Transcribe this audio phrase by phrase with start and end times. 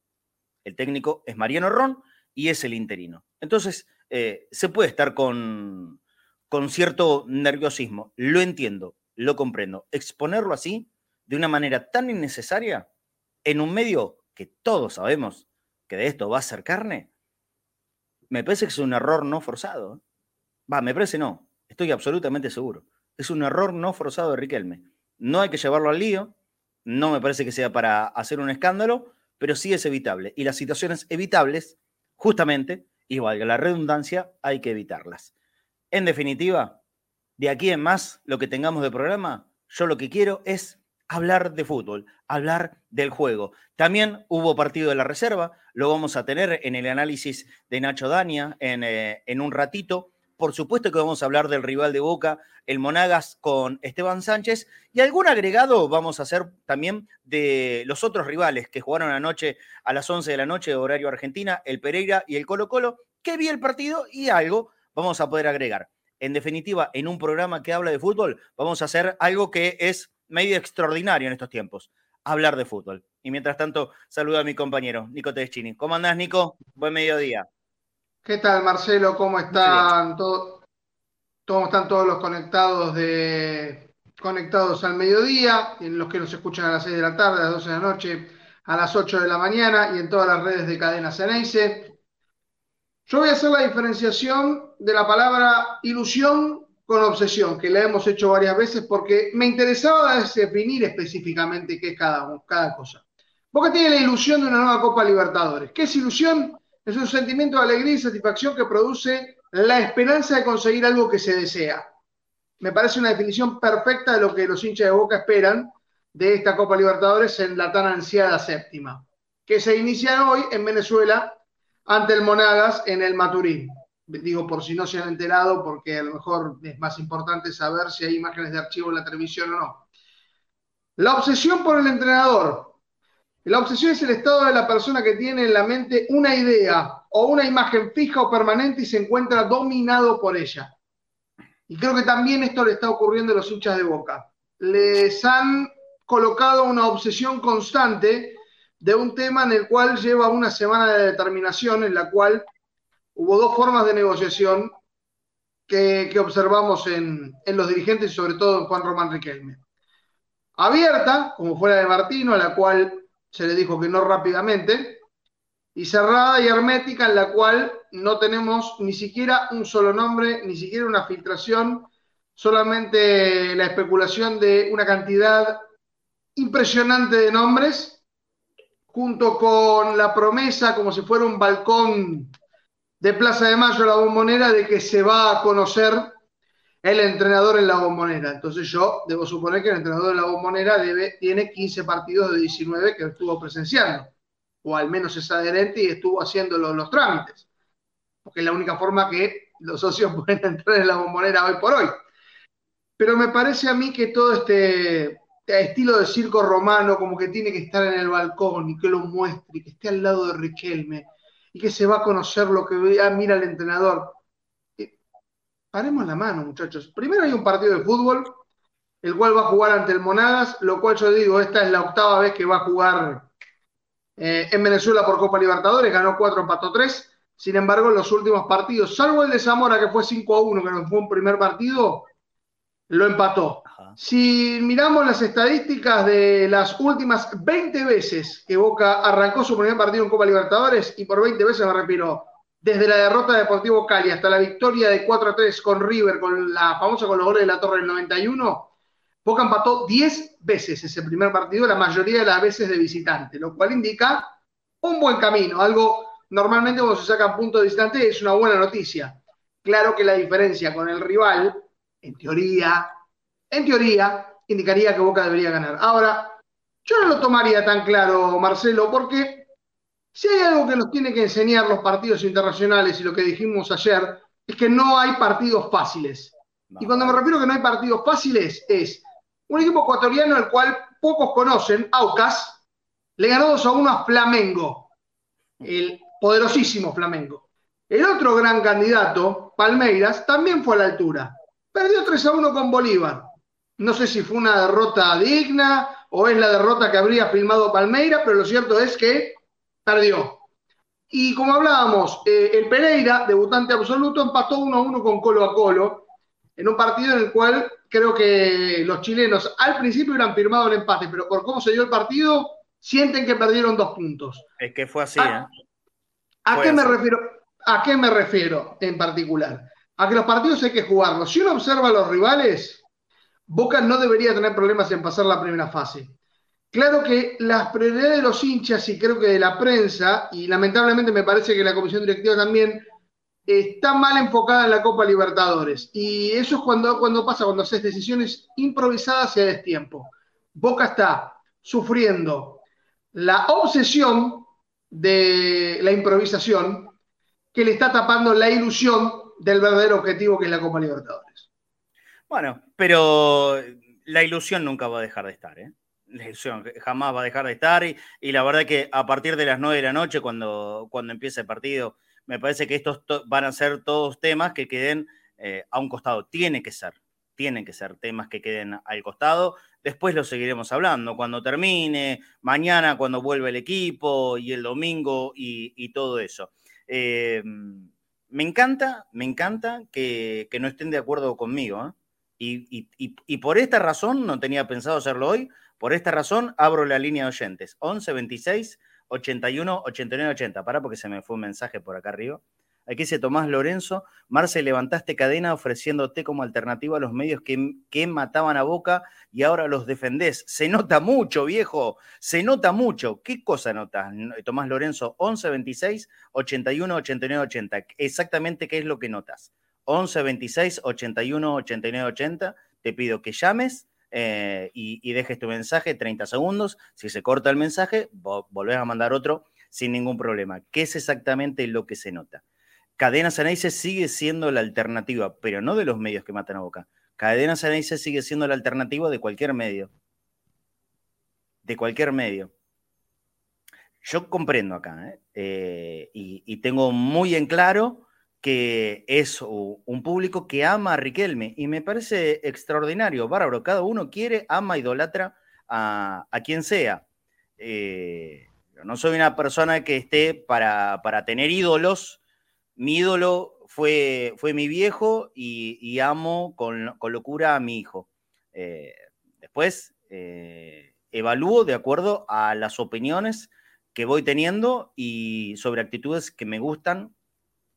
[0.64, 2.02] El técnico es Mariano Ron
[2.34, 3.26] y es el interino.
[3.40, 6.02] Entonces, eh, se puede estar con,
[6.50, 8.14] con cierto nerviosismo.
[8.16, 9.88] Lo entiendo, lo comprendo.
[9.92, 10.92] Exponerlo así,
[11.26, 12.90] de una manera tan innecesaria,
[13.44, 15.48] en un medio que todos sabemos
[15.88, 17.12] que de esto va a ser carne,
[18.30, 19.96] me parece que es un error no forzado.
[19.96, 20.00] ¿eh?
[20.72, 22.86] Va, me parece no, estoy absolutamente seguro.
[23.18, 24.84] Es un error no forzado de Riquelme.
[25.18, 26.36] No hay que llevarlo al lío,
[26.86, 30.34] no me parece que sea para hacer un escándalo, pero sí es evitable.
[30.38, 31.78] Y las situaciones evitables
[32.22, 35.36] justamente, y valga la redundancia, hay que evitarlas.
[35.90, 36.84] En definitiva,
[37.38, 41.54] de aquí en más, lo que tengamos de programa, yo lo que quiero es hablar
[41.54, 43.54] de fútbol, hablar del juego.
[43.76, 48.08] También hubo partido de la reserva, lo vamos a tener en el análisis de Nacho
[48.08, 50.11] Dania en, eh, en un ratito.
[50.42, 54.68] Por supuesto que vamos a hablar del rival de Boca, el Monagas con Esteban Sánchez,
[54.92, 59.94] y algún agregado vamos a hacer también de los otros rivales que jugaron anoche a
[59.94, 63.50] las 11 de la noche, horario Argentina, el Pereira y el Colo Colo, que vi
[63.50, 65.90] el partido y algo vamos a poder agregar.
[66.20, 70.12] En definitiva, en un programa que habla de fútbol, vamos a hacer algo que es
[70.28, 71.92] medio extraordinario en estos tiempos,
[72.24, 73.06] hablar de fútbol.
[73.22, 75.76] Y mientras tanto, saludo a mi compañero, Nico Tedeschini.
[75.76, 76.58] ¿Cómo andás, Nico?
[76.74, 77.48] Buen mediodía.
[78.24, 79.16] ¿Qué tal, Marcelo?
[79.18, 80.62] ¿Cómo están, todos?
[81.48, 85.76] ¿Cómo están todos los conectados de conectados al mediodía?
[85.80, 87.76] En los que nos escuchan a las 6 de la tarde, a las 12 de
[87.76, 88.28] la noche,
[88.66, 92.00] a las 8 de la mañana y en todas las redes de Cadena Ceneice.
[93.06, 98.06] Yo voy a hacer la diferenciación de la palabra ilusión con obsesión, que la hemos
[98.06, 103.04] hecho varias veces porque me interesaba definir específicamente qué es cada, cada cosa.
[103.50, 105.72] Porque tiene la ilusión de una nueva Copa Libertadores.
[105.72, 106.61] ¿Qué es ilusión?
[106.84, 111.20] Es un sentimiento de alegría y satisfacción que produce la esperanza de conseguir algo que
[111.20, 111.86] se desea.
[112.60, 115.72] Me parece una definición perfecta de lo que los hinchas de Boca esperan
[116.14, 119.06] de esta Copa Libertadores en la tan ansiada séptima,
[119.46, 121.34] que se inicia hoy en Venezuela
[121.86, 123.70] ante el Monagas en el Maturín.
[124.06, 127.92] Digo, por si no se han enterado, porque a lo mejor es más importante saber
[127.92, 129.88] si hay imágenes de archivo en la televisión o no.
[130.98, 132.71] La obsesión por el entrenador,
[133.44, 137.04] la obsesión es el estado de la persona que tiene en la mente una idea
[137.10, 140.76] o una imagen fija o permanente y se encuentra dominado por ella.
[141.68, 144.30] Y creo que también esto le está ocurriendo a los hinchas de Boca.
[144.60, 145.70] Les han
[146.06, 148.36] colocado una obsesión constante
[148.78, 152.44] de un tema en el cual lleva una semana de determinación, en la cual
[153.16, 154.72] hubo dos formas de negociación
[155.68, 159.58] que, observamos en, los dirigentes y sobre todo en Juan Román Riquelme.
[160.58, 163.01] Abierta, como fue la de Martino, a la cual
[163.32, 165.00] se le dijo que no rápidamente,
[165.74, 170.56] y cerrada y hermética en la cual no tenemos ni siquiera un solo nombre, ni
[170.56, 171.88] siquiera una filtración,
[172.34, 175.60] solamente la especulación de una cantidad
[176.36, 178.04] impresionante de nombres,
[178.88, 182.30] junto con la promesa, como si fuera un balcón
[183.00, 185.94] de Plaza de Mayo, la bombonera, de que se va a conocer
[186.84, 188.32] el entrenador en la bombonera.
[188.32, 192.40] Entonces yo debo suponer que el entrenador en la bombonera debe, tiene 15 partidos de
[192.40, 194.08] 19 que estuvo presenciando.
[194.64, 197.48] o al menos es adherente y estuvo haciendo los, trámites,
[198.24, 201.74] porque es la única forma que los socios pueden entrar en la bombonera hoy por
[201.74, 201.88] hoy.
[202.98, 207.52] Pero me parece a mí que todo este estilo de circo romano, como que tiene
[207.52, 210.34] que estar en el balcón y que lo muestre, y que esté al lado de
[210.38, 211.06] Riquelme,
[211.54, 214.14] y que se va a conocer lo que mira el entrenador.
[215.72, 216.92] Paremos la mano, muchachos.
[216.94, 218.26] Primero hay un partido de fútbol,
[219.02, 221.82] el cual va a jugar ante el Monagas, lo cual yo digo, esta es la
[221.82, 223.24] octava vez que va a jugar
[224.18, 227.10] eh, en Venezuela por Copa Libertadores, ganó 4, empató 3.
[227.38, 230.64] Sin embargo, en los últimos partidos, salvo el de Zamora, que fue 5 a 1,
[230.64, 232.04] que no fue un primer partido,
[232.90, 233.64] lo empató.
[233.96, 240.04] Si miramos las estadísticas de las últimas 20 veces que Boca arrancó su primer partido
[240.04, 242.26] en Copa Libertadores, y por 20 veces me repito,
[242.62, 246.20] desde la derrota de Deportivo Cali hasta la victoria de 4 a 3 con River,
[246.20, 248.72] con la famosa con los goles de la Torre del 91,
[249.24, 253.56] Boca empató 10 veces ese primer partido, la mayoría de las veces de visitante, lo
[253.56, 254.28] cual indica
[254.82, 259.20] un buen camino, algo normalmente cuando se saca punto de visitante es una buena noticia.
[259.64, 261.56] Claro que la diferencia con el rival,
[262.02, 262.90] en teoría,
[263.50, 265.78] en teoría, indicaría que Boca debería ganar.
[265.80, 266.32] Ahora,
[266.84, 269.41] yo no lo tomaría tan claro, Marcelo, porque
[270.14, 273.72] si hay algo que nos tiene que enseñar los partidos internacionales y lo que dijimos
[273.72, 276.36] ayer, es que no hay partidos fáciles.
[276.80, 279.02] Y cuando me refiero a que no hay partidos fáciles, es
[279.50, 282.62] un equipo ecuatoriano al cual pocos conocen, Aucas,
[283.18, 284.90] le ganó 2 a 1 a Flamengo,
[285.60, 287.50] el poderosísimo Flamengo.
[287.90, 291.36] El otro gran candidato, Palmeiras, también fue a la altura.
[291.72, 293.24] Perdió 3 a 1 con Bolívar.
[293.80, 298.22] No sé si fue una derrota digna o es la derrota que habría filmado Palmeiras,
[298.24, 299.34] pero lo cierto es que
[299.84, 300.40] perdió.
[301.10, 305.54] Y como hablábamos, eh, el Pereira, debutante absoluto, empató 1 a 1 con Colo a
[305.54, 306.08] Colo,
[306.56, 310.80] en un partido en el cual creo que los chilenos al principio hubieran firmado el
[310.80, 314.42] empate, pero por cómo se dio el partido, sienten que perdieron dos puntos.
[314.58, 315.64] Es que fue así, ¿A, ¿eh?
[316.46, 317.20] ¿a qué me refiero?
[317.66, 319.70] ¿A qué me refiero en particular?
[319.98, 321.32] A que los partidos hay que jugarlos.
[321.32, 322.82] Si uno observa a los rivales,
[323.46, 326.10] Boca no debería tener problemas en pasar la primera fase.
[326.72, 331.12] Claro que las prioridades de los hinchas y creo que de la prensa, y lamentablemente
[331.12, 332.82] me parece que la comisión directiva también,
[333.46, 335.90] está mal enfocada en la Copa Libertadores.
[335.92, 340.10] Y eso es cuando, cuando pasa, cuando haces decisiones improvisadas y a destiempo.
[340.54, 342.62] Boca está sufriendo
[343.14, 344.46] la obsesión
[344.90, 346.90] de la improvisación
[347.52, 351.52] que le está tapando la ilusión del verdadero objetivo que es la Copa Libertadores.
[352.30, 353.62] Bueno, pero
[354.06, 355.74] la ilusión nunca va a dejar de estar, ¿eh?
[356.12, 357.98] La ilusión jamás va a dejar de estar y,
[358.32, 361.48] la verdad que a partir de las 9 de la noche, cuando, cuando empiece el
[361.48, 365.90] partido, me parece que estos van a ser todos temas que queden eh, a un
[365.90, 366.26] costado.
[366.26, 366.94] Tiene que ser,
[367.36, 369.56] tienen que ser temas que queden al costado.
[369.84, 375.92] Después lo seguiremos hablando cuando termine, mañana cuando vuelva el equipo y el domingo y,
[375.94, 376.52] todo eso.
[376.88, 377.42] Eh,
[378.32, 381.88] me encanta, me encanta que, no estén de acuerdo conmigo.
[381.88, 381.92] ¿eh?
[382.38, 385.50] Y, y, por esta razón, no tenía pensado hacerlo hoy,
[385.82, 387.76] por esta razón abro la línea de oyentes.
[387.80, 390.64] 11 26 81 89 80.
[390.64, 392.40] Para porque se me fue un mensaje por acá arriba.
[392.86, 398.06] Aquí dice Tomás Lorenzo, Marce, levantaste cadena ofreciéndote como alternativa a los medios que, que,
[398.06, 400.44] mataban a Boca y ahora los defendés.
[400.46, 403.24] Se nota mucho, viejo, se nota mucho.
[403.24, 404.14] ¿Qué cosa notas,
[404.46, 405.16] Tomás Lorenzo?
[405.18, 407.86] 11 26 81 89 80.
[407.98, 409.52] Exactamente qué es lo que notas.
[409.86, 412.56] 11 26 81 89 80.
[412.84, 416.78] Te pido que llames eh, y, dejes tu mensaje 30 segundos.
[416.96, 420.62] Si se corta el mensaje, volvés a mandar otro sin ningún problema.
[420.72, 422.44] ¿Qué es exactamente lo que se nota?
[422.98, 426.88] Cadena Ceneice sigue siendo la alternativa, pero no de los medios que matan a Boca.
[427.16, 429.90] Cadena Ceneice sigue siendo la alternativa de cualquier medio.
[431.64, 432.54] De cualquier medio.
[434.04, 435.20] Yo comprendo acá ¿eh?
[435.34, 438.08] Eh, y tengo muy en claro
[438.42, 443.62] que es un público que ama a Riquelme y me parece extraordinario, bárbaro.
[443.62, 445.36] Cada uno quiere, ama, idolatra
[445.68, 447.08] a, quien sea.
[447.58, 448.48] Eh,
[448.84, 452.20] no soy una persona que esté para, tener ídolos.
[452.76, 458.10] Mi ídolo fue, fue mi viejo y, amo con, locura a mi hijo.
[458.54, 458.96] Eh,
[459.40, 463.52] después eh, evalúo de acuerdo a las opiniones
[463.94, 467.14] que voy teniendo y sobre actitudes que me gustan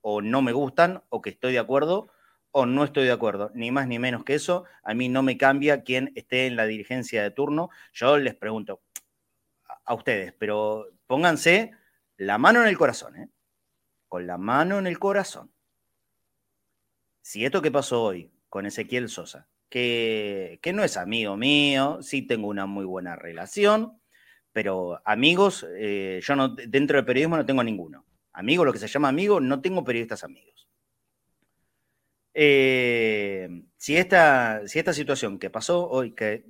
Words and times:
o 0.06 0.20
no 0.20 0.42
me 0.42 0.52
gustan, 0.52 1.02
o 1.08 1.22
que 1.22 1.30
estoy 1.30 1.54
de 1.54 1.58
acuerdo, 1.58 2.10
o 2.50 2.66
no 2.66 2.84
estoy 2.84 3.06
de 3.06 3.12
acuerdo, 3.12 3.50
ni 3.54 3.70
más 3.70 3.88
ni 3.88 3.98
menos 3.98 4.22
que 4.22 4.34
eso. 4.34 4.64
A 4.82 4.92
mí 4.92 5.08
no 5.08 5.22
me 5.22 5.38
cambia 5.38 5.82
quien 5.82 6.12
esté 6.14 6.46
en 6.46 6.56
la 6.56 6.66
dirigencia 6.66 7.22
de 7.22 7.30
turno. 7.30 7.70
Yo 7.94 8.18
les 8.18 8.34
pregunto 8.34 8.82
a 9.86 9.94
ustedes, 9.94 10.34
pero 10.38 10.88
pónganse 11.06 11.72
la 12.18 12.36
mano 12.36 12.60
en 12.60 12.68
el 12.68 12.76
corazón, 12.76 13.16
¿eh? 13.16 13.28
con 14.06 14.26
la 14.26 14.36
mano 14.36 14.78
en 14.78 14.86
el 14.86 14.98
corazón. 14.98 15.50
Si 17.22 17.46
esto 17.46 17.62
que 17.62 17.72
pasó 17.72 18.04
hoy 18.04 18.30
con 18.50 18.66
Ezequiel 18.66 19.08
Sosa, 19.08 19.48
que, 19.70 20.58
que 20.60 20.74
no 20.74 20.84
es 20.84 20.98
amigo 20.98 21.38
mío, 21.38 22.02
sí 22.02 22.20
tengo 22.20 22.48
una 22.48 22.66
muy 22.66 22.84
buena 22.84 23.16
relación, 23.16 23.98
Pero 24.52 25.00
amigos, 25.06 25.66
eh, 25.78 26.20
yo 26.22 26.36
no, 26.36 26.50
dentro 26.50 26.98
del 26.98 27.06
periodismo 27.06 27.38
no 27.38 27.46
tengo 27.46 27.64
ninguno. 27.64 28.04
Amigo, 28.34 28.64
lo 28.64 28.72
que 28.72 28.78
se 28.78 28.88
llama 28.88 29.08
amigo, 29.08 29.40
no 29.40 29.60
tengo 29.62 29.84
periodistas 29.84 30.24
amigos. 30.24 30.68
Eh, 32.34 33.48
si, 33.76 33.96
esta, 33.96 34.66
si 34.66 34.80
esta 34.80 34.92
situación 34.92 35.38
que 35.38 35.50
pasó 35.50 35.88
hoy, 35.88 36.12
que 36.12 36.44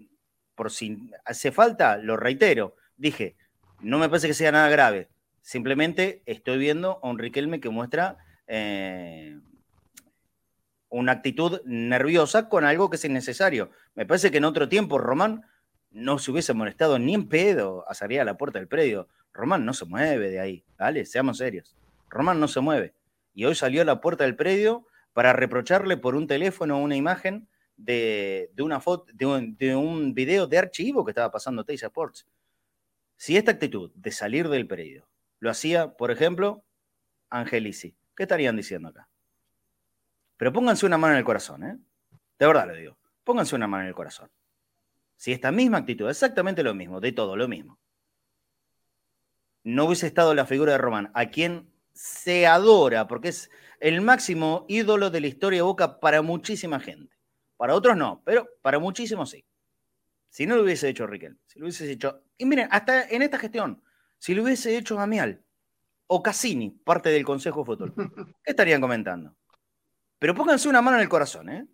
por 0.54 0.70
si 0.70 1.10
hace 1.26 1.52
falta, 1.52 1.98
lo 1.98 2.16
reitero, 2.16 2.74
dije, 2.96 3.36
no 3.80 3.98
me 3.98 4.08
parece 4.08 4.28
que 4.28 4.34
sea 4.34 4.50
nada 4.50 4.70
grave. 4.70 5.10
Simplemente 5.42 6.22
estoy 6.24 6.56
viendo 6.56 7.00
a 7.02 7.08
un 7.10 7.18
Riquelme 7.18 7.60
que 7.60 7.68
muestra 7.68 8.16
eh, 8.46 9.38
una 10.88 11.12
actitud 11.12 11.60
nerviosa 11.66 12.48
con 12.48 12.64
algo 12.64 12.88
que 12.88 12.96
es 12.96 13.04
innecesario. 13.04 13.70
Me 13.94 14.06
parece 14.06 14.30
que 14.30 14.38
en 14.38 14.46
otro 14.46 14.70
tiempo 14.70 14.96
Román 14.96 15.44
no 15.90 16.18
se 16.18 16.30
hubiese 16.30 16.54
molestado 16.54 16.98
ni 16.98 17.14
en 17.14 17.28
pedo 17.28 17.84
a 17.88 17.94
salir 17.94 18.20
a 18.20 18.24
la 18.24 18.38
puerta 18.38 18.58
del 18.58 18.68
predio. 18.68 19.08
Román 19.34 19.66
no 19.66 19.74
se 19.74 19.84
mueve 19.84 20.30
de 20.30 20.40
ahí, 20.40 20.64
¿vale? 20.78 21.04
Seamos 21.04 21.38
serios. 21.38 21.76
Román 22.08 22.38
no 22.38 22.46
se 22.48 22.60
mueve. 22.60 22.94
Y 23.34 23.44
hoy 23.44 23.56
salió 23.56 23.82
a 23.82 23.84
la 23.84 24.00
puerta 24.00 24.24
del 24.24 24.36
predio 24.36 24.86
para 25.12 25.32
reprocharle 25.32 25.96
por 25.96 26.14
un 26.14 26.28
teléfono 26.28 26.78
una 26.78 26.96
imagen 26.96 27.48
de, 27.76 28.52
una 28.58 28.80
foto, 28.80 29.12
de 29.12 29.74
un, 29.74 30.14
video 30.14 30.46
de 30.46 30.58
archivo 30.58 31.04
que 31.04 31.10
estaba 31.10 31.32
pasando 31.32 31.64
Teisa 31.64 31.86
Sports. 31.86 32.26
Si 33.16 33.36
esta 33.36 33.50
actitud 33.50 33.90
de 33.94 34.12
salir 34.12 34.48
del 34.48 34.68
predio 34.68 35.08
lo 35.40 35.50
hacía, 35.50 35.96
por 35.96 36.12
ejemplo, 36.12 36.64
Angelici, 37.28 37.96
¿qué 38.16 38.22
estarían 38.22 38.56
diciendo 38.56 38.88
acá? 38.88 39.08
Pero 40.36 40.52
pónganse 40.52 40.86
una 40.86 40.98
mano 40.98 41.14
en 41.14 41.18
el 41.18 41.24
corazón, 41.24 41.64
¿eh? 41.64 41.76
De 42.38 42.46
verdad 42.46 42.68
lo 42.68 42.74
digo. 42.74 42.96
Pónganse 43.24 43.56
una 43.56 43.66
mano 43.66 43.82
en 43.82 43.88
el 43.88 43.94
corazón. 43.94 44.30
Si 45.16 45.32
esta 45.32 45.50
misma 45.50 45.78
actitud, 45.78 46.08
exactamente 46.08 46.62
lo 46.62 46.74
mismo, 46.74 47.00
de 47.00 47.12
todo, 47.12 47.36
lo 47.36 47.48
mismo, 47.48 47.78
no 49.64 49.86
hubiese 49.86 50.06
estado 50.06 50.34
la 50.34 50.46
figura 50.46 50.72
de 50.72 50.78
Román, 50.78 51.10
a 51.14 51.26
quien 51.26 51.70
se 51.92 52.46
adora, 52.46 53.08
porque 53.08 53.28
es 53.28 53.50
el 53.80 54.00
máximo 54.00 54.66
ídolo 54.68 55.10
de 55.10 55.20
la 55.20 55.26
historia 55.26 55.58
de 55.58 55.62
Boca 55.62 56.00
para 56.00 56.22
muchísima 56.22 56.78
gente. 56.78 57.16
Para 57.56 57.74
otros 57.74 57.96
no, 57.96 58.22
pero 58.24 58.48
para 58.62 58.78
muchísimos 58.78 59.30
sí. 59.30 59.44
Si 60.28 60.46
no 60.46 60.56
lo 60.56 60.62
hubiese 60.62 60.88
hecho 60.88 61.06
Riquel, 61.06 61.38
si 61.46 61.58
lo 61.58 61.66
hubiese 61.66 61.90
hecho. 61.90 62.22
Y 62.36 62.44
miren, 62.44 62.68
hasta 62.70 63.08
en 63.08 63.22
esta 63.22 63.38
gestión, 63.38 63.82
si 64.18 64.34
lo 64.34 64.42
hubiese 64.42 64.76
hecho 64.76 64.98
Amial 64.98 65.42
o 66.06 66.22
Cassini, 66.22 66.70
parte 66.70 67.08
del 67.08 67.24
Consejo 67.24 67.60
de 67.60 67.66
Fútbol, 67.66 67.94
¿qué 68.42 68.50
estarían 68.50 68.80
comentando? 68.80 69.34
Pero 70.18 70.34
pónganse 70.34 70.68
una 70.68 70.82
mano 70.82 70.96
en 70.96 71.02
el 71.02 71.08
corazón, 71.08 71.48
¿eh? 71.48 71.66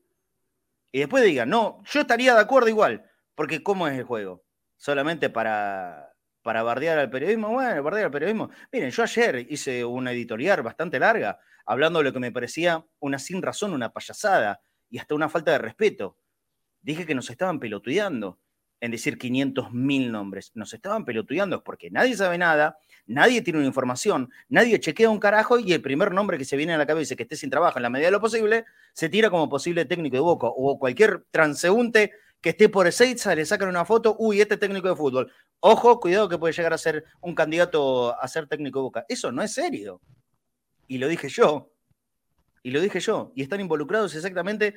Y 0.93 0.99
después 1.01 1.25
digan, 1.25 1.49
no, 1.49 1.83
yo 1.85 2.01
estaría 2.01 2.35
de 2.35 2.41
acuerdo 2.41 2.69
igual, 2.69 3.09
porque 3.35 3.63
¿cómo 3.63 3.89
es 3.89 3.97
el 3.97 4.05
juego? 4.05 4.45
Solamente 4.77 5.31
para, 5.31 6.10
para 6.43 6.63
bardear 6.63 6.99
al 6.99 7.11
periodismo. 7.11 7.49
Bueno, 7.51 7.83
bardear 7.83 8.07
al 8.07 8.11
periodismo. 8.11 8.51
Miren, 8.73 8.91
yo 8.91 9.03
ayer 9.03 9.47
hice 9.49 9.85
una 9.85 10.13
editorial 10.13 10.63
bastante 10.63 10.99
larga 10.99 11.39
hablando 11.67 12.01
de 12.01 12.07
lo 12.07 12.13
que 12.13 12.21
me 12.21 12.33
parecía 12.33 12.85
una 12.99 13.19
sin 13.19 13.43
razón, 13.43 13.73
una 13.73 13.93
payasada 13.93 14.61
y 14.89 14.99
hasta 14.99 15.15
una 15.15 15.29
falta 15.29 15.53
de 15.53 15.59
respeto. 15.59 16.17
Dije 16.83 17.07
que 17.07 17.15
nos 17.15 17.31
estaban 17.31 17.61
pelotudeando 17.61 18.41
en 18.81 18.91
decir 18.91 19.19
500 19.19 19.73
mil 19.73 20.11
nombres. 20.11 20.53
Nos 20.55 20.73
estaban 20.73 21.05
pelotudeando 21.05 21.63
porque 21.63 21.91
nadie 21.91 22.17
sabe 22.17 22.39
nada, 22.39 22.79
nadie 23.07 23.43
tiene 23.43 23.59
una 23.59 23.69
información, 23.69 24.31
nadie 24.49 24.81
chequea 24.81 25.11
un 25.11 25.21
carajo 25.21 25.59
y 25.59 25.73
el 25.73 25.83
primer 25.83 26.13
nombre 26.13 26.39
que 26.39 26.45
se 26.45 26.57
viene 26.57 26.75
a 26.75 26.79
la 26.79 26.87
cabeza 26.87 27.15
que 27.15 27.25
esté 27.25 27.37
sin 27.37 27.51
trabajo 27.51 27.79
en 27.79 27.83
la 27.83 27.91
medida 27.91 28.09
de 28.09 28.13
lo 28.13 28.21
posible, 28.21 28.65
se 28.95 29.09
tira 29.09 29.31
como 29.31 29.49
posible 29.49 29.85
técnico 29.85 30.17
de 30.17 30.21
Boca 30.21 30.47
o 30.49 30.79
cualquier 30.79 31.25
transeúnte 31.31 32.13
que 32.41 32.51
esté 32.51 32.69
por 32.69 32.87
Ezeiza, 32.87 33.35
le 33.35 33.45
sacan 33.45 33.69
una 33.69 33.85
foto, 33.85 34.17
uy, 34.19 34.41
este 34.41 34.57
técnico 34.57 34.89
de 34.89 34.97
fútbol. 34.97 35.33
Ojo, 35.61 36.01
cuidado 36.01 36.29
que 36.29 36.39
puede 36.39 36.55
llegar 36.55 36.73
a 36.73 36.79
ser 36.79 37.05
un 37.21 37.35
candidato 37.35 38.19
a 38.19 38.27
ser 38.29 38.47
técnico 38.47 38.79
de 38.79 38.83
Boca. 38.83 39.07
Eso 39.09 39.31
no 39.31 39.43
es 39.43 39.53
serio. 39.53 40.01
Y 40.87 40.99
lo 40.99 41.09
dije 41.09 41.29
yo. 41.29 41.73
Y 42.63 42.71
lo 42.71 42.81
dije 42.81 43.01
yo. 43.01 43.33
Y 43.35 43.43
están 43.43 43.61
involucrados 43.61 44.15
exactamente, 44.15 44.75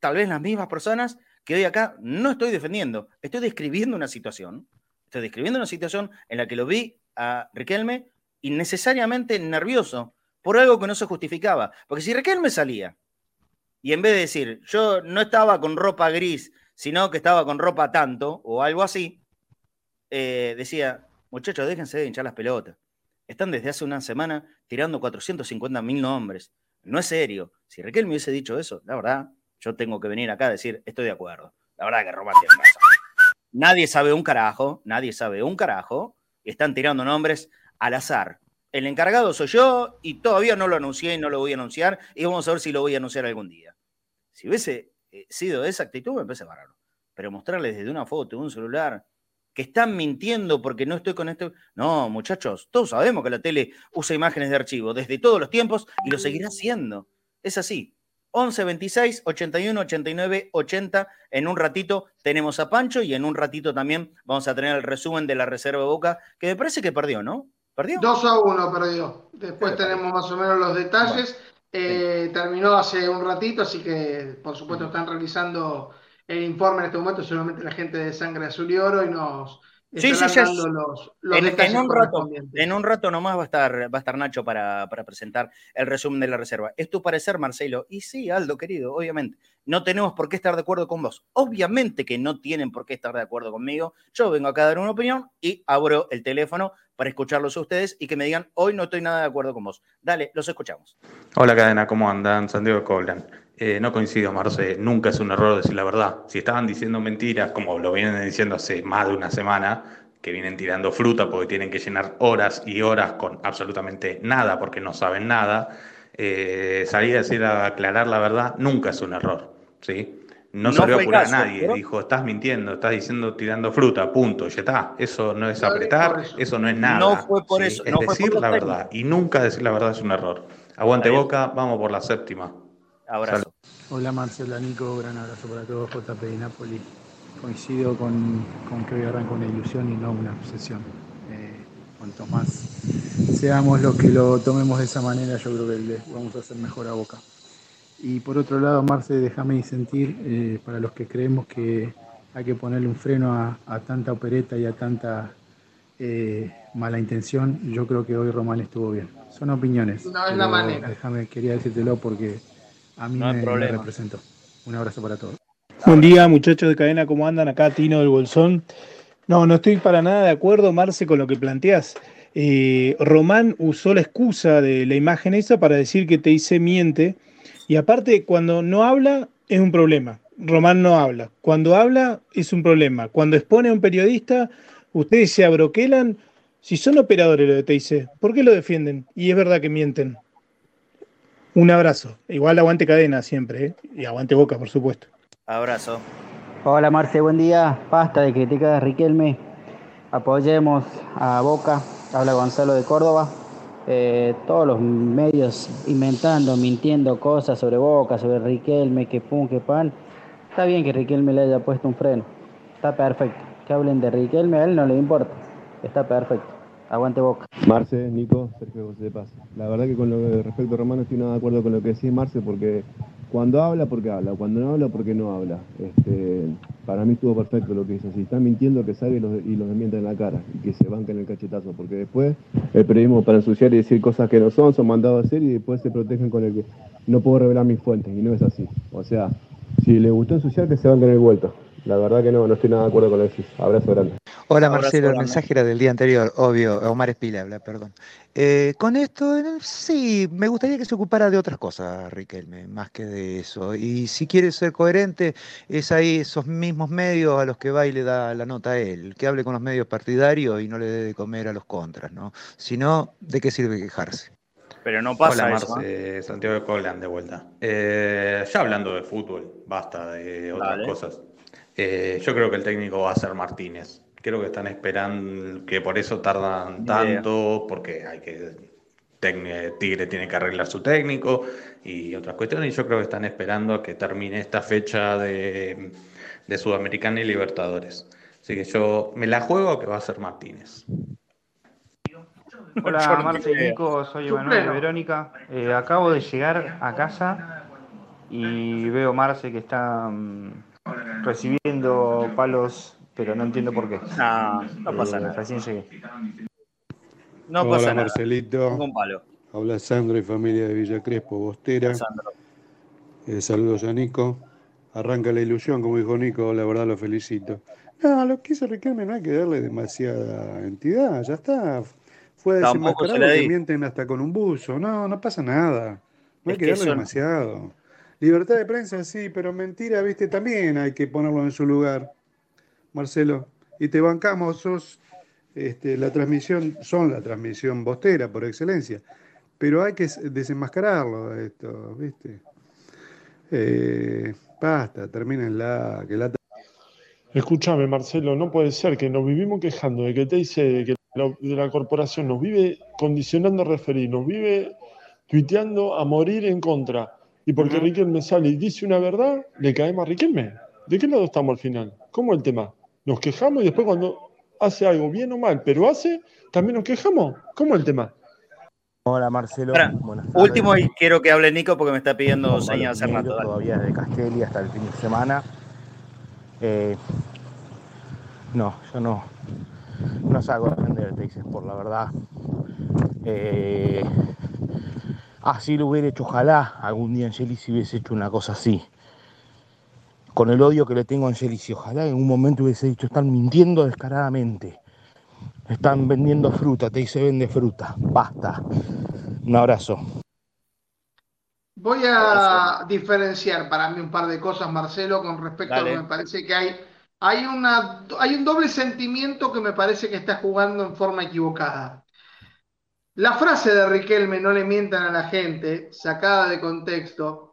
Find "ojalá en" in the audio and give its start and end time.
391.70-392.14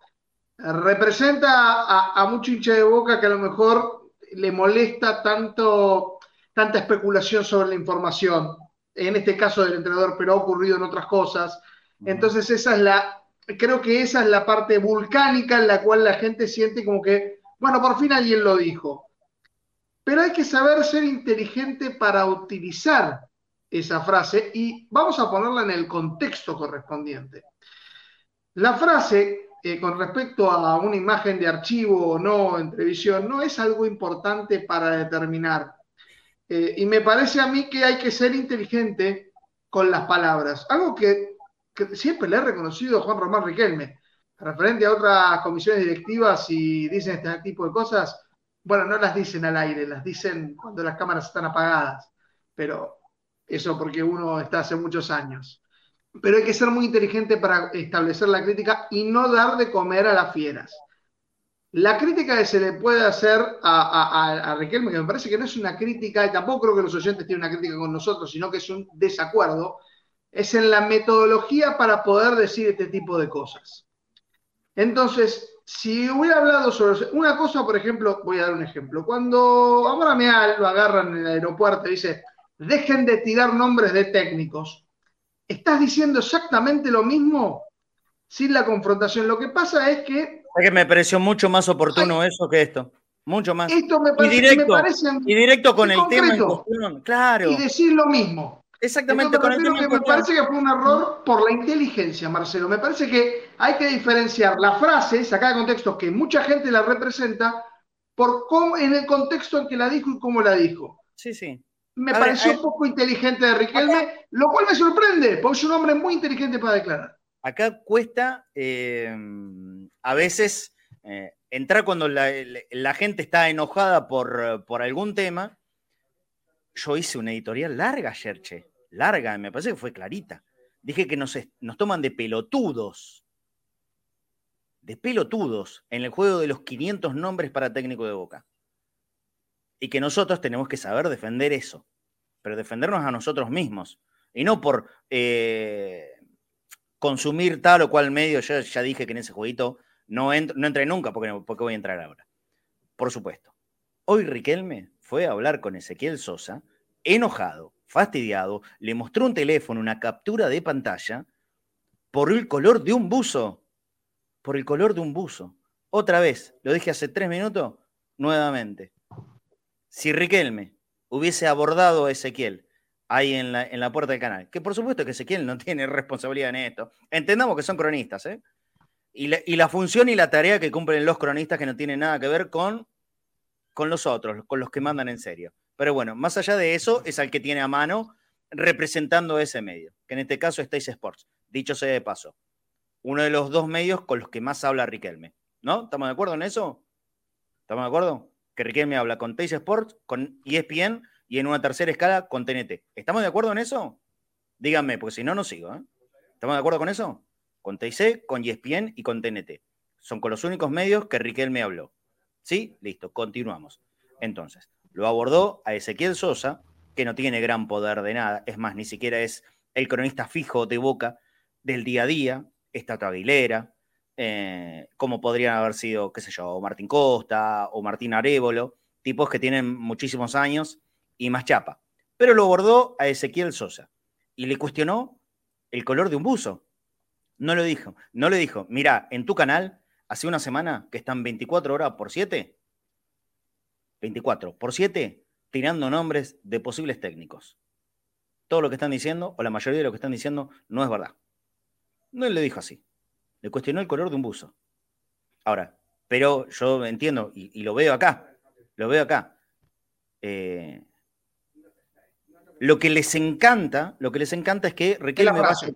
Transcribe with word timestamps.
representa 0.57 1.83
a, 1.83 2.21
a 2.21 2.25
mucho 2.25 2.51
hincha 2.51 2.73
de 2.73 2.83
boca 2.83 3.17
que 3.17 3.27
a 3.27 3.29
lo 3.29 3.39
mejor 3.39 4.11
le 4.33 4.51
molesta 4.51 5.23
tanto, 5.23 6.19
tanta 6.53 6.79
especulación 6.79 7.45
sobre 7.45 7.69
la 7.69 7.75
información. 7.75 8.57
En 8.93 9.15
este 9.15 9.37
caso 9.37 9.63
del 9.63 9.75
entrenador, 9.75 10.15
pero 10.17 10.33
ha 10.33 10.35
ocurrido 10.35 10.75
en 10.75 10.83
otras 10.83 11.05
cosas. 11.05 11.57
Entonces, 12.05 12.49
esa 12.49 12.75
es 12.75 12.81
la, 12.81 13.23
creo 13.57 13.79
que 13.79 14.01
esa 14.01 14.21
es 14.21 14.29
la 14.29 14.45
parte 14.45 14.79
vulcánica 14.79 15.59
en 15.59 15.67
la 15.67 15.81
cual 15.81 16.03
la 16.03 16.15
gente 16.15 16.49
siente 16.49 16.83
como 16.83 17.01
que, 17.01 17.39
bueno, 17.57 17.81
por 17.81 17.97
fin 17.97 18.11
alguien 18.11 18.43
lo 18.43 18.57
dijo. 18.57 19.05
Pero 20.03 20.23
hay 20.23 20.33
que 20.33 20.43
saber 20.43 20.83
ser 20.83 21.05
inteligente 21.05 21.91
para 21.91 22.25
utilizar 22.25 23.21
esa 23.79 24.01
frase 24.01 24.51
y 24.53 24.87
vamos 24.91 25.17
a 25.19 25.31
ponerla 25.31 25.63
en 25.63 25.71
el 25.71 25.87
contexto 25.87 26.55
correspondiente. 26.55 27.45
La 28.55 28.75
frase, 28.75 29.49
eh, 29.63 29.81
con 29.81 29.97
respecto 29.97 30.51
a 30.51 30.79
una 30.79 30.95
imagen 30.95 31.39
de 31.39 31.47
archivo 31.47 32.11
o 32.11 32.19
no 32.19 32.59
en 32.59 32.69
televisión, 32.69 33.27
no 33.27 33.41
es 33.41 33.57
algo 33.57 33.87
importante 33.87 34.59
para 34.59 34.91
determinar. 34.97 35.73
Eh, 36.47 36.75
y 36.77 36.85
me 36.85 37.01
parece 37.01 37.41
a 37.41 37.47
mí 37.47 37.67
que 37.67 37.83
hay 37.83 37.97
que 37.97 38.11
ser 38.11 38.35
inteligente 38.35 39.31
con 39.71 39.89
las 39.89 40.05
palabras. 40.05 40.67
Algo 40.69 40.93
que, 40.93 41.35
siempre 41.93 42.29
le 42.29 42.37
he 42.37 42.41
reconocido 42.41 42.99
a 42.99 43.01
Juan 43.01 43.17
Román 43.17 43.43
Riquelme, 43.43 43.99
referente 44.37 44.85
a 44.85 44.91
otras 44.91 45.41
comisiones 45.41 45.83
directivas 45.83 46.45
y 46.49 46.87
dicen 46.89 47.15
este 47.15 47.41
tipo 47.41 47.65
de 47.65 47.71
cosas, 47.71 48.23
bueno, 48.63 48.85
no 48.85 48.97
las 48.99 49.15
dicen 49.15 49.45
al 49.45 49.57
aire, 49.57 49.87
las 49.87 50.03
dicen 50.03 50.55
cuando 50.55 50.83
las 50.83 50.95
cámaras 50.95 51.25
están 51.25 51.45
apagadas, 51.45 52.07
pero 52.53 53.02
eso 53.47 53.77
porque 53.77 54.03
uno 54.03 54.39
está 54.39 54.59
hace 54.59 54.75
muchos 54.75 55.11
años. 55.11 55.61
Pero 56.21 56.37
hay 56.37 56.43
que 56.43 56.53
ser 56.53 56.69
muy 56.69 56.85
inteligente 56.85 57.37
para 57.37 57.69
establecer 57.73 58.29
la 58.29 58.43
crítica 58.43 58.87
y 58.91 59.03
no 59.03 59.31
dar 59.31 59.57
de 59.57 59.71
comer 59.71 60.07
a 60.07 60.13
las 60.13 60.33
fieras. 60.33 60.75
La 61.71 61.97
crítica 61.97 62.37
que 62.37 62.45
se 62.45 62.59
le 62.59 62.73
puede 62.73 63.03
hacer 63.03 63.41
a, 63.63 64.55
Riquelme, 64.59 64.91
que 64.91 64.99
me 64.99 65.07
parece 65.07 65.27
que 65.27 65.39
no 65.39 65.45
es 65.45 65.57
una 65.57 65.75
crítica, 65.75 66.23
y 66.23 66.31
tampoco 66.31 66.61
creo 66.61 66.75
que 66.75 66.83
los 66.83 66.93
oyentes 66.93 67.25
tienen 67.25 67.43
una 67.43 67.51
crítica 67.51 67.75
con 67.77 67.91
nosotros, 67.91 68.31
sino 68.31 68.51
que 68.51 68.57
es 68.57 68.69
un 68.69 68.87
desacuerdo, 68.93 69.79
es 70.31 70.53
en 70.53 70.69
la 70.69 70.81
metodología 70.81 71.75
para 71.75 72.03
poder 72.03 72.35
decir 72.35 72.67
este 72.67 72.87
tipo 72.87 73.17
de 73.17 73.27
cosas. 73.27 73.87
Entonces, 74.75 75.53
si 75.65 76.09
hubiera 76.09 76.39
hablado 76.39 76.71
sobre 76.71 77.09
una 77.11 77.37
cosa, 77.37 77.65
por 77.65 77.77
ejemplo, 77.77 78.21
voy 78.23 78.39
a 78.39 78.43
dar 78.43 78.53
un 78.53 78.63
ejemplo. 78.63 79.05
Cuando 79.05 79.87
a 79.87 80.15
Meal 80.15 80.55
lo 80.59 80.67
agarran 80.67 81.09
en 81.09 81.17
el 81.25 81.27
aeropuerto 81.27 81.87
y 81.87 81.91
dice, 81.91 82.23
dejen 82.57 83.05
de 83.05 83.17
tirar 83.17 83.53
nombres 83.53 83.93
de 83.93 84.05
técnicos, 84.05 84.85
estás 85.47 85.79
diciendo 85.79 86.19
exactamente 86.19 86.91
lo 86.91 87.03
mismo 87.03 87.63
sin 88.27 88.53
la 88.53 88.65
confrontación. 88.65 89.27
Lo 89.27 89.37
que 89.37 89.49
pasa 89.49 89.89
es 89.89 90.03
que... 90.05 90.43
Es 90.55 90.65
que 90.65 90.71
me 90.71 90.85
pareció 90.85 91.19
mucho 91.19 91.49
más 91.49 91.67
oportuno 91.69 92.23
eso 92.23 92.47
que 92.49 92.61
esto. 92.61 92.91
Mucho 93.25 93.55
más. 93.55 93.71
Esto 93.71 93.99
me 94.01 94.13
parece, 94.13 94.35
y 94.35 94.41
directo, 94.41 94.77
y 95.25 95.35
directo 95.35 95.75
con 95.75 95.91
el 95.91 95.99
tema 96.09 96.35
Claro. 97.03 97.51
Y 97.51 97.55
decir 97.55 97.93
lo 97.93 98.05
mismo. 98.07 98.63
Exactamente. 98.81 99.39
con 99.39 99.53
el 99.53 99.63
tema 99.63 99.79
que 99.79 99.87
me 99.87 100.01
parece 100.01 100.33
que 100.33 100.43
fue 100.43 100.57
un 100.57 100.67
error 100.67 101.23
por 101.25 101.41
la 101.41 101.51
inteligencia, 101.51 102.27
Marcelo. 102.27 102.67
Me 102.67 102.79
parece 102.79 103.09
que 103.09 103.51
hay 103.57 103.75
que 103.75 103.87
diferenciar 103.87 104.59
la 104.59 104.77
frase, 104.77 105.23
sacada 105.23 105.53
de 105.53 105.59
contexto, 105.59 105.97
que 105.97 106.11
mucha 106.11 106.43
gente 106.43 106.69
la 106.69 106.81
representa, 106.81 107.63
por 108.13 108.45
cómo, 108.47 108.75
en 108.75 108.93
el 108.93 109.05
contexto 109.05 109.57
en 109.59 109.67
que 109.67 109.77
la 109.77 109.87
dijo 109.87 110.09
y 110.09 110.19
cómo 110.19 110.41
la 110.41 110.53
dijo. 110.55 110.99
Sí, 111.15 111.33
sí. 111.33 111.63
Me 111.95 112.11
pareció 112.11 112.53
un 112.53 112.61
poco 112.61 112.85
inteligente 112.85 113.45
de 113.45 113.55
Riquelme, 113.55 114.25
lo 114.31 114.47
cual 114.49 114.65
me 114.69 114.75
sorprende, 114.75 115.37
porque 115.37 115.57
es 115.59 115.63
un 115.63 115.71
hombre 115.71 115.93
muy 115.93 116.15
inteligente 116.15 116.57
para 116.57 116.73
declarar. 116.73 117.17
Acá 117.41 117.81
cuesta 117.83 118.47
eh, 118.55 119.15
a 120.01 120.13
veces 120.13 120.75
eh, 121.03 121.33
entrar 121.51 121.83
cuando 121.83 122.07
la, 122.07 122.93
gente 122.95 123.21
está 123.21 123.49
enojada 123.49 124.07
por, 124.07 124.65
por 124.65 124.81
algún 124.81 125.13
tema. 125.13 125.59
Yo 126.73 126.97
hice 126.97 127.19
una 127.19 127.31
editorial 127.31 127.77
larga 127.77 128.09
ayer, 128.09 128.41
larga, 128.89 129.37
me 129.37 129.51
parece 129.51 129.71
que 129.71 129.75
fue 129.75 129.93
clarita. 129.93 130.43
Dije 130.81 131.07
que 131.07 131.15
nos, 131.15 131.37
nos 131.59 131.77
toman 131.77 132.01
de 132.01 132.11
pelotudos, 132.11 133.23
de 134.81 134.97
pelotudos 134.97 135.85
en 135.89 136.03
el 136.03 136.09
juego 136.09 136.39
de 136.39 136.47
los 136.47 136.61
500 136.61 137.13
nombres 137.13 137.51
para 137.51 137.71
técnico 137.71 138.05
de 138.05 138.13
boca. 138.13 138.45
Y 139.83 139.89
que 139.89 139.99
nosotros 139.99 140.39
tenemos 140.39 140.69
que 140.69 140.77
saber 140.77 141.09
defender 141.09 141.51
eso, 141.51 141.85
pero 142.41 142.55
defendernos 142.55 143.03
a 143.03 143.11
nosotros 143.11 143.49
mismos. 143.49 143.99
Y 144.33 144.45
no 144.45 144.61
por 144.61 144.89
eh, 145.09 146.09
consumir 146.99 147.61
tal 147.61 147.81
o 147.81 147.89
cual 147.89 148.09
medio. 148.09 148.39
Yo 148.39 148.61
ya 148.61 148.81
dije 148.81 149.05
que 149.05 149.11
en 149.11 149.17
ese 149.17 149.33
jueguito 149.33 149.79
no, 150.07 150.31
entro, 150.31 150.55
no 150.57 150.67
entré 150.67 150.85
nunca 150.85 151.11
porque, 151.11 151.37
porque 151.45 151.65
voy 151.65 151.73
a 151.73 151.75
entrar 151.75 151.99
ahora. 151.99 152.25
Por 152.95 153.11
supuesto. 153.11 153.53
Hoy 154.05 154.23
Riquelme 154.23 154.93
fue 155.01 155.27
a 155.27 155.31
hablar 155.31 155.59
con 155.59 155.75
Ezequiel 155.75 156.17
Sosa, 156.17 156.63
enojado, 157.03 157.73
fastidiado, 157.85 158.61
le 158.79 158.95
mostró 158.95 159.25
un 159.25 159.33
teléfono, 159.33 159.81
una 159.81 159.99
captura 159.99 160.47
de 160.47 160.61
pantalla, 160.61 161.25
por 162.09 162.31
el 162.31 162.47
color 162.47 162.85
de 162.85 162.93
un 162.93 163.09
buzo. 163.09 163.65
Por 164.43 164.55
el 164.55 164.63
color 164.63 164.93
de 164.93 165.01
un 165.01 165.13
buzo. 165.13 165.57
Otra 165.89 166.21
vez, 166.21 166.55
lo 166.63 166.71
dije 166.71 166.91
hace 166.91 167.09
tres 167.09 167.27
minutos, 167.27 167.75
nuevamente. 168.17 168.93
Si 169.93 170.11
Riquelme 170.11 170.75
hubiese 171.09 171.45
abordado 171.45 172.07
a 172.07 172.11
Ezequiel 172.11 172.67
ahí 173.09 173.35
en 173.35 173.51
la, 173.51 173.61
en 173.63 173.79
la 173.79 173.91
puerta 173.91 174.11
del 174.11 174.19
canal, 174.19 174.49
que 174.49 174.59
por 174.59 174.73
supuesto 174.73 175.05
que 175.05 175.11
Ezequiel 175.11 175.45
no 175.45 175.55
tiene 175.59 175.85
responsabilidad 175.85 176.49
en 176.49 176.55
esto, 176.55 176.91
entendamos 177.11 177.55
que 177.55 177.61
son 177.61 177.77
cronistas, 177.77 178.25
¿eh? 178.25 178.41
Y 179.13 179.27
la, 179.27 179.69
función 179.69 180.09
y 180.09 180.15
la 180.15 180.31
tarea 180.31 180.59
que 180.59 180.71
cumplen 180.71 181.05
los 181.05 181.19
cronistas 181.19 181.59
que 181.59 181.67
no 181.67 181.75
tienen 181.75 181.99
nada 181.99 182.19
que 182.19 182.27
ver 182.27 182.49
con, 182.49 182.87
con 183.75 183.91
los 183.91 184.07
otros, 184.07 184.43
con 184.47 184.59
los 184.59 184.71
que 184.71 184.81
mandan 184.81 185.09
en 185.09 185.19
serio. 185.19 185.53
Pero 185.75 185.93
bueno, 185.93 186.15
más 186.15 186.37
allá 186.37 186.57
de 186.57 186.73
eso, 186.73 187.03
es 187.05 187.19
al 187.19 187.29
que 187.29 187.39
tiene 187.39 187.61
a 187.61 187.67
mano 187.67 188.15
representando 188.49 189.37
ese 189.37 189.61
medio, 189.61 189.93
que 190.07 190.15
en 190.15 190.21
este 190.21 190.39
caso 190.39 190.63
es 190.63 190.69
Tays 190.71 190.87
Sports. 190.87 191.27
Dicho 191.49 191.75
sea 191.75 191.91
de 191.91 192.01
paso, 192.01 192.35
uno 193.03 193.21
de 193.21 193.29
los 193.29 193.51
dos 193.51 193.67
medios 193.67 194.01
con 194.05 194.21
los 194.21 194.29
que 194.29 194.41
más 194.41 194.63
habla 194.63 194.87
Riquelme. 194.87 195.35
¿No? 195.61 195.83
¿Estamos 195.83 196.07
de 196.07 196.13
acuerdo 196.13 196.33
en 196.33 196.41
eso? 196.41 196.83
¿Estamos 197.61 197.83
de 197.83 197.87
acuerdo? 197.87 198.32
Que 198.55 198.63
Riquelme 198.63 198.97
habla 198.97 199.17
con 199.17 199.35
Tays 199.35 199.51
Sports, 199.53 199.97
con 200.05 200.41
ESPN 200.45 201.03
y 201.27 201.39
en 201.39 201.47
una 201.47 201.61
tercera 201.61 201.91
escala 201.91 202.27
con 202.27 202.45
TNT. 202.45 202.83
¿Estamos 202.95 203.21
de 203.21 203.27
acuerdo 203.27 203.51
en 203.51 203.57
eso? 203.57 203.99
Díganme, 204.57 204.97
porque 204.97 205.15
si 205.15 205.23
no, 205.23 205.35
no 205.35 205.43
sigo. 205.43 205.73
¿eh? 205.73 205.81
¿Estamos 206.33 206.55
de 206.55 206.59
acuerdo 206.59 206.79
con 206.79 206.89
eso? 206.89 207.25
Con 207.61 207.77
TIC, 207.77 208.25
con 208.25 208.43
ESPN 208.43 208.93
y 208.95 209.03
con 209.03 209.21
TNT. 209.21 209.61
Son 209.99 210.19
con 210.19 210.31
los 210.31 210.43
únicos 210.43 210.69
medios 210.69 211.07
que 211.07 211.19
Riquelme 211.19 211.61
habló. 211.63 211.93
¿Sí? 212.41 212.77
Listo, 212.81 213.11
continuamos. 213.13 213.81
Entonces, 214.19 214.69
lo 214.91 215.07
abordó 215.07 215.61
a 215.65 215.73
Ezequiel 215.73 216.15
Sosa, 216.15 216.61
que 216.95 217.05
no 217.05 217.15
tiene 217.15 217.41
gran 217.41 217.67
poder 217.67 218.01
de 218.01 218.13
nada, 218.13 218.43
es 218.45 218.57
más, 218.57 218.75
ni 218.75 218.85
siquiera 218.85 219.19
es 219.19 219.43
el 219.73 219.87
cronista 219.87 220.27
fijo 220.27 220.65
de 220.65 220.77
Boca 220.77 221.19
del 221.63 221.83
día 221.83 222.03
a 222.03 222.05
día, 222.05 222.45
está 222.73 222.93
Aguilera, 222.93 223.72
eh, 224.17 224.87
como 224.97 225.21
podrían 225.21 225.55
haber 225.55 225.73
sido, 225.73 226.13
qué 226.13 226.21
sé 226.21 226.31
yo, 226.31 226.59
Martín 226.61 226.87
Costa 226.87 227.69
o 227.71 227.81
Martín 227.81 228.13
Arevolo, 228.13 228.75
tipos 229.01 229.29
que 229.29 229.39
tienen 229.39 229.75
muchísimos 229.75 230.35
años 230.35 230.79
y 231.17 231.29
más 231.29 231.45
chapa. 231.45 231.81
Pero 232.17 232.33
lo 232.33 232.43
abordó 232.43 232.95
a 232.99 233.07
Ezequiel 233.07 233.53
Sosa 233.53 233.89
y 234.35 234.45
le 234.45 234.57
cuestionó 234.57 235.19
el 235.71 235.83
color 235.83 236.09
de 236.09 236.15
un 236.15 236.23
buzo. 236.23 236.63
No 237.37 237.55
lo 237.55 237.63
dijo, 237.63 237.95
no 238.11 238.29
le 238.29 238.37
dijo, 238.37 238.67
mira, 238.69 239.07
en 239.11 239.25
tu 239.25 239.35
canal 239.35 239.81
hace 240.07 240.27
una 240.27 240.39
semana 240.39 240.87
que 240.91 240.99
están 240.99 241.23
24 241.23 241.73
horas 241.73 241.93
por 241.93 242.11
7 242.11 242.55
24 244.01 244.57
por 244.57 244.73
7 244.73 245.23
tirando 245.49 245.89
nombres 245.89 246.37
de 246.43 246.59
posibles 246.59 246.99
técnicos. 246.99 247.57
Todo 248.47 248.61
lo 248.61 248.69
que 248.69 248.75
están 248.75 248.91
diciendo, 248.91 249.35
o 249.37 249.43
la 249.43 249.49
mayoría 249.49 249.77
de 249.77 249.83
lo 249.83 249.91
que 249.91 249.97
están 249.97 250.11
diciendo, 250.11 250.49
no 250.67 250.83
es 250.83 250.89
verdad. 250.89 251.15
No 252.11 252.27
le 252.27 252.41
dijo 252.41 252.59
así. 252.59 252.83
Le 253.43 253.51
cuestionó 253.51 253.79
el 253.81 253.87
color 253.87 254.09
de 254.09 254.15
un 254.15 254.23
buzo. 254.23 254.55
Ahora, 255.45 255.77
pero 256.07 256.49
yo 256.49 256.83
entiendo, 256.85 257.31
y, 257.35 257.61
lo 257.61 257.75
veo 257.75 257.93
acá, 257.93 258.35
lo 258.75 258.87
veo 258.87 259.03
acá. 259.03 259.37
Eh, 260.21 260.81
lo 262.59 262.79
que 262.79 262.89
les 262.89 263.13
encanta, 263.15 263.97
lo 263.99 264.13
que 264.13 264.19
les 264.19 264.31
encanta 264.31 264.69
es 264.69 264.73
que 264.73 264.97
Riquelme 264.97 265.41
vaya 265.41 265.67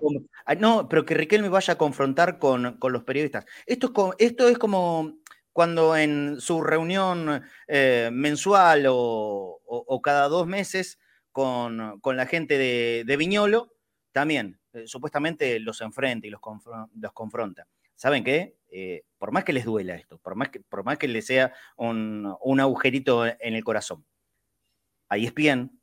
a, 0.45 0.55
no, 0.55 0.87
pero 0.87 1.05
que 1.05 1.15
Riquelme 1.15 1.49
vaya 1.49 1.73
a 1.73 1.77
confrontar 1.77 2.39
con, 2.39 2.77
los 2.81 3.03
periodistas. 3.03 3.45
Esto 3.65 3.91
es, 4.17 4.27
esto 4.29 4.47
es 4.47 4.57
como 4.57 5.17
cuando 5.51 5.97
en 5.97 6.39
su 6.39 6.61
reunión 6.61 7.43
eh, 7.67 8.09
mensual 8.13 8.85
o, 8.87 9.99
cada 10.01 10.29
dos 10.29 10.47
meses 10.47 10.97
con, 11.33 11.99
la 12.01 12.25
gente 12.25 12.57
de, 12.57 13.17
Viñolo, 13.17 13.73
también 14.13 14.59
eh, 14.77 14.87
supuestamente 14.87 15.59
los 15.59 15.81
enfrenta 15.81 16.27
y 16.27 16.29
los, 16.29 16.41
confronta. 17.13 17.67
¿Saben 17.95 18.23
qué? 18.23 18.55
Eh, 18.69 19.03
por 19.17 19.31
más 19.31 19.43
que 19.43 19.53
les 19.53 19.65
duela 19.65 19.95
esto, 19.95 20.19
por 20.19 20.35
más 20.35 20.49
que, 20.49 20.59
por 20.59 20.83
más 20.83 20.97
que 20.97 21.07
les 21.07 21.25
sea 21.25 21.53
un, 21.77 22.37
agujerito 22.59 23.25
en 23.25 23.55
el 23.55 23.63
corazón, 23.63 24.05
ahí 25.09 25.25
es 25.25 25.33
bien, 25.33 25.79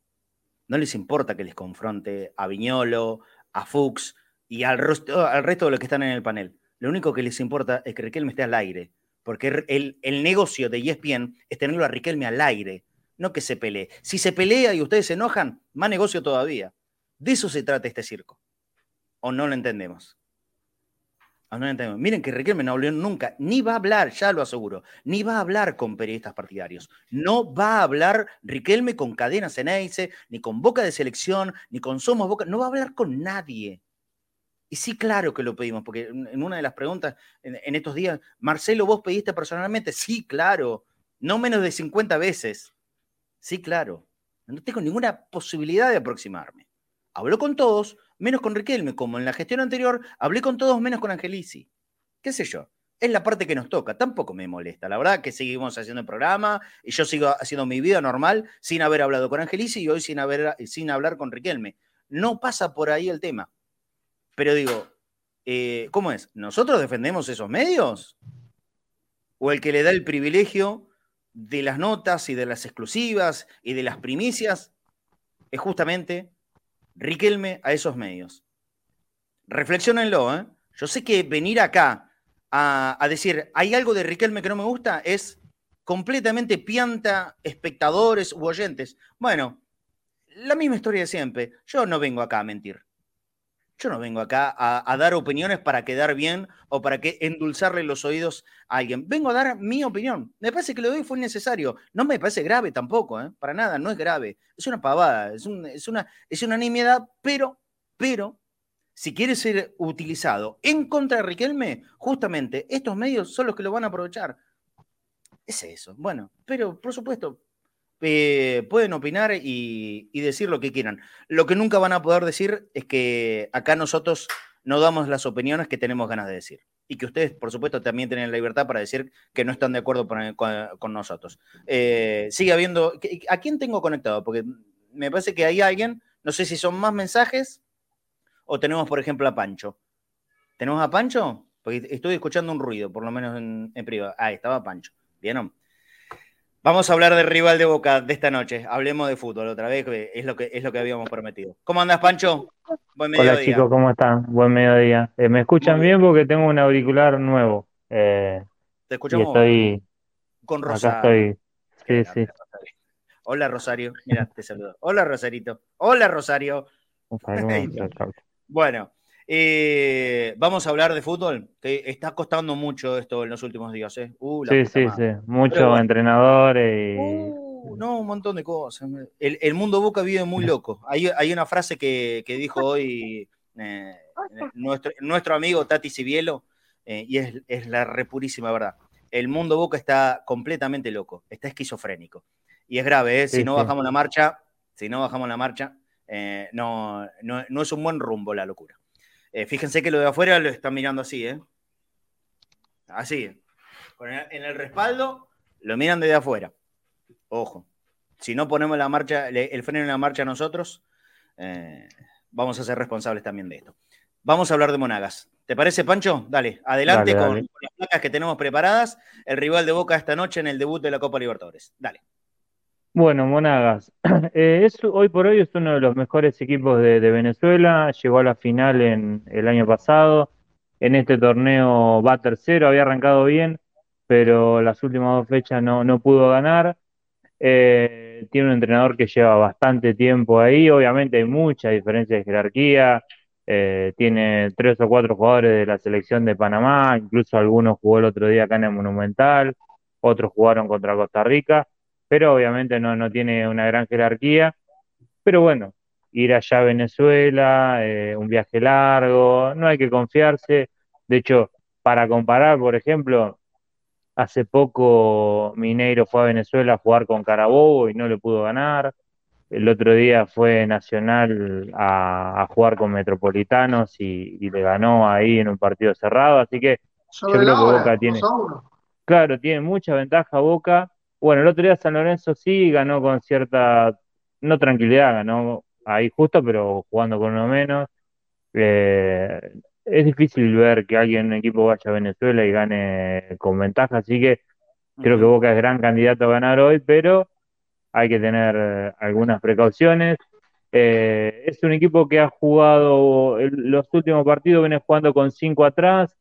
no 0.69 0.79
les 0.79 0.95
importa 0.95 1.37
que 1.37 1.45
les 1.45 1.55
confronte 1.55 2.33
a 2.37 2.47
Viñolo, 2.47 3.21
a 3.53 3.67
Fuchs 3.67 4.15
y 4.49 4.63
al, 4.63 4.79
al 4.81 5.45
resto 5.45 5.65
de 5.65 5.71
los 5.71 5.81
que 5.81 5.87
están 5.87 6.03
en 6.03 6.11
el 6.11 6.23
panel. 6.23 6.57
Lo 6.79 6.89
único 6.89 7.13
que 7.13 7.23
les 7.23 7.41
importa 7.41 7.83
es 7.85 7.95
que 7.95 8.03
Riquelme 8.03 8.31
esté 8.31 8.43
al 8.43 8.55
aire, 8.55 8.93
porque 9.23 9.65
el, 9.69 9.99
el 10.03 10.23
negocio 10.23 10.69
de 10.69 10.79
ESPN 10.79 11.37
es 11.49 11.59
tenerlo 11.59 11.85
a 11.85 11.89
Riquelme 11.89 12.27
al 12.27 12.41
aire, 12.41 12.85
no 13.17 13.33
que 13.33 13.41
se 13.41 13.57
pelee. 13.57 13.89
Si 14.03 14.19
se 14.19 14.33
pelea 14.33 14.75
y 14.75 14.83
ustedes 14.83 15.07
se 15.07 15.15
enojan, 15.15 15.63
más 15.73 15.91
negocio 15.91 16.23
todavía. 16.23 16.75
De 17.19 17.33
eso 17.33 17.49
se 17.49 17.63
trata 17.63 17.89
este 17.89 18.03
circo. 18.03 18.39
¿O 19.27 19.33
no 19.33 19.47
lo 19.47 19.55
entendemos? 19.55 20.19
¿O 21.49 21.57
no 21.57 21.65
lo 21.65 21.71
entendemos? 21.71 21.99
Miren 21.99 22.21
que 22.21 22.31
Riquelme 22.31 22.63
no 22.63 22.73
habló 22.73 22.93
nunca, 22.93 23.35
ni 23.39 23.63
va 23.63 23.73
a 23.73 23.77
hablar, 23.77 24.11
ya 24.11 24.35
lo 24.35 24.43
aseguro, 24.43 24.83
ni 25.03 25.23
va 25.23 25.39
a 25.39 25.41
hablar 25.41 25.79
con 25.79 25.97
periodistas 25.97 26.35
partidarios. 26.35 26.91
No 27.09 27.55
va 27.55 27.79
a 27.79 27.85
hablar 27.85 28.27
Riquelme 28.43 28.97
con 28.97 29.15
cadenas 29.15 29.57
en 29.57 29.69
Eice, 29.69 30.11
ni 30.29 30.43
con 30.43 30.61
Boca 30.61 30.83
de 30.83 30.93
Selección, 30.93 31.55
ni 31.71 31.79
con 31.81 32.01
Somos 32.01 32.29
Boca, 32.29 32.45
no 32.45 32.59
va 32.59 32.67
a 32.67 32.69
hablar 32.69 32.95
con 32.95 33.23
nadie. 33.23 33.81
Y 34.69 34.77
sí, 34.77 34.99
claro 34.99 35.33
que 35.33 35.43
lo 35.43 35.57
pedimos, 35.57 35.85
porque 35.85 36.09
en 36.09 36.43
una 36.43 36.57
de 36.57 36.63
las 36.63 36.75
preguntas 36.75 37.15
en, 37.43 37.75
estos 37.75 37.95
días, 37.95 38.21
Marcelo, 38.41 38.85
¿vos 38.85 39.01
pediste 39.03 39.33
personalmente? 39.33 39.93
Sí, 39.93 40.27
claro. 40.27 40.85
No 41.19 41.39
menos 41.39 41.63
de 41.63 41.73
50 41.73 42.19
veces. 42.19 42.75
Sí, 43.41 43.63
claro. 43.63 44.07
No 44.47 44.63
tengo 44.63 44.83
ninguna 44.83 45.25
posibilidad 45.31 45.89
de 45.89 45.97
aproximarme. 45.97 46.69
Hablo 47.15 47.39
con 47.39 47.57
todos, 47.57 47.97
menos 48.25 48.41
con 48.41 48.55
Riquelme, 48.55 48.97
como 48.97 49.19
en 49.19 49.27
la 49.27 49.35
gestión 49.35 49.61
anterior, 49.61 50.01
hablé 50.19 50.41
con 50.41 50.57
todos 50.57 50.81
menos 50.81 50.99
con 50.99 51.11
Angelici. 51.11 51.69
¿Qué 52.23 52.33
sé 52.33 52.45
yo? 52.45 52.71
Es 52.99 53.11
la 53.11 53.23
parte 53.23 53.47
que 53.47 53.55
nos 53.55 53.69
toca, 53.69 53.99
tampoco 53.99 54.33
me 54.33 54.49
molesta. 54.49 54.89
La 54.89 54.97
verdad 54.97 55.21
que 55.21 55.31
seguimos 55.31 55.77
haciendo 55.77 56.01
el 56.01 56.07
programa 56.07 56.63
y 56.83 56.91
yo 56.91 57.05
sigo 57.05 57.35
haciendo 57.39 57.67
mi 57.67 57.83
vida 57.83 58.01
normal 58.01 58.49
sin 58.61 58.81
haber 58.81 59.03
hablado 59.03 59.29
con 59.29 59.43
Angelici 59.43 59.83
y 59.83 59.89
hoy 59.91 60.01
sin, 60.01 60.19
haber, 60.19 60.57
sin 60.67 60.91
hablar 60.91 61.19
con 61.19 61.33
Riquelme. 61.33 61.77
No 62.09 62.41
pasa 62.41 62.73
por 62.73 62.89
ahí 62.89 63.11
el 63.11 63.21
tema. 63.21 63.51
Pero 64.35 64.55
digo, 64.55 64.89
eh, 65.45 65.89
¿cómo 65.91 66.11
es? 66.11 66.31
¿Nosotros 66.33 66.81
defendemos 66.81 67.29
esos 67.29 67.51
medios? 67.51 68.17
¿O 69.37 69.53
el 69.53 69.61
que 69.61 69.73
le 69.73 69.83
da 69.83 69.91
el 69.91 70.03
privilegio 70.03 70.89
de 71.35 71.63
las 71.63 71.79
notas 71.79 72.31
y 72.31 72.35
de 72.35 72.47
las 72.47 72.65
exclusivas 72.65 73.47
y 73.63 73.75
de 73.75 73.83
las 73.83 73.99
primicias 73.99 74.73
es 75.51 75.61
justamente 75.61 76.34
Riquelme 76.95 77.61
a 77.63 77.73
esos 77.73 77.97
medios? 77.97 78.45
Reflexionenlo, 79.47 80.35
¿eh? 80.35 80.47
Yo 80.77 80.87
sé 80.87 81.05
que 81.05 81.23
venir 81.23 81.61
acá 81.61 82.11
a, 82.51 83.07
decir, 83.09 83.51
hay 83.55 83.75
algo 83.75 83.95
de 83.95 84.05
Riquelme 84.05 84.43
que 84.43 84.49
no 84.49 84.57
me 84.57 84.65
gusta, 84.65 85.01
es 85.01 85.41
completamente 85.83 86.59
pianta 86.59 87.37
espectadores 87.43 88.33
u 88.33 88.47
oyentes. 88.47 88.97
Bueno, 89.19 89.61
la 90.37 90.55
misma 90.55 90.77
historia 90.77 91.03
de 91.03 91.07
siempre. 91.07 91.53
Yo 91.67 91.87
no 91.87 91.99
vengo 91.99 92.23
acá 92.23 92.41
a 92.41 92.45
mentir. 92.45 92.84
Yo 93.79 93.91
no 93.91 93.99
vengo 93.99 94.21
acá 94.21 94.55
a, 94.57 94.97
dar 94.97 95.15
opiniones 95.15 95.59
para 95.59 95.85
quedar 95.85 96.15
bien 96.15 96.49
o 96.69 96.81
para 96.81 97.01
que 97.01 97.19
endulzarle 97.21 97.83
los 97.83 98.05
oídos 98.05 98.45
a 98.69 98.79
alguien. 98.79 99.09
Vengo 99.09 99.31
a 99.31 99.33
dar 99.33 99.59
mi 99.59 99.83
opinión. 99.85 100.33
Me 100.39 100.53
parece 100.53 100.75
que 100.75 100.83
lo 100.83 100.91
de 100.91 100.99
hoy 100.99 101.05
fue 101.05 101.19
necesario. 101.19 101.77
No 101.93 102.05
me 102.05 102.19
parece 102.19 102.43
grave 102.43 102.73
tampoco, 102.73 103.21
¿eh? 103.21 103.33
para 103.39 103.53
nada, 103.53 103.79
no 103.79 103.91
es 103.91 103.99
grave. 103.99 104.39
Es 104.57 104.67
una 104.67 104.81
pavada, 104.81 105.35
es, 105.35 105.47
es, 105.73 105.89
una, 105.89 106.07
es 106.29 106.43
una 106.43 106.57
nimiedad, 106.57 107.03
pero, 107.21 107.61
pero 107.97 108.39
si 108.95 109.13
quiere 109.13 109.35
ser 109.35 109.75
utilizado 109.77 110.61
en 110.63 110.89
contra 110.89 111.19
de 111.19 111.25
Riquelme, 111.25 111.83
justamente 111.99 112.67
estos 112.69 112.97
medios 112.97 113.35
son 113.35 113.47
los 113.47 113.57
que 113.57 113.65
lo 113.65 113.73
van 113.73 113.85
a 113.85 113.89
aprovechar. 113.89 114.39
Es 115.47 115.63
eso. 115.65 115.95
Bueno, 115.99 116.31
pero 116.47 116.81
por 116.81 116.95
supuesto, 116.95 117.41
eh, 118.01 118.67
pueden 118.69 118.93
opinar 118.93 119.33
y, 119.35 120.11
decir 120.13 120.49
lo 120.49 120.61
que 120.61 120.73
quieran. 120.73 121.01
Lo 121.29 121.47
que 121.47 121.57
nunca 121.57 121.79
van 121.79 121.93
a 121.93 122.03
poder 122.03 122.25
decir 122.25 122.69
es 122.75 122.85
que 122.85 123.51
acá 123.53 123.77
nosotros 123.77 124.29
no 124.63 124.81
damos 124.81 125.09
las 125.09 125.27
opiniones 125.27 125.69
que 125.69 125.79
tenemos 125.79 126.09
ganas 126.09 126.27
de 126.27 126.35
decir. 126.35 126.61
Y 126.87 126.97
que 126.97 127.07
ustedes, 127.07 127.33
por 127.33 127.51
supuesto, 127.51 127.81
también 127.83 128.09
tienen 128.09 128.31
la 128.31 128.37
libertad 128.37 128.67
para 128.67 128.81
decir 128.81 129.11
que 129.33 129.45
no 129.45 129.53
están 129.53 129.73
de 129.73 129.79
acuerdo 129.79 130.07
con, 130.07 130.93
nosotros. 130.93 131.39
Eh, 131.67 132.29
sigue 132.31 132.53
habiendo. 132.53 133.01
¿A 133.29 133.39
quién 133.39 133.59
tengo 133.59 133.81
conectado? 133.81 134.23
Porque 134.23 134.45
me 134.93 135.11
parece 135.11 135.35
que 135.35 135.45
hay 135.45 135.61
alguien, 135.61 136.03
no 136.23 136.33
sé 136.33 136.45
si 136.45 136.57
son 136.57 136.75
más 136.75 136.93
mensajes 136.93 137.63
o 138.45 138.61
tenemos, 138.61 138.89
por 138.89 138.99
ejemplo, 138.99 139.27
a 139.27 139.35
Pancho. 139.35 139.79
¿Tenemos 140.57 140.83
a 140.83 140.91
Pancho? 140.91 141.47
Porque 141.63 141.87
estoy 141.91 142.15
escuchando 142.15 142.53
un 142.53 142.61
ruido, 142.61 142.93
por 142.93 143.05
lo 143.05 143.11
menos 143.11 143.37
en, 143.37 143.73
privado. 143.85 144.15
Ah, 144.19 144.33
estaba 144.33 144.63
Pancho. 144.63 144.93
¿Vieron? 145.21 145.53
Vamos 146.65 146.89
a 146.89 146.95
hablar 146.95 147.15
del 147.15 147.27
rival 147.27 147.59
de 147.59 147.67
Boca 147.67 148.01
de 148.01 148.15
esta 148.15 148.31
noche. 148.31 148.65
Hablemos 148.67 149.07
de 149.07 149.17
fútbol 149.17 149.49
otra 149.49 149.69
vez, 149.69 149.85
que 149.85 150.11
es 150.15 150.25
lo 150.25 150.35
que, 150.35 150.49
es 150.51 150.65
lo 150.65 150.73
que 150.73 150.79
habíamos 150.79 151.11
prometido. 151.11 151.57
¿Cómo 151.63 151.83
andas, 151.83 151.99
Pancho? 151.99 152.49
Buen 152.95 153.11
mediodía. 153.11 153.33
Hola, 153.33 153.45
chicos, 153.45 153.69
¿cómo 153.69 153.91
están? 153.91 154.25
Buen 154.29 154.51
mediodía. 154.51 155.13
Eh, 155.19 155.29
¿Me 155.29 155.43
escuchan 155.43 155.79
bien? 155.79 156.01
Porque 156.01 156.25
tengo 156.25 156.47
un 156.47 156.59
auricular 156.59 157.21
nuevo. 157.21 157.69
Eh, 157.91 158.43
Te 158.89 158.95
escuchamos 158.95 159.27
estoy... 159.27 159.83
con 160.47 160.63
Rosario. 160.63 161.37
Sí, 161.87 162.03
sí. 162.15 162.27
Hola, 163.25 163.49
Rosario. 163.49 163.93
Mira, 164.07 164.25
te 164.35 164.43
saludo. 164.43 164.75
Hola, 164.81 165.05
Rosarito. 165.05 165.61
Hola, 165.77 166.09
Rosario. 166.09 166.67
Bueno, 168.47 168.93
eh, 169.27 170.35
vamos 170.37 170.67
a 170.67 170.71
hablar 170.71 170.93
de 170.93 171.01
fútbol, 171.01 171.49
que 171.61 171.85
está 171.87 172.15
costando 172.15 172.57
mucho 172.57 172.99
esto 172.99 173.25
en 173.25 173.31
los 173.31 173.43
últimos 173.43 173.73
días. 173.73 173.97
¿eh? 173.97 174.13
Uh, 174.19 174.45
sí, 174.45 174.67
sí, 174.67 174.87
sí. 174.97 175.05
Muchos 175.27 175.81
entrenadores 175.81 176.97
y... 176.97 176.99
Uh, 176.99 177.77
no, 177.77 177.99
un 178.01 178.07
montón 178.07 178.37
de 178.37 178.45
cosas. 178.45 178.91
El, 179.19 179.55
mundo 179.55 179.81
Boca 179.81 180.03
vive 180.03 180.25
muy 180.25 180.45
loco. 180.47 180.81
Hay, 180.87 181.09
hay 181.17 181.33
una 181.33 181.47
frase 181.47 181.79
que, 181.79 182.23
dijo 182.27 182.61
hoy 182.63 183.29
eh, 183.59 183.97
nuestro, 184.53 184.93
nuestro, 185.01 185.35
amigo 185.35 185.67
Tati 185.67 185.89
Cibielo, 185.89 186.45
y 186.85 187.17
es, 187.17 187.67
la 187.67 187.85
repurísima 187.85 188.53
verdad. 188.53 188.77
El 189.11 189.29
mundo 189.29 189.57
Boca 189.57 189.79
está 189.79 190.23
completamente 190.27 190.91
loco, 190.91 191.25
está 191.31 191.49
esquizofrénico. 191.49 192.25
Y 192.69 192.79
es 192.79 192.85
grave, 192.85 193.29
si 193.29 193.45
no 193.45 193.55
bajamos 193.55 193.85
la 193.85 193.91
marcha, 193.91 194.41
si 194.75 194.91
no 194.91 195.01
bajamos 195.01 195.29
la 195.29 195.39
marcha, 195.39 195.79
no, 196.53 197.09
no, 197.23 197.63
es 197.63 197.73
un 197.73 197.83
buen 197.83 197.99
rumbo 197.99 198.35
la 198.35 198.45
locura. 198.45 198.79
Eh, 199.35 199.47
fíjense 199.47 199.83
que 199.83 199.91
lo 199.91 199.99
de 199.99 200.07
afuera 200.07 200.39
lo 200.39 200.49
están 200.49 200.73
mirando 200.73 201.03
así, 201.03 201.27
¿eh? 201.27 201.41
Así. 202.87 203.25
en 204.01 204.45
el 204.45 204.55
respaldo 204.55 205.29
lo 205.61 205.77
miran 205.77 205.99
desde 205.99 206.15
afuera. 206.15 206.53
Ojo. 207.29 207.67
Si 208.21 208.37
no 208.37 208.47
ponemos 208.47 208.79
la 208.79 208.89
marcha, 208.89 209.29
el 209.29 209.63
freno 209.65 209.81
en 209.81 209.89
la 209.89 209.99
marcha 209.99 210.25
nosotros, 210.25 210.85
vamos 212.31 212.61
a 212.61 212.65
ser 212.65 212.79
responsables 212.79 213.25
también 213.25 213.49
de 213.49 213.57
esto. 213.57 213.75
Vamos 214.23 214.51
a 214.51 214.55
hablar 214.55 214.71
de 214.71 214.79
Monagas. 214.79 215.29
¿Te 215.47 215.57
parece, 215.57 215.85
Pancho? 215.85 216.25
Dale, 216.29 216.63
adelante 216.65 217.15
con, 217.15 217.35
con, 217.35 217.61
las 217.61 217.73
placas 217.77 218.01
que 218.01 218.11
tenemos 218.11 218.37
preparadas. 218.37 218.99
El 219.27 219.37
rival 219.37 219.67
de 219.67 219.73
Boca 219.73 219.97
esta 219.97 220.15
noche 220.15 220.41
en 220.41 220.47
el 220.47 220.59
debut 220.59 220.81
de 220.81 220.93
la 220.93 221.01
Copa 221.01 221.19
Libertadores. 221.19 221.75
Dale. 221.77 222.03
Bueno, 222.97 223.27
Monagas, 223.27 223.93
eh, 224.35 224.69
hoy 224.93 225.09
por 225.09 225.27
hoy 225.27 225.41
es 225.41 225.51
uno 225.55 225.75
de 225.75 225.81
los 225.81 225.97
mejores 225.97 226.41
equipos 226.41 226.81
de, 226.81 227.01
Venezuela, 227.01 227.91
llegó 227.91 228.19
a 228.21 228.23
la 228.23 228.37
final 228.37 228.81
en 228.81 229.23
el 229.27 229.49
año 229.49 229.67
pasado, 229.67 230.31
en 230.79 230.95
este 230.95 231.19
torneo 231.19 232.03
va 232.03 232.19
tercero, 232.19 232.69
había 232.69 232.83
arrancado 232.83 233.25
bien, 233.25 233.59
pero 234.07 234.63
las 234.63 234.81
últimas 234.85 235.19
dos 235.19 235.29
fechas 235.29 235.61
no, 235.63 235.83
no 235.83 235.99
pudo 235.99 236.31
ganar. 236.31 236.77
Eh, 237.41 238.27
tiene 238.31 238.49
un 238.49 238.55
entrenador 238.55 238.97
que 238.97 239.07
lleva 239.09 239.37
bastante 239.37 239.95
tiempo 239.95 240.41
ahí, 240.41 240.71
obviamente 240.71 241.19
hay 241.19 241.25
mucha 241.25 241.71
diferencia 241.71 242.17
de 242.17 242.25
jerarquía, 242.25 243.05
eh, 243.47 243.93
tiene 243.97 244.51
tres 244.57 244.81
o 244.81 244.89
cuatro 244.89 245.17
jugadores 245.17 245.51
de 245.53 245.67
la 245.67 245.79
selección 245.79 246.25
de 246.25 246.37
Panamá, 246.37 246.97
incluso 246.99 247.37
algunos 247.39 247.79
jugó 247.81 247.99
el 247.99 248.05
otro 248.07 248.29
día 248.29 248.45
acá 248.45 248.57
en 248.57 248.65
el 248.65 248.73
Monumental, 248.73 249.55
otros 250.01 250.33
jugaron 250.33 250.69
contra 250.69 250.95
Costa 250.95 251.25
Rica 251.25 251.67
pero 252.15 252.33
obviamente 252.33 252.79
no, 252.79 252.95
no 252.95 253.11
tiene 253.11 253.49
una 253.49 253.67
gran 253.67 253.89
jerarquía. 253.89 254.55
Pero 255.25 255.41
bueno, 255.41 255.75
ir 256.13 256.33
allá 256.33 256.61
a 256.61 256.63
Venezuela, 256.63 257.79
eh, 257.81 258.15
un 258.17 258.29
viaje 258.29 258.61
largo, 258.61 259.53
no 259.57 259.67
hay 259.67 259.77
que 259.77 259.91
confiarse. 259.91 260.71
De 261.09 261.17
hecho, 261.17 261.51
para 261.83 262.07
comparar, 262.07 262.61
por 262.61 262.77
ejemplo, 262.77 263.41
hace 264.15 264.45
poco 264.45 265.55
Mineiro 265.57 266.07
fue 266.07 266.23
a 266.23 266.27
Venezuela 266.27 266.75
a 266.75 266.79
jugar 266.79 267.05
con 267.05 267.25
Carabobo 267.25 267.89
y 267.89 267.95
no 267.95 268.07
le 268.07 268.17
pudo 268.17 268.45
ganar. 268.45 268.95
El 269.51 269.69
otro 269.69 269.93
día 269.93 270.25
fue 270.27 270.69
Nacional 270.69 271.73
a, 271.77 272.47
jugar 272.49 272.77
con 272.77 272.93
Metropolitanos 272.93 273.97
y, 273.99 274.39
le 274.51 274.63
ganó 274.63 275.11
ahí 275.11 275.41
en 275.41 275.49
un 275.49 275.59
partido 275.59 275.93
cerrado. 275.97 276.39
Así 276.39 276.61
que 276.61 276.79
yo 277.11 277.27
creo 277.27 277.57
que 277.57 277.73
Boca 277.73 277.99
tiene. 277.99 278.21
Claro, 279.05 279.41
tiene 279.41 279.63
mucha 279.63 279.97
ventaja 279.97 280.39
Boca 280.39 280.93
bueno, 281.25 281.41
el 281.41 281.49
otro 281.49 281.63
día 281.63 281.77
San 281.77 281.95
Lorenzo 281.95 282.35
sí 282.35 282.71
ganó 282.71 283.01
con 283.01 283.23
cierta, 283.23 283.99
no 284.43 284.59
tranquilidad, 284.59 285.15
ganó 285.15 285.65
ahí 285.87 286.11
justo, 286.15 286.45
pero 286.45 286.85
jugando 286.91 287.19
con 287.19 287.33
uno 287.33 287.49
menos. 287.49 287.89
Eh, 288.53 289.41
es 289.87 290.05
difícil 290.05 290.55
ver 290.55 290.87
que 290.87 290.99
alguien 290.99 291.21
en 291.21 291.27
un 291.29 291.33
equipo 291.35 291.65
vaya 291.67 291.81
a 291.87 291.93
Venezuela 291.93 292.45
y 292.45 292.53
gane 292.53 293.37
con 293.39 293.59
ventaja, 293.59 293.99
así 293.99 294.21
que 294.21 294.41
creo 295.01 295.19
que 295.19 295.25
Boca 295.25 295.51
es 295.51 295.57
gran 295.57 295.81
candidato 295.81 296.25
a 296.27 296.29
ganar 296.29 296.61
hoy, 296.61 296.81
pero 296.81 297.31
hay 297.93 298.11
que 298.11 298.21
tener 298.21 298.95
algunas 298.99 299.41
precauciones. 299.41 300.19
Eh, 300.73 301.45
es 301.47 301.63
un 301.63 301.73
equipo 301.73 302.07
que 302.07 302.21
ha 302.21 302.29
jugado 302.29 303.39
los 303.41 303.89
últimos 303.95 304.27
partidos, 304.27 304.63
viene 304.63 304.83
jugando 304.85 305.15
con 305.15 305.31
cinco 305.31 305.65
atrás, 305.65 306.15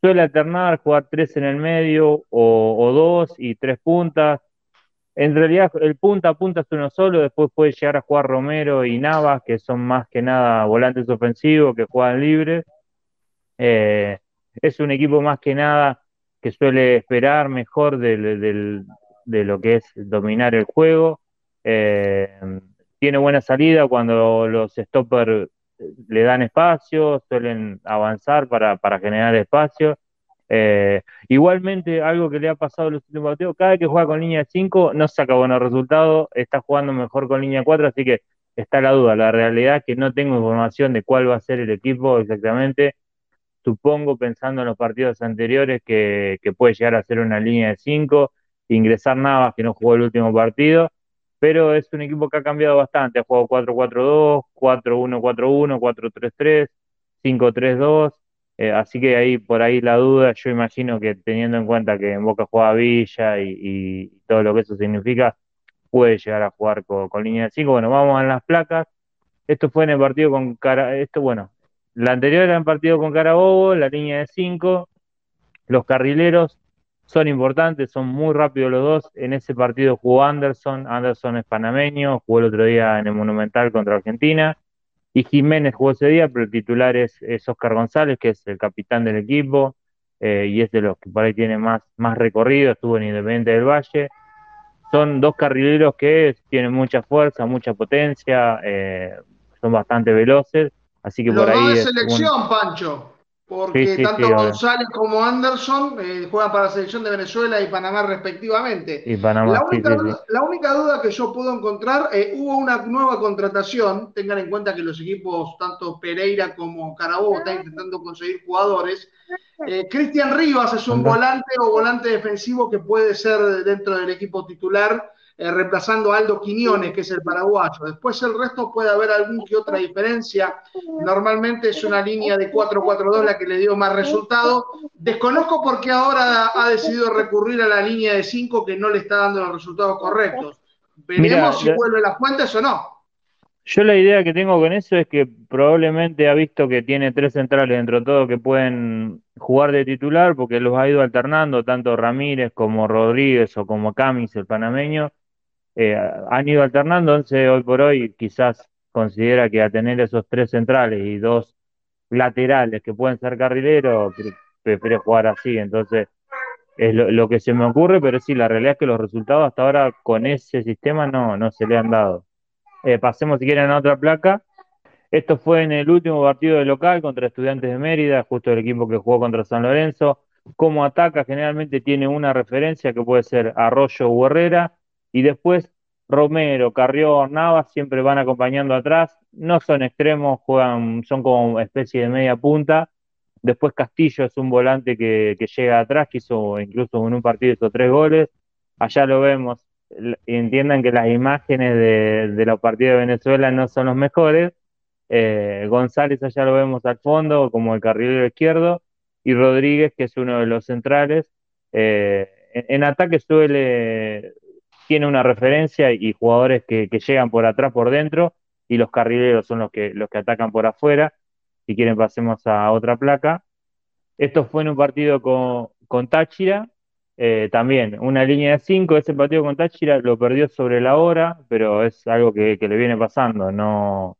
suele 0.00 0.22
alternar, 0.22 0.78
jugar 0.78 1.08
tres 1.10 1.36
en 1.36 1.44
el 1.44 1.56
medio 1.56 2.24
o, 2.30 2.92
dos 2.92 3.34
y 3.38 3.54
tres 3.56 3.78
puntas. 3.82 4.40
En 5.14 5.34
realidad 5.34 5.72
el 5.80 5.96
punta 5.96 6.30
a 6.30 6.34
punta 6.34 6.60
es 6.60 6.66
uno 6.70 6.90
solo, 6.90 7.20
después 7.20 7.50
puede 7.54 7.72
llegar 7.72 7.96
a 7.96 8.02
jugar 8.02 8.26
Romero 8.26 8.84
y 8.84 8.98
Navas, 8.98 9.42
que 9.44 9.58
son 9.58 9.80
más 9.80 10.06
que 10.08 10.22
nada 10.22 10.66
volantes 10.66 11.08
ofensivos, 11.08 11.74
que 11.74 11.84
juegan 11.84 12.20
libres. 12.20 12.64
Eh, 13.58 14.18
es 14.60 14.80
un 14.80 14.90
equipo 14.90 15.22
más 15.22 15.38
que 15.40 15.54
nada 15.54 16.02
que 16.40 16.50
suele 16.52 16.96
esperar 16.96 17.48
mejor 17.48 17.98
de 17.98 18.84
lo 19.44 19.60
que 19.60 19.76
es 19.76 19.84
dominar 19.94 20.54
el 20.54 20.64
juego. 20.64 21.20
Eh, 21.64 22.38
tiene 23.00 23.18
buena 23.18 23.40
salida 23.40 23.88
cuando 23.88 24.46
los 24.46 24.74
stoppers 24.74 25.48
le 26.08 26.22
dan 26.22 26.42
espacio, 26.42 27.22
suelen 27.28 27.80
avanzar 27.84 28.48
para, 28.48 28.76
para 28.76 28.98
generar 28.98 29.34
espacio. 29.34 29.98
Eh, 30.48 31.02
igualmente, 31.28 32.02
algo 32.02 32.30
que 32.30 32.38
le 32.38 32.48
ha 32.48 32.54
pasado 32.54 32.88
en 32.88 32.94
los 32.94 33.02
últimos 33.08 33.30
partidos, 33.30 33.56
cada 33.56 33.70
vez 33.72 33.80
que 33.80 33.86
juega 33.86 34.06
con 34.06 34.20
línea 34.20 34.44
5 34.44 34.92
no 34.94 35.08
saca 35.08 35.34
buenos 35.34 35.60
resultados, 35.60 36.28
está 36.34 36.60
jugando 36.60 36.92
mejor 36.92 37.28
con 37.28 37.40
línea 37.40 37.64
4, 37.64 37.88
así 37.88 38.04
que 38.04 38.20
está 38.54 38.80
la 38.80 38.92
duda. 38.92 39.16
La 39.16 39.32
realidad 39.32 39.76
es 39.78 39.84
que 39.86 39.96
no 39.96 40.12
tengo 40.12 40.36
información 40.36 40.92
de 40.92 41.02
cuál 41.02 41.28
va 41.28 41.36
a 41.36 41.40
ser 41.40 41.60
el 41.60 41.70
equipo 41.70 42.18
exactamente. 42.18 42.94
supongo, 43.64 44.16
pensando 44.16 44.62
en 44.62 44.68
los 44.68 44.76
partidos 44.76 45.22
anteriores, 45.22 45.82
que, 45.84 46.38
que 46.42 46.52
puede 46.52 46.74
llegar 46.74 46.94
a 46.94 47.02
ser 47.02 47.18
una 47.20 47.40
línea 47.40 47.70
de 47.70 47.76
5, 47.76 48.32
ingresar 48.68 49.16
Navas, 49.16 49.54
que 49.56 49.62
no 49.62 49.74
jugó 49.74 49.94
el 49.96 50.02
último 50.02 50.32
partido, 50.32 50.90
pero 51.38 51.74
es 51.74 51.92
un 51.92 52.02
equipo 52.02 52.28
que 52.28 52.38
ha 52.38 52.42
cambiado 52.42 52.76
bastante, 52.76 53.18
ha 53.18 53.24
jugado 53.24 53.46
4-4-2, 53.48 54.42
4-1-4-1, 54.54 55.78
4-3-3, 55.78 56.68
5-3-2, 57.22 58.12
eh, 58.58 58.72
así 58.72 59.00
que 59.00 59.16
ahí 59.16 59.38
por 59.38 59.62
ahí 59.62 59.80
la 59.80 59.96
duda, 59.96 60.32
yo 60.34 60.50
imagino 60.50 60.98
que 61.00 61.14
teniendo 61.14 61.58
en 61.58 61.66
cuenta 61.66 61.98
que 61.98 62.12
en 62.12 62.24
Boca 62.24 62.46
juega 62.50 62.72
Villa 62.72 63.40
y, 63.40 63.58
y 63.60 64.08
todo 64.26 64.42
lo 64.42 64.54
que 64.54 64.60
eso 64.60 64.76
significa, 64.76 65.36
puede 65.90 66.18
llegar 66.18 66.42
a 66.42 66.50
jugar 66.50 66.84
con, 66.84 67.08
con 67.08 67.24
línea 67.24 67.44
de 67.44 67.50
5. 67.50 67.70
Bueno, 67.72 67.90
vamos 67.90 68.20
a 68.20 68.24
las 68.24 68.42
placas. 68.44 68.86
Esto 69.46 69.70
fue 69.70 69.84
en 69.84 69.90
el 69.90 69.98
partido 69.98 70.30
con 70.30 70.56
Cara, 70.56 70.96
esto 70.98 71.20
bueno, 71.20 71.50
la 71.94 72.12
anterior 72.12 72.42
era 72.44 72.56
en 72.56 72.64
partido 72.64 72.98
con 72.98 73.12
Carabobo, 73.12 73.74
la 73.74 73.88
línea 73.88 74.18
de 74.18 74.26
5. 74.26 74.88
Los 75.68 75.84
carrileros 75.86 76.58
son 77.06 77.28
importantes, 77.28 77.90
son 77.92 78.06
muy 78.08 78.34
rápidos 78.34 78.70
los 78.70 78.82
dos. 78.82 79.10
En 79.14 79.32
ese 79.32 79.54
partido 79.54 79.96
jugó 79.96 80.24
Anderson, 80.24 80.86
Anderson 80.86 81.36
es 81.38 81.44
panameño, 81.44 82.20
jugó 82.26 82.40
el 82.40 82.46
otro 82.46 82.64
día 82.64 82.98
en 82.98 83.06
el 83.06 83.14
Monumental 83.14 83.72
contra 83.72 83.96
Argentina. 83.96 84.56
Y 85.14 85.24
Jiménez 85.24 85.74
jugó 85.74 85.92
ese 85.92 86.08
día, 86.08 86.28
pero 86.28 86.44
el 86.44 86.50
titular 86.50 86.94
es, 86.96 87.22
es 87.22 87.48
Oscar 87.48 87.74
González, 87.74 88.18
que 88.18 88.30
es 88.30 88.46
el 88.46 88.58
capitán 88.58 89.04
del 89.04 89.16
equipo 89.16 89.76
eh, 90.20 90.46
y 90.50 90.60
es 90.60 90.70
de 90.70 90.82
los 90.82 90.98
que 90.98 91.08
por 91.08 91.24
ahí 91.24 91.32
tiene 91.32 91.56
más, 91.56 91.80
más 91.96 92.18
recorrido, 92.18 92.72
estuvo 92.72 92.96
en 92.98 93.04
Independiente 93.04 93.52
del 93.52 93.64
Valle. 93.64 94.08
Son 94.90 95.20
dos 95.20 95.34
carrileros 95.36 95.94
que 95.96 96.36
tienen 96.48 96.72
mucha 96.72 97.02
fuerza, 97.02 97.46
mucha 97.46 97.72
potencia, 97.74 98.60
eh, 98.62 99.14
son 99.60 99.72
bastante 99.72 100.12
veloces, 100.12 100.72
así 101.02 101.24
que 101.24 101.32
por 101.32 101.48
ahí 101.48 101.58
dos 101.58 101.74
de 101.74 101.80
es 101.80 101.86
un- 101.86 101.94
selección, 101.94 102.48
Pancho. 102.48 103.15
Porque 103.48 103.86
Sí, 103.86 103.96
sí, 103.96 104.02
tanto 104.02 104.26
sí. 104.26 104.32
González 104.32 104.88
como 104.92 105.22
Anderson 105.22 105.96
eh, 106.00 106.26
juegan 106.28 106.50
para 106.50 106.64
la 106.64 106.70
selección 106.70 107.04
de 107.04 107.10
Venezuela 107.10 107.60
y 107.60 107.68
Panamá 107.68 108.02
respectivamente. 108.02 109.04
y 109.06 109.16
Panamá, 109.16 109.52
La 109.52 109.64
única, 109.64 109.96
la 110.28 110.42
única 110.42 110.74
duda 110.74 111.00
que 111.00 111.12
yo 111.12 111.32
puedo 111.32 111.54
encontrar, 111.54 112.08
eh, 112.12 112.32
hubo 112.36 112.56
una 112.56 112.78
nueva 112.78 113.20
contratación, 113.20 114.12
tengan 114.12 114.38
en 114.38 114.50
cuenta 114.50 114.74
que 114.74 114.82
los 114.82 115.00
equipos, 115.00 115.56
tanto 115.58 116.00
Pereira 116.00 116.56
como 116.56 116.96
Carabobo, 116.96 117.38
están 117.38 117.58
intentando 117.58 118.02
conseguir 118.02 118.44
jugadores. 118.44 119.08
Eh, 119.64 119.86
Cristian 119.88 120.36
Rivas 120.36 120.74
es 120.74 120.88
un 120.88 121.04
volante 121.04 121.52
o 121.60 121.70
volante 121.70 122.08
defensivo 122.08 122.68
que 122.68 122.80
puede 122.80 123.14
ser 123.14 123.38
dentro 123.64 123.96
del 123.96 124.10
equipo 124.10 124.44
titular, 124.44 125.12
eh, 125.38 125.50
reemplazando 125.50 126.12
a 126.12 126.18
Aldo 126.18 126.40
Quiñones, 126.40 126.92
que 126.92 127.02
es 127.02 127.10
el 127.10 127.20
paraguayo. 127.20 127.84
Después 127.84 128.22
el 128.22 128.38
resto 128.38 128.72
puede 128.72 128.88
haber 128.88 129.10
algún 129.10 129.44
que 129.44 129.54
otra 129.54 129.76
diferencia. 129.76 130.62
Normalmente 131.04 131.68
es 131.70 131.84
una 131.84 132.00
línea 132.00 132.38
de 132.38 132.50
4-4-2 132.50 133.22
la 133.22 133.36
que 133.36 133.46
le 133.46 133.58
dio 133.58 133.76
más 133.76 133.94
resultado. 133.94 134.64
Desconozco 134.94 135.62
por 135.62 135.80
qué 135.80 135.90
ahora 135.90 136.52
ha 136.54 136.70
decidido 136.70 137.12
recurrir 137.12 137.60
a 137.60 137.68
la 137.68 137.82
línea 137.82 138.14
de 138.14 138.22
5 138.22 138.64
que 138.64 138.78
no 138.78 138.88
le 138.88 138.98
está 138.98 139.16
dando 139.16 139.40
los 139.40 139.52
resultados 139.52 139.98
correctos. 139.98 140.58
Veremos 141.06 141.30
Mira, 141.30 141.52
si 141.52 141.70
vuelve 141.70 142.00
las 142.00 142.16
fuentes 142.16 142.54
o 142.54 142.62
no. 142.62 142.96
Yo 143.68 143.82
la 143.82 143.96
idea 143.96 144.22
que 144.22 144.32
tengo 144.32 144.60
con 144.60 144.72
eso 144.72 144.96
es 144.96 145.08
que 145.08 145.26
probablemente 145.26 146.28
ha 146.28 146.34
visto 146.34 146.68
que 146.68 146.82
tiene 146.82 147.10
tres 147.12 147.32
centrales 147.32 147.76
dentro 147.76 147.98
de 147.98 148.06
todo 148.06 148.28
que 148.28 148.38
pueden 148.38 149.22
jugar 149.36 149.72
de 149.72 149.84
titular 149.84 150.36
porque 150.36 150.60
los 150.60 150.78
ha 150.78 150.88
ido 150.88 151.02
alternando, 151.02 151.64
tanto 151.64 151.96
Ramírez 151.96 152.52
como 152.54 152.86
Rodríguez 152.86 153.56
o 153.56 153.66
como 153.66 153.92
Camis, 153.92 154.36
el 154.36 154.46
panameño, 154.46 155.10
eh, 155.76 155.96
han 156.30 156.48
ido 156.48 156.62
alternando, 156.62 157.14
entonces 157.14 157.48
hoy 157.48 157.62
por 157.62 157.80
hoy 157.80 158.14
quizás 158.18 158.68
considera 158.92 159.50
que 159.50 159.62
a 159.62 159.70
tener 159.70 160.00
esos 160.00 160.26
tres 160.28 160.50
centrales 160.50 161.04
y 161.04 161.18
dos 161.18 161.54
laterales 162.10 162.82
que 162.82 162.94
pueden 162.94 163.18
ser 163.18 163.38
carrileros, 163.38 164.14
pre- 164.14 164.32
prefiere 164.62 164.98
jugar 164.98 165.26
así, 165.28 165.58
entonces 165.58 166.08
es 166.76 166.94
lo, 166.94 167.28
que 167.28 167.40
se 167.40 167.54
me 167.54 167.64
ocurre, 167.64 168.00
pero 168.00 168.20
sí, 168.20 168.34
la 168.34 168.48
realidad 168.48 168.72
es 168.72 168.78
que 168.78 168.86
los 168.86 169.00
resultados 169.00 169.46
hasta 169.46 169.62
ahora 169.62 169.92
con 170.02 170.26
ese 170.26 170.62
sistema 170.62 171.06
no, 171.06 171.36
no 171.36 171.50
se 171.50 171.66
le 171.66 171.76
han 171.76 171.90
dado. 171.90 172.26
Eh, 172.84 172.98
pasemos 172.98 173.38
si 173.38 173.46
quieren 173.46 173.70
a 173.70 173.78
otra 173.78 173.96
placa. 173.96 174.42
Esto 175.10 175.38
fue 175.38 175.62
en 175.62 175.72
el 175.72 175.88
último 175.88 176.22
partido 176.22 176.58
de 176.58 176.64
local 176.64 177.00
contra 177.00 177.28
Estudiantes 177.28 177.70
de 177.70 177.78
Mérida, 177.78 178.24
justo 178.28 178.52
el 178.52 178.58
equipo 178.58 178.88
que 178.88 178.96
jugó 178.98 179.20
contra 179.20 179.44
San 179.44 179.62
Lorenzo. 179.62 180.20
Cómo 180.56 180.84
ataca, 180.84 181.24
generalmente 181.24 181.80
tiene 181.80 182.06
una 182.08 182.32
referencia 182.32 182.92
que 182.92 183.02
puede 183.02 183.22
ser 183.22 183.52
Arroyo 183.56 184.08
o 184.08 184.26
Herrera, 184.26 184.74
y 185.16 185.22
después 185.22 185.72
Romero, 186.08 186.74
Carrión, 186.74 187.32
Navas 187.32 187.72
siempre 187.72 188.02
van 188.02 188.18
acompañando 188.18 188.74
atrás. 188.74 189.18
No 189.32 189.60
son 189.60 189.82
extremos, 189.82 190.40
juegan, 190.40 191.02
son 191.04 191.22
como 191.22 191.58
especie 191.58 192.02
de 192.02 192.10
media 192.10 192.36
punta. 192.36 192.90
Después 193.40 193.72
Castillo 193.72 194.26
es 194.26 194.36
un 194.36 194.50
volante 194.50 194.94
que, 194.94 195.34
que 195.38 195.46
llega 195.46 195.80
atrás, 195.80 196.08
que 196.10 196.18
hizo 196.18 196.60
incluso 196.60 197.06
en 197.06 197.14
un 197.14 197.22
partido 197.22 197.54
hizo 197.54 197.70
tres 197.70 197.90
goles. 197.90 198.28
Allá 198.78 199.06
lo 199.06 199.22
vemos. 199.22 199.66
Entiendan 200.26 200.82
que 200.82 200.92
las 200.92 201.08
imágenes 201.08 201.74
de, 202.36 202.44
los 202.44 202.60
partidos 202.60 202.94
de 202.94 203.06
Venezuela 203.06 203.50
no 203.50 203.68
son 203.68 203.86
los 203.86 203.96
mejores. 203.96 204.52
Eh, 205.08 205.66
González 205.70 206.22
allá 206.22 206.44
lo 206.44 206.52
vemos 206.52 206.84
al 206.84 206.98
fondo 206.98 207.50
como 207.50 207.74
el 207.74 207.80
carrilero 207.80 208.26
izquierdo 208.26 208.82
y 209.24 209.32
Rodríguez, 209.32 209.94
que 209.96 210.04
es 210.04 210.16
uno 210.18 210.40
de 210.40 210.46
los 210.46 210.66
centrales. 210.66 211.30
Eh, 211.72 212.28
en 212.68 212.84
ataque 212.84 213.18
suele, 213.20 214.34
tiene 214.86 215.06
una 215.06 215.22
referencia 215.22 215.92
y 215.92 216.12
jugadores 216.12 216.64
que, 216.66 216.88
llegan 216.88 217.30
por 217.30 217.46
atrás, 217.46 217.72
por 217.72 217.90
dentro, 217.90 218.34
y 218.68 218.78
los 218.78 218.90
carrileros 218.90 219.46
son 219.46 219.60
los 219.60 219.70
que, 219.70 219.92
los 219.94 220.08
que 220.08 220.18
atacan 220.18 220.52
por 220.52 220.66
afuera. 220.66 221.14
Si 221.66 221.76
quieren 221.76 221.96
pasemos 221.96 222.46
a 222.46 222.70
otra 222.72 222.96
placa. 222.96 223.44
Esto 224.18 224.46
fue 224.46 224.62
en 224.62 224.70
un 224.70 224.76
partido 224.76 225.20
con, 225.22 225.68
con 225.88 226.08
Táchira, 226.08 226.68
eh, 227.18 227.48
también 227.50 227.98
una 228.00 228.24
línea 228.24 228.52
de 228.52 228.58
5, 228.58 228.96
ese 228.96 229.14
partido 229.14 229.42
con 229.42 229.56
Táchira 229.56 229.98
lo 229.98 230.18
perdió 230.18 230.48
sobre 230.48 230.80
la 230.80 230.96
hora, 230.96 231.38
pero 231.48 231.84
es 231.84 232.06
algo 232.06 232.32
que, 232.32 232.58
que 232.58 232.68
le 232.68 232.76
viene 232.76 232.96
pasando, 232.96 233.50
no, 233.52 234.18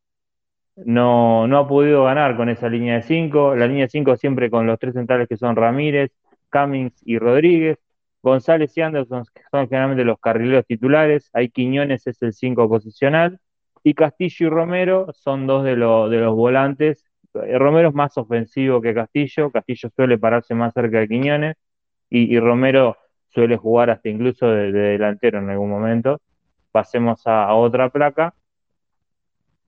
no, 0.77 1.47
no 1.47 1.59
ha 1.59 1.69
podido 1.69 2.05
ganar 2.05 2.37
con 2.37 2.49
esa 2.49 2.69
línea 2.69 2.97
de 2.97 3.03
5, 3.03 3.57
la 3.57 3.67
línea 3.67 3.85
de 3.85 3.91
5 3.91 4.17
siempre 4.17 4.51
con 4.51 4.67
los 4.67 4.79
tres 4.79 4.95
centrales 4.95 5.29
que 5.29 5.37
son 5.37 5.57
Ramírez, 5.57 6.13
Cummings 6.51 6.95
y 7.05 7.19
Rodríguez, 7.19 7.79
González 8.31 8.77
y 8.77 8.83
Anderson 8.83 9.25
son 9.51 9.69
generalmente 9.69 10.05
los 10.05 10.19
carrileros 10.21 10.67
titulares, 10.67 11.31
ahí 11.33 11.49
Quiñones 11.51 12.07
es 12.07 12.23
el 12.23 12.33
5 12.33 12.69
posicional, 12.69 13.39
y 13.85 13.95
Castillo 13.95 14.47
y 14.47 14.51
Romero 14.51 15.07
son 15.15 15.47
dos 15.47 15.65
de, 15.65 15.77
lo- 15.77 16.09
de 16.09 16.19
los 16.19 16.35
volantes. 16.35 17.05
Eh, 17.35 17.59
Romero 17.59 17.89
es 17.91 17.95
más 17.95 18.17
ofensivo 18.19 18.81
que 18.81 18.95
Castillo, 18.95 19.51
Castillo 19.53 19.91
suele 19.95 20.19
pararse 20.19 20.55
más 20.55 20.75
cerca 20.75 20.99
de 21.01 21.09
Quiñones, 21.09 21.57
y, 22.11 22.39
Romero 22.41 22.97
suele 23.29 23.57
jugar 23.57 23.91
hasta 23.91 24.09
incluso 24.09 24.49
de, 24.51 24.73
de 24.73 24.81
delantero 24.93 25.39
en 25.41 25.51
algún 25.51 25.71
momento. 25.71 26.21
Pasemos 26.73 27.27
a, 27.27 27.45
a 27.45 27.55
otra 27.55 27.91
placa. 27.91 28.35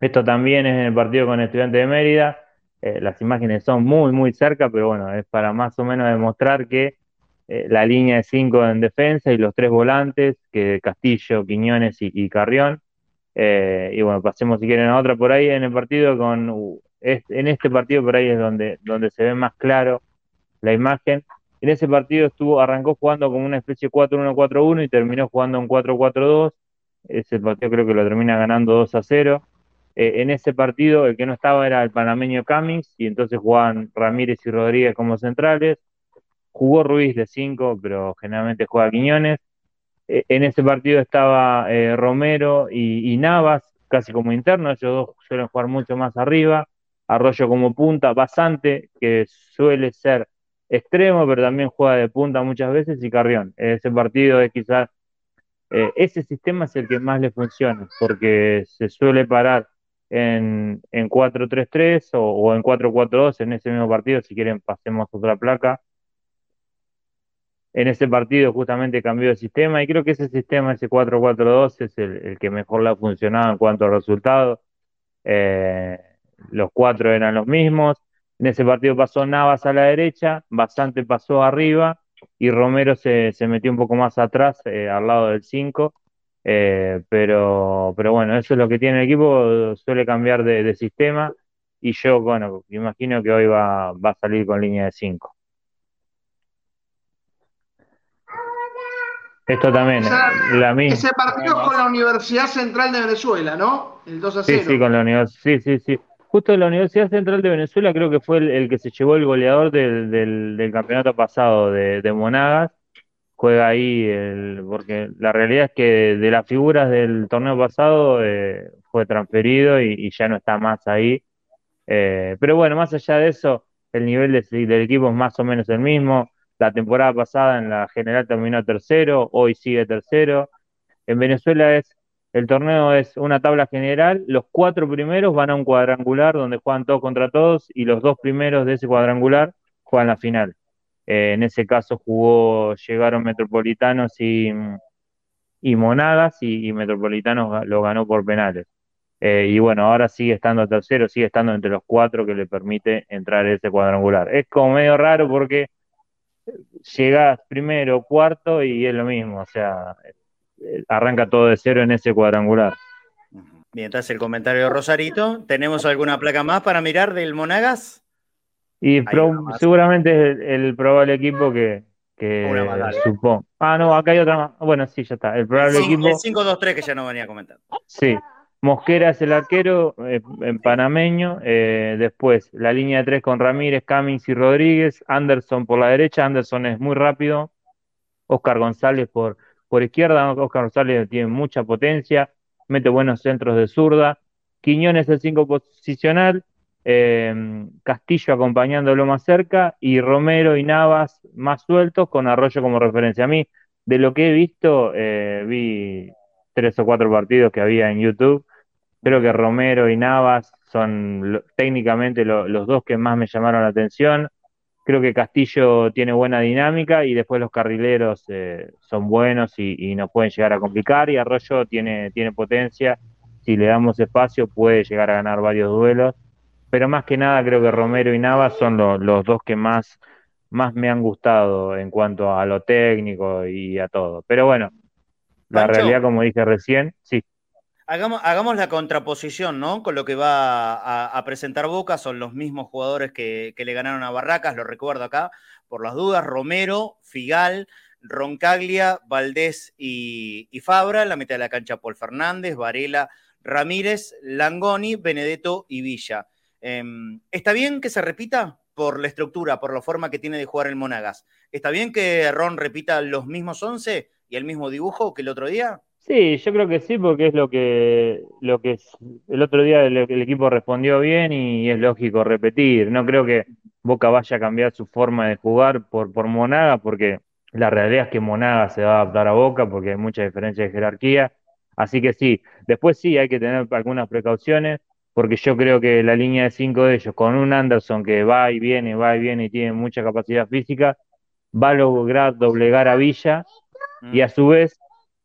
Esto 0.01 0.23
también 0.25 0.67
es 0.67 0.75
en 0.75 0.81
el 0.87 0.95
partido 0.95 1.27
con 1.27 1.41
Estudiantes 1.41 1.81
de 1.81 1.87
Mérida. 1.87 2.39
Eh, 2.81 3.01
las 3.01 3.21
imágenes 3.21 3.65
son 3.65 3.85
muy, 3.85 4.13
muy 4.13 4.33
cerca, 4.33 4.71
pero 4.71 4.89
bueno, 4.89 5.13
es 5.13 5.27
para 5.27 5.53
más 5.53 5.79
o 5.79 5.85
menos 5.85 6.07
demostrar 6.09 6.69
que 6.69 6.98
eh, 7.49 7.67
la 7.69 7.87
línea 7.87 8.19
de 8.19 8.23
cinco 8.23 8.67
en 8.67 8.81
defensa 8.81 9.33
y 9.33 9.39
los 9.39 9.55
tres 9.55 9.71
volantes, 9.71 10.37
que 10.53 10.81
Castillo, 10.83 11.45
Quiñones 11.47 11.97
y, 12.01 12.29
Carrión. 12.29 12.81
Eh, 13.35 13.93
y 13.95 14.03
bueno, 14.03 14.23
pasemos 14.23 14.61
si 14.61 14.67
quieren 14.67 14.89
a 14.89 14.99
otra 14.99 15.17
por 15.17 15.33
ahí 15.33 15.49
en 15.49 15.63
el 15.65 15.73
partido 15.73 16.19
con 16.19 16.81
en 17.01 17.47
este 17.49 17.71
partido 17.71 18.03
por 18.03 18.17
ahí 18.17 18.27
es 18.29 18.39
donde, 18.39 18.79
donde 18.83 19.11
se 19.11 19.23
ve 19.23 19.35
más 19.35 19.55
claro 19.55 20.03
la 20.61 20.73
imagen. 20.73 21.25
En 21.61 21.71
ese 21.71 21.89
partido 21.89 22.27
estuvo, 22.27 22.61
arrancó 22.61 22.97
jugando 22.97 23.31
como 23.31 23.45
una 23.45 23.59
especie 23.59 23.89
de 23.89 23.93
4-1-4-1 23.93 24.85
y 24.85 24.89
terminó 24.89 25.29
jugando 25.29 25.59
un 25.59 25.69
4-4-2. 25.69 26.53
Ese 27.09 27.41
partido 27.41 27.71
creo 27.71 27.87
que 27.87 27.95
lo 27.95 28.05
termina 28.05 28.37
ganando 28.37 28.75
2 28.75 28.95
a 28.95 29.03
0. 29.03 29.43
Eh, 29.97 30.23
en 30.23 30.31
ese 30.31 30.55
partido 30.55 31.07
el 31.07 31.17
que 31.17 31.27
no 31.27 31.35
estaba 31.35 31.67
era 31.67 31.83
el 31.83 31.91
panameño 31.91 32.45
Cummings 32.45 32.95
y 32.99 33.07
entonces 33.07 33.39
jugaban 33.39 33.91
Ramírez 33.95 34.39
y 34.45 34.51
Rodríguez 34.51 34.95
como 34.95 35.19
centrales. 35.19 35.79
Jugó 36.53 36.83
Ruiz 36.83 37.15
de 37.17 37.27
5, 37.27 37.79
pero 37.83 38.15
generalmente 38.21 38.67
juega 38.69 38.91
Quiñones. 38.91 39.39
Eh, 40.09 40.25
en 40.29 40.45
ese 40.45 40.63
partido 40.63 41.01
estaba 41.01 41.71
eh, 41.73 41.97
Romero 41.97 42.69
y, 42.71 43.13
y 43.13 43.17
Navas, 43.19 43.63
casi 43.89 44.13
como 44.13 44.33
interno, 44.33 44.71
ellos 44.71 44.81
dos 44.81 45.11
suelen 45.29 45.49
jugar 45.49 45.69
mucho 45.69 45.97
más 45.97 46.17
arriba. 46.17 46.69
Arroyo 47.09 47.49
como 47.49 47.75
punta, 47.75 48.13
Basante, 48.13 48.91
que 49.01 49.25
suele 49.29 49.93
ser 49.93 50.29
extremo, 50.69 51.27
pero 51.27 51.43
también 51.43 51.71
juega 51.71 51.97
de 51.97 52.09
punta 52.11 52.43
muchas 52.43 52.73
veces, 52.73 53.03
y 53.03 53.11
Carrión. 53.11 53.55
Ese 53.57 53.91
partido 53.91 54.41
es 54.43 54.53
quizás, 54.53 54.91
eh, 55.71 55.93
ese 55.97 56.23
sistema 56.23 56.65
es 56.67 56.77
el 56.77 56.89
que 56.89 56.99
más 57.01 57.21
le 57.21 57.31
funciona, 57.31 57.89
porque 58.01 58.65
se 58.67 58.89
suele 58.89 59.27
parar 59.27 59.69
en, 60.11 60.81
en 60.93 61.09
4-3-3 61.09 62.11
o, 62.15 62.21
o 62.23 62.55
en 62.55 62.63
4-4-2 62.63 63.41
en 63.41 63.53
ese 63.55 63.71
mismo 63.71 63.89
partido. 63.89 64.21
Si 64.23 64.35
quieren, 64.35 64.61
pasemos 64.61 65.09
otra 65.13 65.37
placa. 65.37 65.81
En 67.79 67.87
ese 67.87 68.09
partido 68.09 68.53
justamente 68.53 69.01
cambió 69.03 69.29
de 69.29 69.37
sistema 69.37 69.81
y 69.81 69.87
creo 69.87 70.03
que 70.03 70.11
ese 70.11 70.29
sistema, 70.29 70.72
ese 70.72 70.89
4-4-2, 70.89 71.81
es 71.81 71.97
el, 71.99 72.16
el 72.26 72.39
que 72.41 72.51
mejor 72.51 72.83
le 72.83 72.91
ha 72.91 72.97
funcionado 72.97 73.53
en 73.53 73.59
cuanto 73.59 73.85
a 73.85 73.91
resultados. 73.91 74.59
Eh, 75.24 75.97
los 76.51 76.70
cuatro 76.72 77.12
eran 77.12 77.37
los 77.37 77.47
mismos. 77.47 77.99
En 78.41 78.49
ese 78.49 78.64
partido 78.64 78.97
pasó 78.97 79.26
Navas 79.26 79.64
a 79.64 79.72
la 79.72 79.85
derecha, 79.85 80.45
Basante 80.51 81.05
pasó 81.05 81.45
arriba 81.45 82.01
y 82.39 82.51
Romero 82.51 82.97
se, 82.97 83.33
se 83.33 83.47
metió 83.47 83.70
un 83.70 83.76
poco 83.76 83.95
más 83.95 84.18
atrás, 84.18 84.61
eh, 84.64 84.89
al 84.89 85.07
lado 85.07 85.29
del 85.29 85.45
5. 85.45 85.95
Eh, 86.45 87.03
pero, 87.09 87.95
pero 87.97 88.12
bueno, 88.12 88.37
eso 88.39 88.55
es 88.55 88.59
lo 88.59 88.68
que 88.68 88.81
tiene 88.81 88.99
el 89.01 89.05
equipo, 89.05 89.76
suele 89.76 90.05
cambiar 90.05 90.43
de, 90.43 90.74
sistema 90.74 91.33
y 91.81 91.93
yo, 91.93 92.20
bueno, 92.20 92.64
imagino 92.70 93.22
que 93.22 93.31
hoy 93.31 93.47
va, 93.47 93.93
va 93.93 94.11
a 94.11 94.18
salir 94.20 94.47
con 94.47 94.61
línea 94.61 94.87
de 94.87 94.93
5. 94.93 95.38
Esto 99.49 99.73
también, 99.73 100.05
Esa- 100.05 100.31
la 100.59 100.75
misma. 100.75 100.95
Ese 100.95 101.09
partido 101.17 101.63
con 101.63 101.77
la 101.77 101.87
Universidad 101.87 102.47
Central 102.47 102.93
de 102.93 103.01
Venezuela, 103.01 103.57
¿no? 103.57 104.01
El 104.07 104.21
2 104.21 104.37
a 104.37 104.43
0. 104.43 104.61
Sí, 104.63 104.73
sí, 104.73 104.79
con 104.79 104.93
la 104.93 105.01
universidad, 105.01 105.59
sí, 105.61 105.61
sí, 105.61 105.79
sí. 105.79 105.99
Justo 106.29 106.55
la 106.57 106.67
Universidad 106.67 107.09
Central 107.09 107.41
de 107.41 107.49
Venezuela 107.49 107.93
creo 107.95 108.11
que 108.11 108.21
fue 108.21 108.39
el, 108.39 108.51
el 108.51 108.69
que 108.69 108.79
se 108.79 108.91
llevó 108.91 109.17
el 109.17 109.25
goleador 109.25 109.71
del, 109.71 110.11
del, 110.11 110.57
del 110.59 110.73
campeonato 110.73 111.15
pasado 111.17 111.73
de, 111.73 112.03
de 112.03 112.13
Monagas. 112.13 112.71
Juega 113.37 113.69
ahí, 113.69 114.05
el, 114.07 114.63
porque 114.69 115.11
la 115.19 115.33
realidad 115.33 115.67
es 115.67 115.73
que 115.77 115.85
de 116.19 116.31
las 116.31 116.47
figuras 116.47 116.91
del 116.91 117.29
torneo 117.31 117.57
pasado 117.59 118.25
eh, 118.25 118.71
fue 118.91 119.07
transferido 119.07 119.81
y, 119.81 119.95
y 119.97 120.11
ya 120.11 120.29
no 120.29 120.37
está 120.37 120.59
más 120.59 120.87
ahí. 120.89 121.23
Eh, 121.87 122.37
pero 122.41 122.57
bueno, 122.57 122.77
más 122.77 122.93
allá 122.95 123.17
de 123.19 123.29
eso, 123.29 123.67
el 123.93 124.05
nivel 124.07 124.33
de- 124.33 124.67
del 124.67 124.83
equipo 124.83 125.09
es 125.09 125.15
más 125.15 125.39
o 125.39 125.45
menos 125.45 125.69
el 125.69 125.79
mismo. 125.81 126.31
La 126.59 126.73
temporada 126.73 127.13
pasada 127.15 127.59
en 127.59 127.71
la 127.71 127.89
general 127.89 128.27
terminó 128.27 128.65
tercero, 128.65 129.29
hoy 129.33 129.55
sigue 129.55 129.87
tercero. 129.87 130.51
En 131.07 131.19
Venezuela 131.19 131.77
es, 131.77 131.97
el 132.33 132.47
torneo 132.47 132.95
es 132.95 133.17
una 133.17 133.41
tabla 133.41 133.67
general, 133.67 134.25
los 134.27 134.45
cuatro 134.51 134.89
primeros 134.89 135.35
van 135.35 135.51
a 135.51 135.55
un 135.55 135.65
cuadrangular 135.65 136.35
donde 136.35 136.59
juegan 136.59 136.85
todos 136.85 137.01
contra 137.01 137.31
todos 137.31 137.69
y 137.75 137.85
los 137.85 138.03
dos 138.03 138.17
primeros 138.21 138.67
de 138.67 138.75
ese 138.75 138.89
cuadrangular 138.89 139.55
juegan 139.85 140.09
la 140.09 140.17
final. 140.17 140.55
Eh, 141.07 141.33
en 141.35 141.43
ese 141.43 141.67
caso 141.67 141.99
jugó, 142.05 142.75
llegaron 142.75 143.23
Metropolitanos 143.23 144.21
y, 144.21 144.53
Monagas 145.63 146.39
y, 146.43 146.73
Metropolitanos 146.73 147.67
lo 147.67 147.83
ganó 147.83 148.07
por 148.07 148.25
penales. 148.25 148.67
Eh, 149.21 149.49
y 149.51 149.59
bueno, 149.59 149.85
ahora 149.87 150.09
sigue 150.09 150.35
estando 150.35 150.67
tercero, 150.69 151.09
sigue 151.09 151.27
estando 151.27 151.55
entre 151.55 151.71
los 151.71 151.83
cuatro 151.87 152.27
que 152.27 152.35
le 152.35 152.47
permite 152.47 153.07
entrar 153.09 153.47
ese 153.47 153.71
cuadrangular. 153.71 154.35
Es 154.35 154.47
como 154.49 154.75
medio 154.75 154.97
raro 154.97 155.29
porque 155.29 155.69
llegas 156.97 157.41
primero, 157.49 158.03
cuarto 158.03 158.63
y 158.63 158.87
es 158.87 158.95
lo 158.95 159.05
mismo, 159.05 159.41
o 159.41 159.47
sea, 159.47 159.97
eh, 160.61 160.83
arranca 160.89 161.29
todo 161.29 161.47
de 161.47 161.57
cero 161.57 161.83
en 161.83 161.91
ese 161.93 162.13
cuadrangular. 162.15 162.75
Mientras 163.73 164.09
el 164.11 164.19
comentario 164.19 164.63
de 164.63 164.71
Rosarito, 164.71 165.45
¿tenemos 165.47 165.85
alguna 165.85 166.19
placa 166.19 166.43
más 166.43 166.63
para 166.63 166.81
mirar 166.81 167.15
del 167.15 167.35
Monagas? 167.35 168.03
Y 168.81 169.03
pro- 169.03 169.45
seguramente 169.59 170.11
es 170.11 170.39
el, 170.39 170.43
el 170.43 170.77
probable 170.77 171.15
equipo 171.15 171.53
que, 171.53 171.85
que 172.17 172.43
supongo. 173.05 173.45
Ah, 173.59 173.77
no, 173.77 173.95
acá 173.95 174.13
hay 174.13 174.19
otra 174.21 174.37
más. 174.37 174.59
Bueno, 174.59 174.87
sí, 174.87 175.05
ya 175.05 175.17
está. 175.17 175.37
El 175.37 175.47
probable 175.47 175.79
El 175.79 175.85
equipo. 175.85 176.09
5-2-3 176.19 176.75
que 176.75 176.83
ya 176.83 176.95
no 176.95 177.07
venía 177.07 177.27
comentando. 177.27 177.63
Sí, 177.87 178.17
Mosquera 178.61 179.11
es 179.11 179.23
el 179.23 179.33
arquero 179.33 179.95
eh, 180.07 180.21
en 180.41 180.59
panameño. 180.59 181.39
eh, 181.43 181.97
después 181.99 182.51
la 182.53 182.73
línea 182.73 182.99
de 182.99 183.05
tres 183.05 183.23
con 183.23 183.39
Ramírez, 183.39 183.85
Cummings 183.87 184.29
y 184.29 184.35
Rodríguez. 184.35 185.05
Anderson 185.07 185.65
por 185.67 185.79
la 185.79 185.89
derecha. 185.89 186.25
Anderson 186.25 186.67
es 186.67 186.81
muy 186.81 186.95
rápido. 186.97 187.53
Oscar 188.27 188.59
González 188.59 189.09
por, 189.09 189.37
por 189.69 189.83
izquierda. 189.83 190.33
Oscar 190.33 190.63
González 190.65 191.09
tiene 191.09 191.29
mucha 191.29 191.65
potencia. 191.65 192.33
Mete 192.69 192.89
buenos 192.89 193.23
centros 193.23 193.57
de 193.57 193.69
zurda. 193.69 194.19
Quiñones 194.61 195.09
el 195.09 195.21
5 195.21 195.47
posicional. 195.47 196.45
eh, 196.85 197.35
Castillo 197.85 198.35
acompañándolo 198.35 199.07
más 199.07 199.25
cerca. 199.25 199.77
Y 199.81 200.01
Romero 200.01 200.57
y 200.57 200.65
Navas 200.65 201.21
más 201.35 201.63
sueltos 201.65 202.09
con 202.11 202.27
Arroyo 202.29 202.63
como 202.63 202.79
referencia. 202.81 203.25
A 203.25 203.29
mí, 203.29 203.49
de 203.87 203.99
lo 203.99 204.15
que 204.15 204.31
he 204.31 204.33
visto, 204.33 204.93
vi 205.47 206.11
tres 206.55 206.79
o 206.79 206.85
cuatro 206.85 207.11
partidos 207.11 207.53
que 207.53 207.61
había 207.61 207.91
en 207.91 208.01
YouTube. 208.01 208.45
Creo 209.03 209.21
que 209.23 209.33
Romero 209.33 209.89
y 209.91 209.97
Navas 209.97 210.53
son 210.71 211.33
lo- 211.33 211.43
técnicamente 211.57 212.25
lo- 212.25 212.49
los 212.49 212.67
dos 212.67 212.83
que 212.85 212.97
más 212.97 213.17
me 213.17 213.27
llamaron 213.27 213.63
la 213.63 213.69
atención. 213.69 214.29
Creo 214.85 215.01
que 215.03 215.15
Castillo 215.15 215.93
tiene 215.93 216.13
buena 216.13 216.41
dinámica 216.41 217.05
y 217.05 217.15
después 217.15 217.41
los 217.41 217.51
carrileros 217.51 218.25
eh, 218.29 218.71
son 218.81 219.09
buenos 219.09 219.55
y, 219.59 219.77
y 219.93 219.95
nos 219.95 220.11
pueden 220.11 220.31
llegar 220.31 220.53
a 220.55 220.61
complicar. 220.61 221.11
Y 221.11 221.19
Arroyo 221.19 221.67
tiene, 221.67 222.11
tiene 222.13 222.33
potencia. 222.33 222.99
Si 223.41 223.57
le 223.57 223.67
damos 223.67 224.01
espacio, 224.01 224.49
puede 224.49 224.85
llegar 224.85 225.11
a 225.11 225.15
ganar 225.17 225.41
varios 225.43 225.71
duelos. 225.71 226.15
Pero 226.71 226.89
más 226.89 227.05
que 227.05 227.17
nada, 227.19 227.45
creo 227.45 227.63
que 227.63 227.71
Romero 227.71 228.15
y 228.15 228.19
Navas 228.19 228.59
son 228.59 228.77
lo- 228.77 228.99
los 228.99 229.25
dos 229.25 229.41
que 229.45 229.57
más, 229.57 229.99
más 230.51 230.75
me 230.75 230.91
han 230.91 231.03
gustado 231.03 231.77
en 231.77 231.91
cuanto 231.91 232.35
a 232.37 232.47
lo 232.47 232.63
técnico 232.63 233.47
y 233.47 233.79
a 233.79 233.89
todo. 233.89 234.23
Pero 234.27 234.47
bueno, 234.47 234.71
la 235.51 235.67
Pancho. 235.67 235.69
realidad, 235.69 236.03
como 236.03 236.23
dije 236.23 236.45
recién, 236.45 236.95
sí. 237.03 237.23
Hagamos, 237.91 238.57
la 238.57 238.68
contraposición, 238.68 239.61
¿no? 239.61 239.82
Con 239.82 239.95
lo 239.95 240.05
que 240.05 240.14
va 240.14 240.74
a, 241.07 241.24
presentar 241.24 241.68
Boca, 241.68 241.97
son 241.97 242.18
los 242.18 242.34
mismos 242.34 242.68
jugadores 242.68 243.12
que, 243.12 243.55
le 243.57 243.72
ganaron 243.72 244.03
a 244.03 244.11
Barracas, 244.11 244.55
lo 244.57 244.62
recuerdo 244.62 245.05
acá, 245.05 245.30
por 245.68 245.82
las 245.82 245.95
dudas, 245.95 246.22
Romero, 246.22 246.99
Figal, 247.01 247.66
Roncaglia, 248.03 249.01
Valdés 249.07 249.72
y, 249.78 250.49
y 250.51 250.61
Fabra, 250.61 251.03
en 251.03 251.09
la 251.09 251.16
mitad 251.16 251.36
de 251.36 251.39
la 251.39 251.49
cancha 251.49 251.78
Paul 251.78 251.97
Fernández, 251.97 252.57
Varela, 252.57 253.09
Ramírez, 253.41 254.14
Langoni, 254.20 254.97
Benedetto 254.97 255.64
y 255.66 255.80
Villa. 255.80 256.28
Em, 256.61 257.22
¿Está 257.30 257.55
bien 257.55 257.80
que 257.80 257.89
se 257.89 258.03
repita 258.03 258.61
por 258.74 259.01
la 259.01 259.09
estructura, 259.09 259.61
por 259.61 259.72
la 259.72 259.80
forma 259.80 260.11
que 260.11 260.18
tiene 260.18 260.36
de 260.36 260.45
jugar 260.45 260.66
el 260.66 260.76
Monagas? 260.76 261.24
¿Está 261.53 261.70
bien 261.70 261.91
que 261.95 262.30
Ron 262.32 262.59
repita 262.59 263.01
los 263.01 263.24
mismos 263.24 263.62
11 263.62 264.11
y 264.28 264.36
el 264.36 264.45
mismo 264.45 264.68
dibujo 264.68 265.14
que 265.14 265.22
el 265.22 265.28
otro 265.28 265.49
día? 265.49 265.80
Sí, 266.09 266.39
yo 266.39 266.53
creo 266.53 266.67
que 266.69 266.81
sí, 266.81 266.97
porque 266.99 267.27
es 267.29 267.35
lo 267.35 267.51
que, 267.51 268.23
lo 268.41 268.61
que 268.63 268.73
es- 268.73 268.97
el 269.29 269.43
otro 269.43 269.63
día 269.63 269.85
el, 269.85 269.97
el 269.99 270.23
equipo 270.23 270.49
respondió 270.49 271.01
bien 271.01 271.33
y 271.33 271.69
es 271.71 271.79
lógico 271.79 272.25
repetir. 272.25 272.91
No 272.91 273.05
creo 273.05 273.27
que 273.27 273.45
Boca 273.83 274.09
vaya 274.09 274.37
a 274.39 274.41
cambiar 274.41 274.73
su 274.75 274.87
forma 274.87 275.29
de 275.29 275.37
jugar 275.37 275.87
por, 275.91 276.11
por 276.13 276.27
Monaga, 276.27 276.79
porque 276.79 277.21
la 277.53 277.69
realidad 277.69 278.05
es 278.07 278.11
que 278.11 278.21
Monaga 278.21 278.71
se 278.71 278.83
va 278.85 278.99
a 278.99 279.01
adaptar 279.03 279.29
a 279.29 279.33
Boca 279.33 279.69
porque 279.69 279.91
hay 279.91 279.97
mucha 279.99 280.23
diferencia 280.25 280.65
de 280.65 280.71
jerarquía. 280.71 281.33
Así 281.77 282.01
que 282.01 282.15
sí, 282.15 282.43
después 282.67 282.99
sí 282.99 283.19
hay 283.19 283.29
que 283.29 283.39
tener 283.39 283.67
algunas 283.71 284.09
precauciones, 284.09 284.81
porque 285.13 285.37
yo 285.37 285.57
creo 285.59 285.79
que 285.81 286.03
la 286.03 286.17
línea 286.17 286.45
de 286.45 286.51
cinco 286.51 286.85
de 286.85 286.95
ellos, 286.97 287.15
con 287.15 287.35
un 287.35 287.53
Anderson 287.53 288.03
que 288.03 288.25
va 288.25 288.51
y 288.51 288.59
viene, 288.61 288.95
va 288.95 289.15
y 289.17 289.21
viene 289.21 289.45
y 289.47 289.51
tiene 289.51 289.73
mucha 289.75 290.03
capacidad 290.03 290.49
física, 290.49 290.97
va 291.55 291.71
a 291.71 291.75
lograr 291.75 292.37
doblegar 292.39 292.89
a 292.89 292.97
Villa 292.97 293.47
y 294.11 294.21
a 294.21 294.29
su 294.29 294.49
vez 294.49 294.81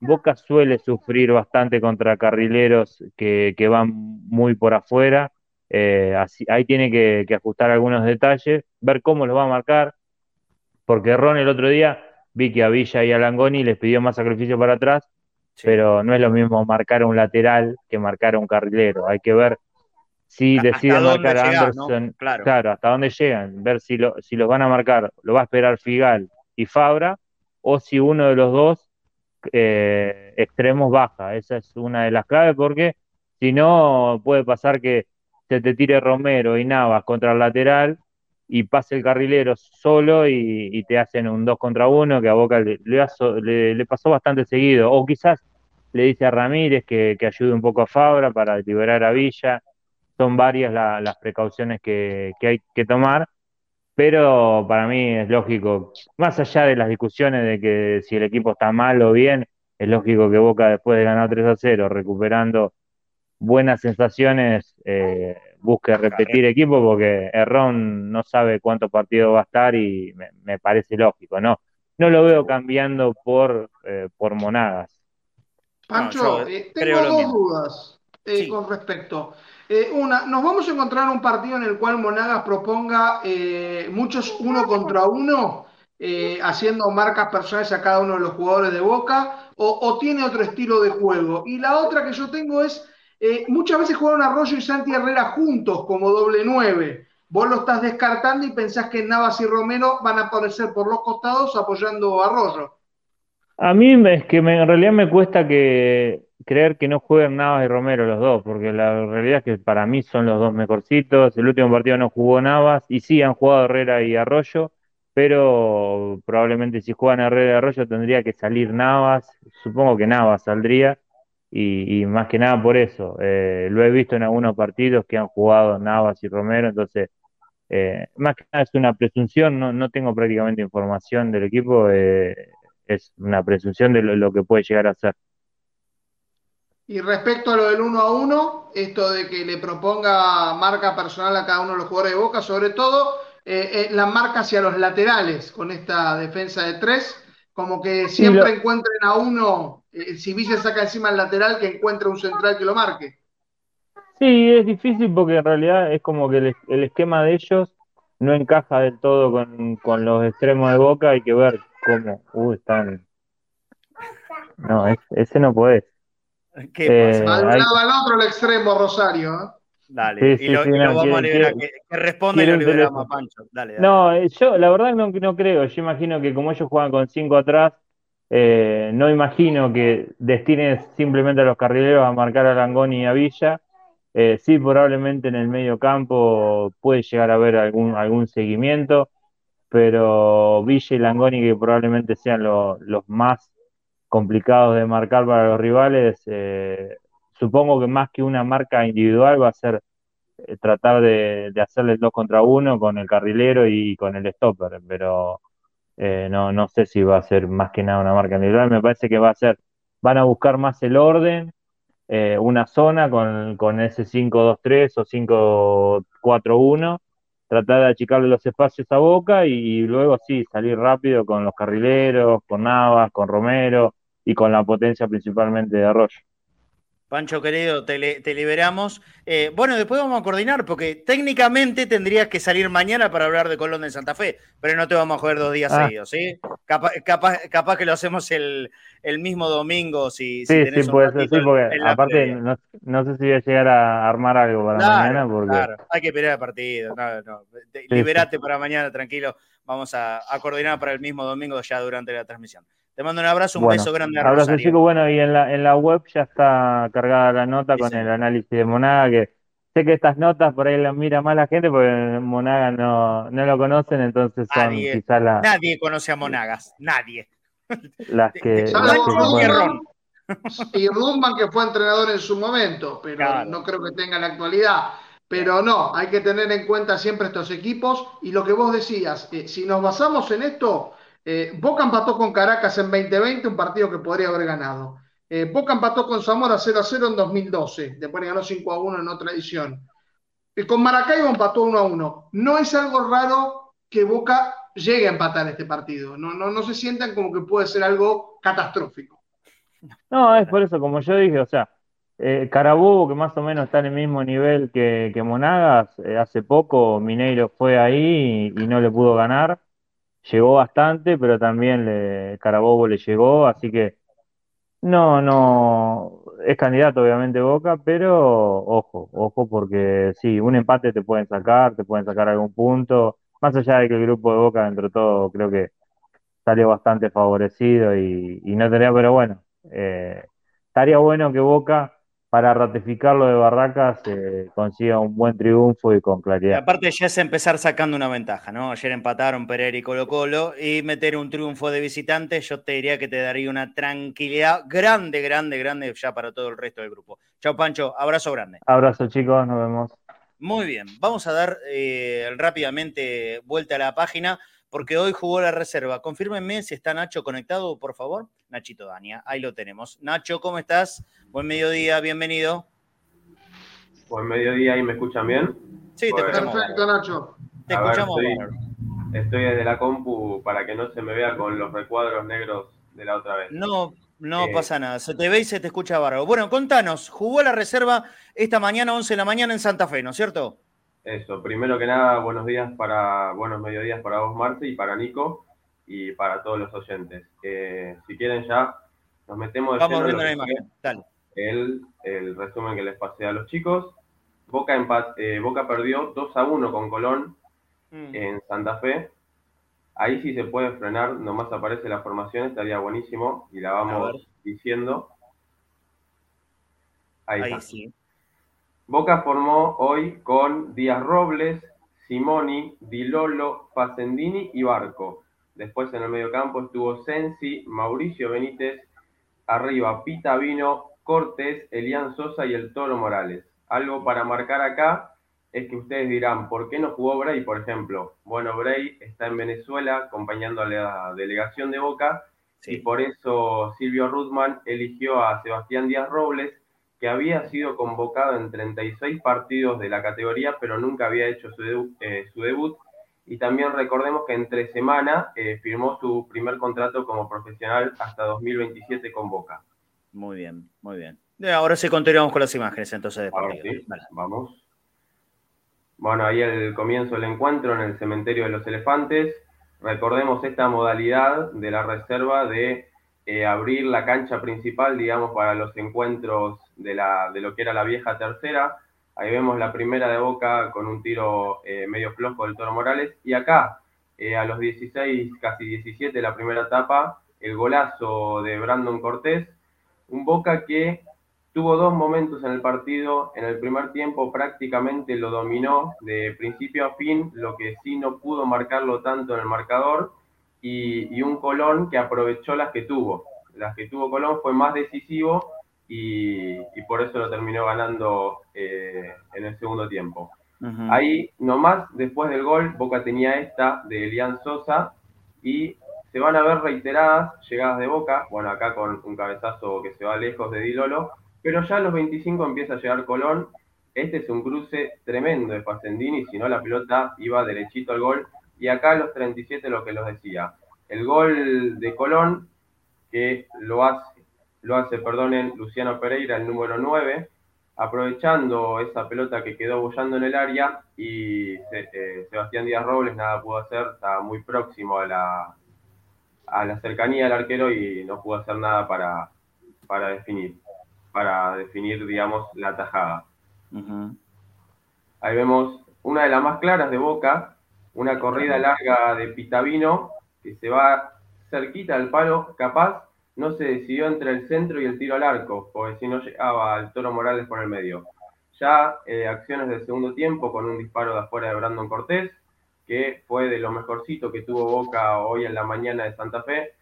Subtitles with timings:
[0.05, 3.91] Boca suele sufrir bastante contra carrileros que, que van
[4.29, 5.31] muy por afuera.
[5.69, 9.95] eh, así, ahí tiene que, que ajustar algunos detalles, ver cómo los va a marcar,
[10.85, 14.15] porque Ron el otro día vi que a Villa y a Langoni les pidió más
[14.17, 15.07] sacrificio para atrás,
[15.63, 19.07] pero no es lo mismo marcar a un lateral que marcar a un carrilero.
[19.07, 19.57] Hay que ver
[20.27, 21.43] si ¿Hasta deciden marcar a
[21.73, 21.85] no?
[21.85, 22.71] Anderson, Claro.
[22.71, 25.77] hasta dónde llegan, ver si, lo, si los van a marcar, lo va a esperar
[25.79, 27.17] Figal y Fabra,
[27.61, 28.89] o si uno de los dos
[29.51, 31.35] eh, extremos baja.
[31.35, 32.95] Esa es una de las claves porque
[33.39, 35.07] si no puede pasar que
[35.49, 37.97] se te tire Romero y Navas contra el lateral
[38.47, 42.59] y pase el carrilero solo y, te hacen un 2 contra 1 que a Boca
[42.59, 44.91] le, pasó bastante seguido.
[44.91, 45.39] O quizás
[45.93, 49.61] le dice a Ramírez que, ayude un poco a Fabra para liberar a Villa.
[50.17, 53.27] Son varias la- las precauciones que hay que tomar.
[53.95, 58.51] Pero para mí es lógico, más allá de las discusiones de que si el equipo
[58.51, 59.45] está mal o bien,
[59.77, 62.73] es lógico que Boca después de ganar 3 a 0, recuperando
[63.39, 69.75] buenas sensaciones, eh, busque repetir equipo porque Errón no sabe cuántos partidos va a estar
[69.75, 71.59] y me, me parece lógico, ¿no?
[71.97, 74.91] No lo veo cambiando por, eh, por Monagas.
[75.87, 77.33] Pancho, No, eh, tengo dos mismo.
[77.33, 79.33] dudas eh, con respecto.
[79.69, 84.35] Eh, una, nos vamos a encontrar un partido en el cual Monagas proponga eh, muchos
[84.39, 85.65] uno contra uno,
[85.97, 90.43] eh, haciendo marcas personales a cada uno de los jugadores de Boca, o, tiene otro
[90.43, 91.43] estilo de juego.
[91.45, 92.83] Y la otra que yo tengo es,
[93.47, 97.07] muchas veces jugaron Arroyo y Santi Herrera juntos como doble nueve.
[97.29, 101.01] Vos lo estás descartando y pensás que Navas y Romero van a aparecer por los
[101.01, 102.73] costados apoyando a Arroyo.
[103.57, 107.67] A mí es que en realidad me cuesta que creer que no jueguen Navas y
[107.67, 111.37] Romero los dos, porque la realidad es que para mí son los dos mejorcitos.
[111.37, 114.71] El último partido no jugó Navas y sí han jugado Herrera y Arroyo,
[115.13, 119.27] pero probablemente si juegan Herrera y Arroyo tendría que salir Navas.
[119.63, 120.99] Supongo que Navas saldría
[121.51, 123.17] y, más que nada por eso.
[123.21, 127.09] Eh, lo he visto en algunos partidos que han jugado Navas y Romero, entonces
[127.69, 132.35] eh, más que nada es una presunción, no, no tengo prácticamente información del equipo, eh,
[132.87, 135.15] es una presunción de lo que puede llegar a ser.
[136.87, 141.35] Y respecto a lo del uno a uno, esto de que le proponga marca personal
[141.35, 143.15] a cada uno de los jugadores de Boca, sobre todo
[143.45, 147.15] eh, eh, la marca hacia los laterales con esta defensa de tres,
[147.53, 152.09] como que siempre encuentren a uno, eh, si Villa saca encima el lateral, que encuentre
[152.09, 153.19] un central que lo marque.
[154.19, 157.69] Sí, es difícil porque en realidad es como que el, esquema de ellos
[158.19, 162.23] no encaja del todo con, los extremos de Boca, hay que ver cómo.
[162.33, 163.05] Uh, están.
[164.57, 165.92] No, ese no puede.
[166.73, 167.37] ¿Qué pasa?
[167.37, 169.33] Al lado al otro el extremo, Rosario.
[169.33, 169.47] ¿eh?
[169.87, 171.53] Dale, y, lo, vamos a liberar.
[171.55, 173.43] Que, responda y lo liberamos a Pancho.
[173.51, 175.65] Dale, No, eh, yo la verdad no, no creo.
[175.65, 177.73] Yo imagino que como ellos juegan con cinco atrás,
[178.29, 183.13] eh, no imagino que destines simplemente a los carrileros a marcar a Langoni y a
[183.13, 183.61] Villa.
[184.13, 189.09] sí, probablemente en el medio campo puede llegar a haber algún, algún seguimiento,
[189.69, 193.52] pero Villa y Langoni que probablemente sean los más
[194.13, 196.97] complicados de marcar para los rivales, eh,
[197.39, 199.81] supongo que más que una marca individual va a ser
[200.37, 204.81] eh, tratar de, de hacerle dos contra uno con el carrilero y con el stopper,
[204.87, 205.41] pero
[205.97, 208.81] eh, no, no sé si va a ser más que nada una marca individual, me
[208.83, 209.57] parece que va a ser,
[210.01, 211.51] van a buscar más el orden,
[212.39, 216.99] una zona con, con ese 5-2-3 o 5-4-1,
[217.47, 222.41] tratar de achicarle los espacios a Boca y luego sí, salir rápido con los carrileros,
[222.47, 223.95] con Navas, con Romero,
[224.25, 226.19] y con la potencia principalmente de Arroyo.
[227.13, 227.99] Pancho querido, te,
[228.33, 228.99] liberamos.
[229.27, 233.55] Eh, bueno, después vamos a coordinar, porque técnicamente tendrías que salir mañana para hablar de
[233.55, 235.83] Colón de Santa Fe, pero no te vamos a joder dos días ah.
[235.83, 236.39] seguidos, ¿sí?
[236.65, 238.71] Capaz, que lo hacemos el,
[239.19, 242.35] mismo domingo, si, sí, sí, puede ser, sí, porque aparte
[242.81, 245.27] no, sé si voy a llegar a armar algo para mañana.
[245.27, 245.49] Porque...
[245.51, 246.95] Claro, hay que esperar el partido.
[247.89, 249.35] liberate para mañana, tranquilo.
[249.65, 252.65] Vamos a coordinar para el mismo domingo ya durante la transmisión.
[252.95, 254.79] Te mando un abrazo, un beso grande a Abrazo, chico.
[254.79, 258.49] Bueno, y en la, en la web ya está cargada la nota con el análisis
[258.49, 259.33] de Monaga, que
[259.73, 263.45] sé que estas notas por ahí las mira más la gente porque Monaga no, no
[263.45, 265.41] lo conocen, entonces son nadie, quizás las...
[265.41, 267.27] Nadie conoce a Monagas, nadie.
[268.09, 268.71] Las que...
[270.73, 274.89] y Rumban que fue entrenador en su momento, pero no creo que tenga la actualidad.
[275.27, 279.29] Pero no, hay que tener en cuenta siempre estos equipos y lo que vos decías,
[279.31, 280.93] eh, si nos basamos en esto,
[281.25, 284.97] eh, Boca empató con Caracas en 2020, un partido que podría haber ganado.
[285.29, 288.99] Eh, Boca empató con Zamora 0 a 0 en 2012, después ganó 5 a 1
[288.99, 289.87] en otra edición.
[290.67, 292.29] Con Maracaibo empató 1 a 1.
[292.33, 296.17] No es algo raro que Boca llegue a empatar este partido.
[296.17, 299.21] No, no, no se sientan como que puede ser algo catastrófico.
[300.09, 301.69] No, es por eso, como yo dije, o sea,
[302.17, 306.43] eh, Carabobo, que más o menos está en el mismo nivel que, Monagas, eh, hace
[306.43, 309.59] poco Mineiro fue ahí y, no le pudo ganar
[310.31, 313.97] llegó bastante, pero también le, Carabobo le llegó, así que
[314.81, 321.27] no, no, es candidato obviamente Boca, pero ojo, ojo porque sí, un empate te pueden
[321.27, 324.87] sacar, te pueden sacar algún punto, más allá de que el grupo de Boca dentro
[324.87, 325.71] de todo creo que
[326.45, 330.23] salió bastante favorecido y, no tenía, pero bueno, eh,
[330.67, 331.93] estaría bueno que Boca
[332.33, 336.57] para ratificar lo de Barracas eh, consiga un buen triunfo y con claridad.
[336.57, 338.71] aparte ya es empezar sacando una ventaja, ¿no?
[338.71, 342.97] Ayer empataron Pereira y Colo Colo y meter un triunfo de visitante, yo te diría
[342.97, 347.19] que te daría una tranquilidad grande, grande, grande ya para todo el resto del grupo.
[347.39, 348.57] Chao Pancho, abrazo grande.
[348.65, 349.91] Abrazo chicos, nos vemos.
[350.39, 354.39] Muy bien, vamos a dar eh, rápidamente vuelta a la página
[354.73, 356.01] porque hoy jugó la reserva.
[356.01, 358.29] Confírmenme si está Nacho conectado, por favor.
[358.49, 359.99] Nachito Dania, ahí lo tenemos.
[360.01, 361.05] Nacho, ¿cómo estás?
[361.33, 362.67] Buen mediodía, bienvenido.
[364.07, 365.57] Buen mediodía, ¿y me escuchan bien?
[365.95, 366.53] Sí, te escuchamos.
[366.53, 367.35] Perfecto, Nacho.
[367.65, 368.19] Te escuchamos.
[369.15, 373.05] estoy, desde la compu para que no se me vea con los recuadros negros de
[373.05, 373.47] la otra vez.
[373.49, 376.27] No, No Eh, pasa nada, se te ve y se te escucha bárbaro.
[376.27, 378.03] Bueno, contanos, jugó la reserva
[378.35, 380.59] esta mañana, 11 de la mañana en Santa Fe, ¿no es cierto?
[381.03, 385.47] Eso, primero que nada, buenos días para, buenos mediodías para vos, Marce, y para Nico,
[385.87, 387.27] y para todos los oyentes.
[387.41, 388.75] Eh, si quieren ya,
[389.27, 391.03] nos metemos de Vamos viendo la imagen, dale.
[391.35, 393.93] El, el resumen que les pasé a los chicos.
[394.47, 397.35] Boca, empat- eh, Boca perdió 2 a 1 con Colón
[397.91, 398.15] Mm.
[398.15, 399.11] en Santa Fe.
[399.95, 405.09] Ahí sí se puede frenar, nomás aparece la formación, estaría buenísimo, y la vamos diciendo.
[407.27, 407.61] Ahí, Ahí está.
[407.61, 407.93] sí.
[408.87, 411.63] Boca formó hoy con Díaz Robles,
[412.07, 415.23] Simoni, Di Lolo, Facendini y Barco.
[415.55, 418.81] Después en el mediocampo estuvo Sensi, Mauricio Benítez,
[419.47, 423.45] arriba Pita Vino, Cortés, Elian Sosa y el Toro Morales.
[423.69, 425.11] Algo para marcar acá
[425.51, 428.15] es que ustedes dirán, ¿por qué no jugó Bray, por ejemplo?
[428.23, 432.23] Bueno, Bray está en Venezuela acompañando a la delegación de Boca
[432.65, 436.53] y por eso Silvio Rudman eligió a Sebastián Díaz Robles,
[436.99, 441.61] que había sido convocado en 36 partidos de la categoría, pero nunca había hecho su,
[441.61, 442.77] debu- eh, su debut.
[443.25, 449.11] Y también recordemos que entre semana eh, firmó su primer contrato como profesional hasta 2027
[449.11, 449.61] con Boca.
[450.13, 451.19] Muy bien, muy bien.
[451.53, 453.55] Ahora sí continuamos con las imágenes entonces de Ahora
[454.11, 454.63] vamos.
[455.97, 459.35] Bueno, ahí el comienzo del encuentro en el cementerio de los elefantes.
[459.81, 462.89] Recordemos esta modalidad de la reserva de
[463.25, 467.73] eh, abrir la cancha principal, digamos, para los encuentros de, la, de lo que era
[467.73, 468.77] la vieja tercera.
[469.15, 473.15] Ahí vemos la primera de Boca con un tiro eh, medio flojo del Toro Morales.
[473.23, 473.79] Y acá,
[474.17, 479.47] eh, a los 16, casi 17 de la primera etapa, el golazo de Brandon Cortés.
[480.07, 481.01] Un Boca que
[481.53, 483.31] tuvo dos momentos en el partido.
[483.35, 488.17] En el primer tiempo prácticamente lo dominó de principio a fin, lo que sí no
[488.17, 490.11] pudo marcarlo tanto en el marcador.
[490.61, 493.25] Y, y un Colón que aprovechó las que tuvo.
[493.55, 495.51] Las que tuvo Colón fue más decisivo
[495.87, 500.31] y, y por eso lo terminó ganando eh, en el segundo tiempo.
[500.61, 500.83] Ujú.
[500.89, 504.93] Ahí nomás, después del gol, Boca tenía esta de Elian Sosa
[505.41, 505.75] y
[506.13, 510.05] se van a ver reiteradas llegadas de Boca, bueno, acá con un cabezazo que se
[510.05, 511.09] va lejos de Dilolo,
[511.41, 513.47] pero ya a los 25 empieza a llegar Colón.
[513.95, 518.27] Este es un cruce tremendo de Facendini, si no la pelota iba derechito al gol.
[518.59, 520.53] Y acá a los 37 lo que los decía.
[520.87, 522.47] El gol de Colón,
[523.11, 524.23] que lo hace,
[524.61, 527.27] lo hace, perdonen, Luciano Pereira, el número 9,
[527.77, 533.41] aprovechando esa pelota que quedó bollando en el área y eh, Sebastián Díaz Robles nada
[533.41, 535.55] pudo hacer, estaba muy próximo a la,
[536.53, 539.29] a la cercanía del arquero y no pudo hacer nada para,
[539.87, 540.55] para definir,
[541.11, 543.25] para definir, digamos, la tajada.
[545.21, 547.57] Ahí vemos una de las más claras de Boca,
[547.93, 550.11] una corrida larga de Pitavino
[550.43, 551.13] que se va
[551.49, 555.71] cerquita al palo, capaz no se decidió entre el centro y el tiro al arco,
[555.73, 558.05] porque si no llegaba al Toro Morales por el medio.
[558.59, 562.31] Ya eh, acciones del segundo tiempo con un disparo de afuera de Brandon Cortés,
[562.87, 566.73] que fue de lo mejorcito que tuvo Boca hoy en la mañana de Santa Fe.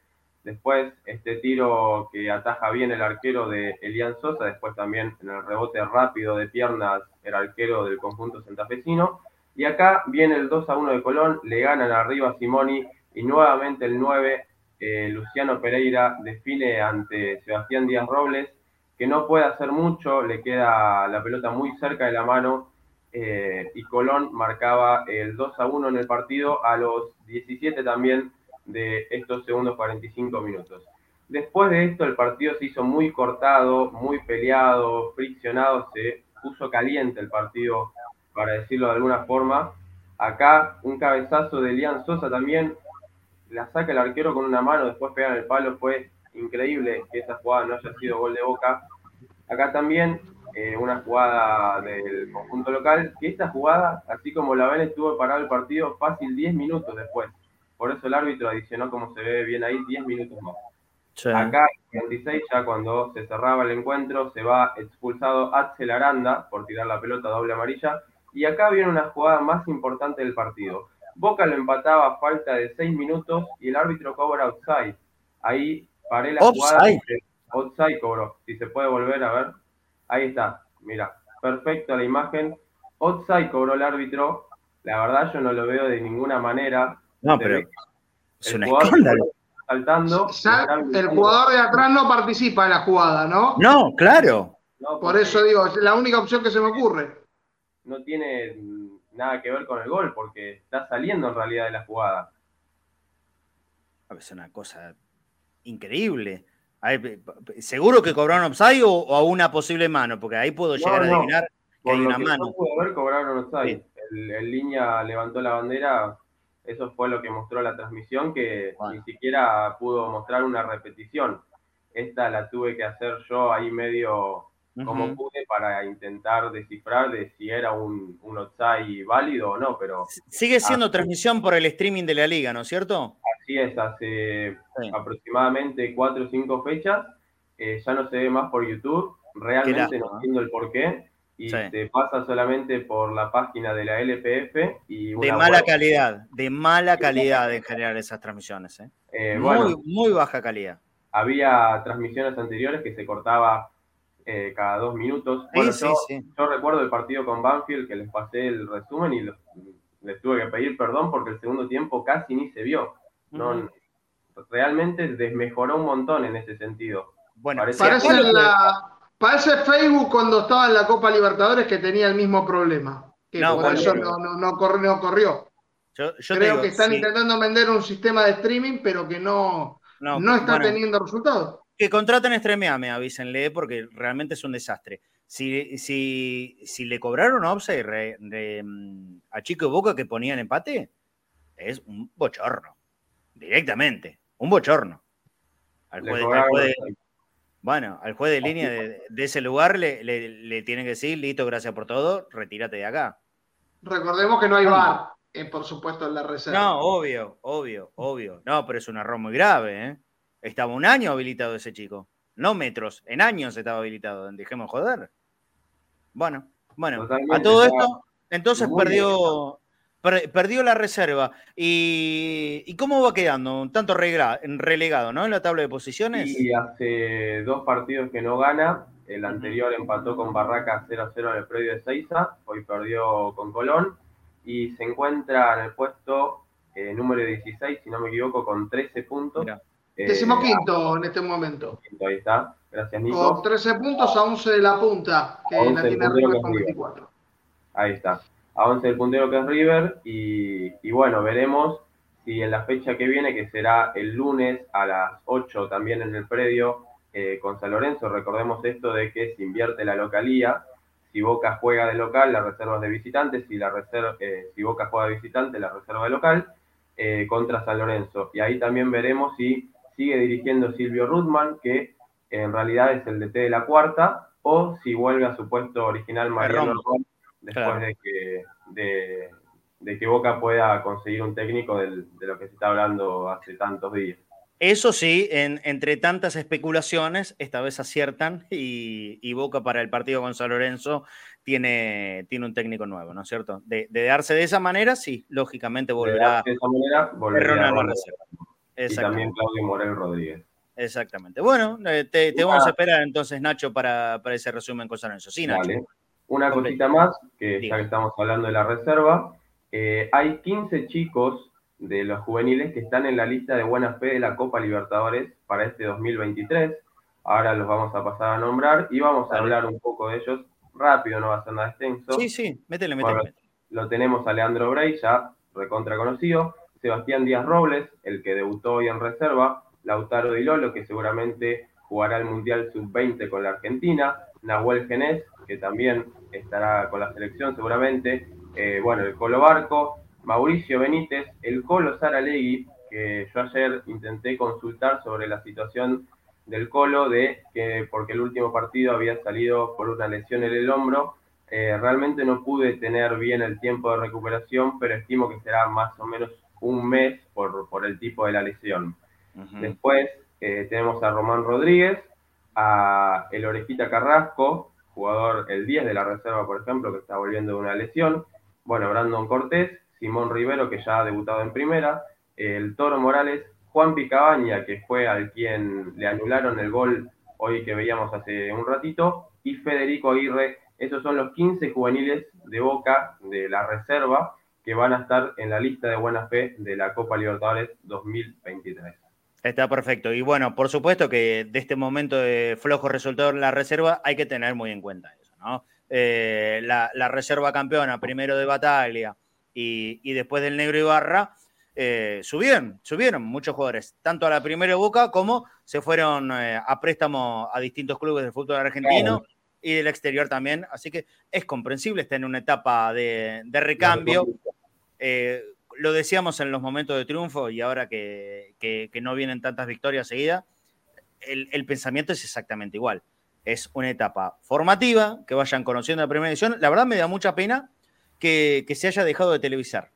[0.44, 5.46] Después este tiro que ataja bien el arquero de Elian Sosa, después también en el
[5.46, 9.22] rebote rápido de piernas el arquero del conjunto santafesino.
[9.56, 13.24] Y acá viene el 2 a 1 de Colón, le ganan arriba a Simoni y
[13.24, 14.46] nuevamente el 9,
[14.80, 18.50] eh, Luciano Pereira, define ante Sebastián Díaz Robles,
[18.98, 22.71] que no puede hacer mucho, le queda la pelota muy cerca de la mano
[23.14, 28.32] eh, y Colón marcaba el 2 a 1 en el partido a los 17 también
[28.66, 30.84] de estos segundos 45 minutos.
[31.28, 37.20] Después de esto el partido se hizo muy cortado, muy peleado, friccionado, se puso caliente
[37.20, 37.94] el partido,
[38.34, 39.74] para decirlo de alguna forma.
[40.18, 42.76] Acá un cabezazo de Elian Sosa también,
[43.50, 47.20] la saca el arquero con una mano, después pega en el palo, fue increíble que
[47.20, 48.84] esa jugada no haya sido gol de boca.
[49.50, 50.22] Acá también
[50.54, 55.42] eh, una jugada del conjunto local, que esta jugada, así como la ven, estuvo parado
[55.42, 57.30] el partido fácil 10 minutos después.
[57.78, 60.56] Por eso el árbitro adicionó, como se ve bien ahí, 10 minutos más.
[61.14, 61.30] Sí.
[61.30, 66.66] Acá, en 26, ya cuando se cerraba el encuentro, se va expulsado Axel Aranda por
[66.66, 68.02] tirar la pelota doble amarilla.
[68.34, 70.88] Y acá viene una jugada más importante del partido.
[71.16, 74.96] Boca lo empataba a falta de 6 minutos y el árbitro cobra outside.
[75.42, 76.84] Ahí paré la jugada.
[77.50, 78.38] Outside cobró.
[78.46, 79.48] Si se puede volver a ver.
[80.12, 80.62] Ahí está.
[80.82, 82.58] Mira, perfecto la imagen.
[83.00, 84.50] Outside cobró el árbitro.
[84.84, 87.00] La verdad yo no lo veo de ninguna manera.
[87.22, 87.68] No, pero que
[88.42, 89.26] es el un jugador escándalo.
[89.68, 90.30] Saltando.
[90.44, 90.68] Ya
[91.00, 93.56] el jugador de atrás no participa en la jugada, ¿no?
[93.58, 94.58] No, claro.
[94.80, 97.16] No, Por eso digo, es la única opción que se me ocurre.
[97.86, 98.58] no tiene
[99.14, 102.32] nada que ver con el gol, porque está saliendo en realidad de la jugada.
[104.18, 104.94] Es una cosa
[105.64, 106.46] increíble.
[107.60, 110.20] ¿Seguro que cobraron offside o, a una posible mano?
[110.20, 111.48] Porque ahí puedo llegar a adivinar
[111.84, 112.46] que hay una mano.
[112.46, 113.84] No pude ver, cobraron offside.
[114.12, 116.18] El, línea levantó la bandera,
[116.64, 121.42] eso fue lo que mostró la transmisión, que ni siquiera pudo mostrar una repetición.
[121.94, 124.51] Esta la tuve que hacer yo ahí medio
[124.86, 130.06] como pude para intentar descifrar de si era un, un offside válido o no, pero...
[130.30, 133.18] Sigue siendo transmisión por el streaming de la liga, ¿no es cierto?
[133.42, 134.58] Así es, hace
[134.94, 137.06] aproximadamente cuatro o cinco fechas,
[137.58, 141.50] eh, ya no se ve más por YouTube, realmente no entiendo el por qué, y
[141.50, 146.98] se pasa solamente por la página de la LPF y De mala calidad, de mala
[146.98, 148.90] calidad en general esas transmisiones, ¿eh?
[149.12, 150.80] eh muy, muy baja calidad.
[151.12, 153.71] Había transmisiones anteriores que se cortaba
[154.26, 155.48] eh, cada dos minutos.
[155.54, 159.22] Bueno, yo, recuerdo el partido con Banfield que les pasé el resumen y
[160.02, 162.94] les tuve que pedir perdón porque el segundo tiempo casi ni se vio.
[163.32, 163.70] No,
[164.50, 167.14] Realmente desmejoró un montón en ese sentido.
[167.36, 172.46] Bueno, parece, la, parece Facebook cuando estaba en la Copa Libertadores que tenía el mismo
[172.46, 173.14] problema.
[173.30, 175.52] Que no, por eso no, no, corrió.
[175.94, 180.60] Yo, Creo que están intentando vender un sistema de streaming, pero que no, no, está
[180.60, 181.61] teniendo resultados.
[181.78, 185.02] Que contraten Stremeame, avísenle, porque realmente es un desastre.
[185.26, 190.92] Si, si, si le cobraron offside mm, a Chico Boca que ponían empate,
[191.56, 192.76] es un bochorno.
[193.34, 194.20] Directamente.
[194.38, 195.04] Un bochorno.
[195.90, 196.24] Al juez,
[196.66, 196.76] de,
[197.62, 201.74] bueno, al juez de línea de, ese lugar le, le, tienen que decir, listo, gracias
[201.74, 203.20] por todo, retírate de acá.
[203.82, 206.60] Recordemos que no hay bar, eh, por supuesto, en la reserva.
[206.60, 208.42] No, obvio, obvio, obvio.
[208.46, 209.98] No, pero es un error muy grave, ¿eh?
[210.42, 212.08] Estaba un año habilitado ese chico.
[212.36, 214.32] No metros, en años estaba habilitado.
[214.32, 215.12] Dejemos joder.
[216.14, 219.60] Bueno, bueno, a todo esto, entonces perdió,
[220.02, 221.32] perdió la reserva.
[221.56, 223.62] ¿Y, cómo va quedando?
[223.62, 225.26] Un tanto relegado, ¿no?
[225.26, 226.28] En la tabla de posiciones.
[226.40, 228.86] Y hace dos partidos que no gana.
[229.08, 232.38] El anterior empató con Barraca 0-0 en el predio de Seiza.
[232.46, 233.98] Hoy perdió con Colón.
[234.46, 239.04] Y se encuentra en el puesto eh, número 16, si no me equivoco, con 13
[239.04, 239.46] puntos.
[240.08, 241.80] Décimo quinto en este momento.
[242.06, 242.56] Ahí está.
[242.72, 243.34] Gracias, Nico.
[243.34, 247.10] Con 13 puntos a 11 de la punta, que la tiene River con 24.
[247.74, 248.22] Ahí está.
[248.56, 250.02] A 11 del puntero que es River.
[250.06, 251.80] Y, bueno, veremos
[252.24, 256.16] si en la fecha que viene, que será el lunes a las 8 también en
[256.16, 260.64] el predio eh, con San Lorenzo, recordemos esto de que se invierte la localía.
[261.12, 263.46] Si Boca juega de local, la reserva es de visitantes.
[263.50, 266.54] Si, la reserva, eh, si Boca juega de visitante, la reserva de local.
[267.28, 268.30] contra San Lorenzo.
[268.32, 271.96] Y ahí también veremos si sigue dirigiendo Silvio Rudman, que
[272.30, 276.30] en realidad es el DT de la cuarta, o si vuelve a su puesto original
[276.30, 276.74] Mariano
[277.42, 278.44] después de, que,
[279.80, 283.94] de, que Boca pueda conseguir un técnico de lo que se está hablando hace tantos
[283.94, 284.18] días.
[284.62, 290.52] Eso sí, entre tantas especulaciones, esta vez aciertan y, Boca para el partido con San
[290.52, 291.04] Lorenzo
[291.42, 293.64] tiene, tiene un técnico nuevo, ¿no es cierto?
[293.66, 298.26] De, darse de esa manera, sí, lógicamente volverá, de esa manera, volverá a reserva
[298.76, 300.44] y también Claudio Morel Rodríguez.
[300.76, 301.42] Exactamente.
[301.42, 305.70] Bueno, eh, te, vamos a esperar entonces, Nacho, para, ese resumen con San Sí, Nacho.
[306.28, 309.34] Una cosita más, que ya que estamos hablando de la reserva,
[309.72, 314.14] eh, hay 15 chicos de los juveniles que están en la lista de buena fe
[314.14, 316.78] de la Copa Libertadores para este 2023.
[317.24, 320.42] Ahora los vamos a pasar a nombrar y vamos a hablar un poco de ellos
[320.74, 322.14] rápido, no va a ser nada extenso.
[322.14, 323.34] Sí, sí, métele, métele.
[323.72, 326.56] lo tenemos a Leandro Brey, ya recontra conocido.
[326.82, 332.18] Sebastián Díaz Robles, el que debutó hoy en reserva, Lautaro Di Lolo, que seguramente jugará
[332.18, 338.28] el Mundial Sub-20 con la Argentina, Nahuel Genés, que también estará con la selección seguramente,
[338.56, 345.04] eh, bueno, el Colo Barco, Mauricio Benítez, el Colo Saralegui, que yo ayer intenté consultar
[345.04, 346.08] sobre la situación
[346.46, 350.70] del Colo, de que porque el último partido había salido por una lesión en el
[350.70, 351.16] hombro,
[351.50, 356.00] eh, realmente no pude tener bien el tiempo de recuperación, pero estimo que será más
[356.00, 356.32] o menos
[356.62, 358.96] un mes por, por el tipo de la lesión.
[359.60, 360.10] Después
[360.40, 362.00] eh, tenemos a Román Rodríguez,
[362.56, 367.54] a el Orejita Carrasco, jugador el 10 de la reserva, por ejemplo, que está volviendo
[367.54, 368.26] de una lesión.
[368.66, 372.04] Bueno, Brandon Cortés, Simón Rivero, que ya ha debutado en primera,
[372.36, 377.74] el Toro Morales, Juan Picabaña, que fue al quien le anularon el gol hoy que
[377.74, 380.58] veíamos hace un ratito, y Federico Aguirre.
[380.78, 385.50] Esos son los 15 juveniles de Boca de la reserva que van a estar en
[385.50, 388.96] la lista de buena fe de la Copa Libertadores 2023.
[389.44, 390.14] Está perfecto.
[390.14, 394.16] Y bueno, por supuesto que de este momento de flojo resultado en la reserva hay
[394.16, 395.66] que tener muy en cuenta eso, ¿no?
[395.90, 399.18] Eh, la, reserva campeona, primero de Bataglia
[399.54, 401.36] y, después del Negro Ibarra,
[401.76, 406.80] eh, subieron, subieron muchos jugadores, tanto a la primera Boca como se fueron eh, a
[406.80, 409.24] préstamo a distintos clubes del fútbol argentino
[409.62, 410.66] y del exterior también.
[410.72, 414.28] Así que es comprensible, está en una etapa de, de recambio.
[415.04, 415.44] Eh,
[415.78, 418.54] lo decíamos en los momentos de triunfo y ahora que,
[419.02, 420.44] no vienen tantas victorias seguidas,
[421.22, 423.02] el, pensamiento es exactamente igual.
[423.44, 426.58] Es una etapa formativa, que vayan conociendo la primera edición.
[426.60, 427.72] La verdad me da mucha pena
[428.20, 429.90] que, se haya dejado de televisar.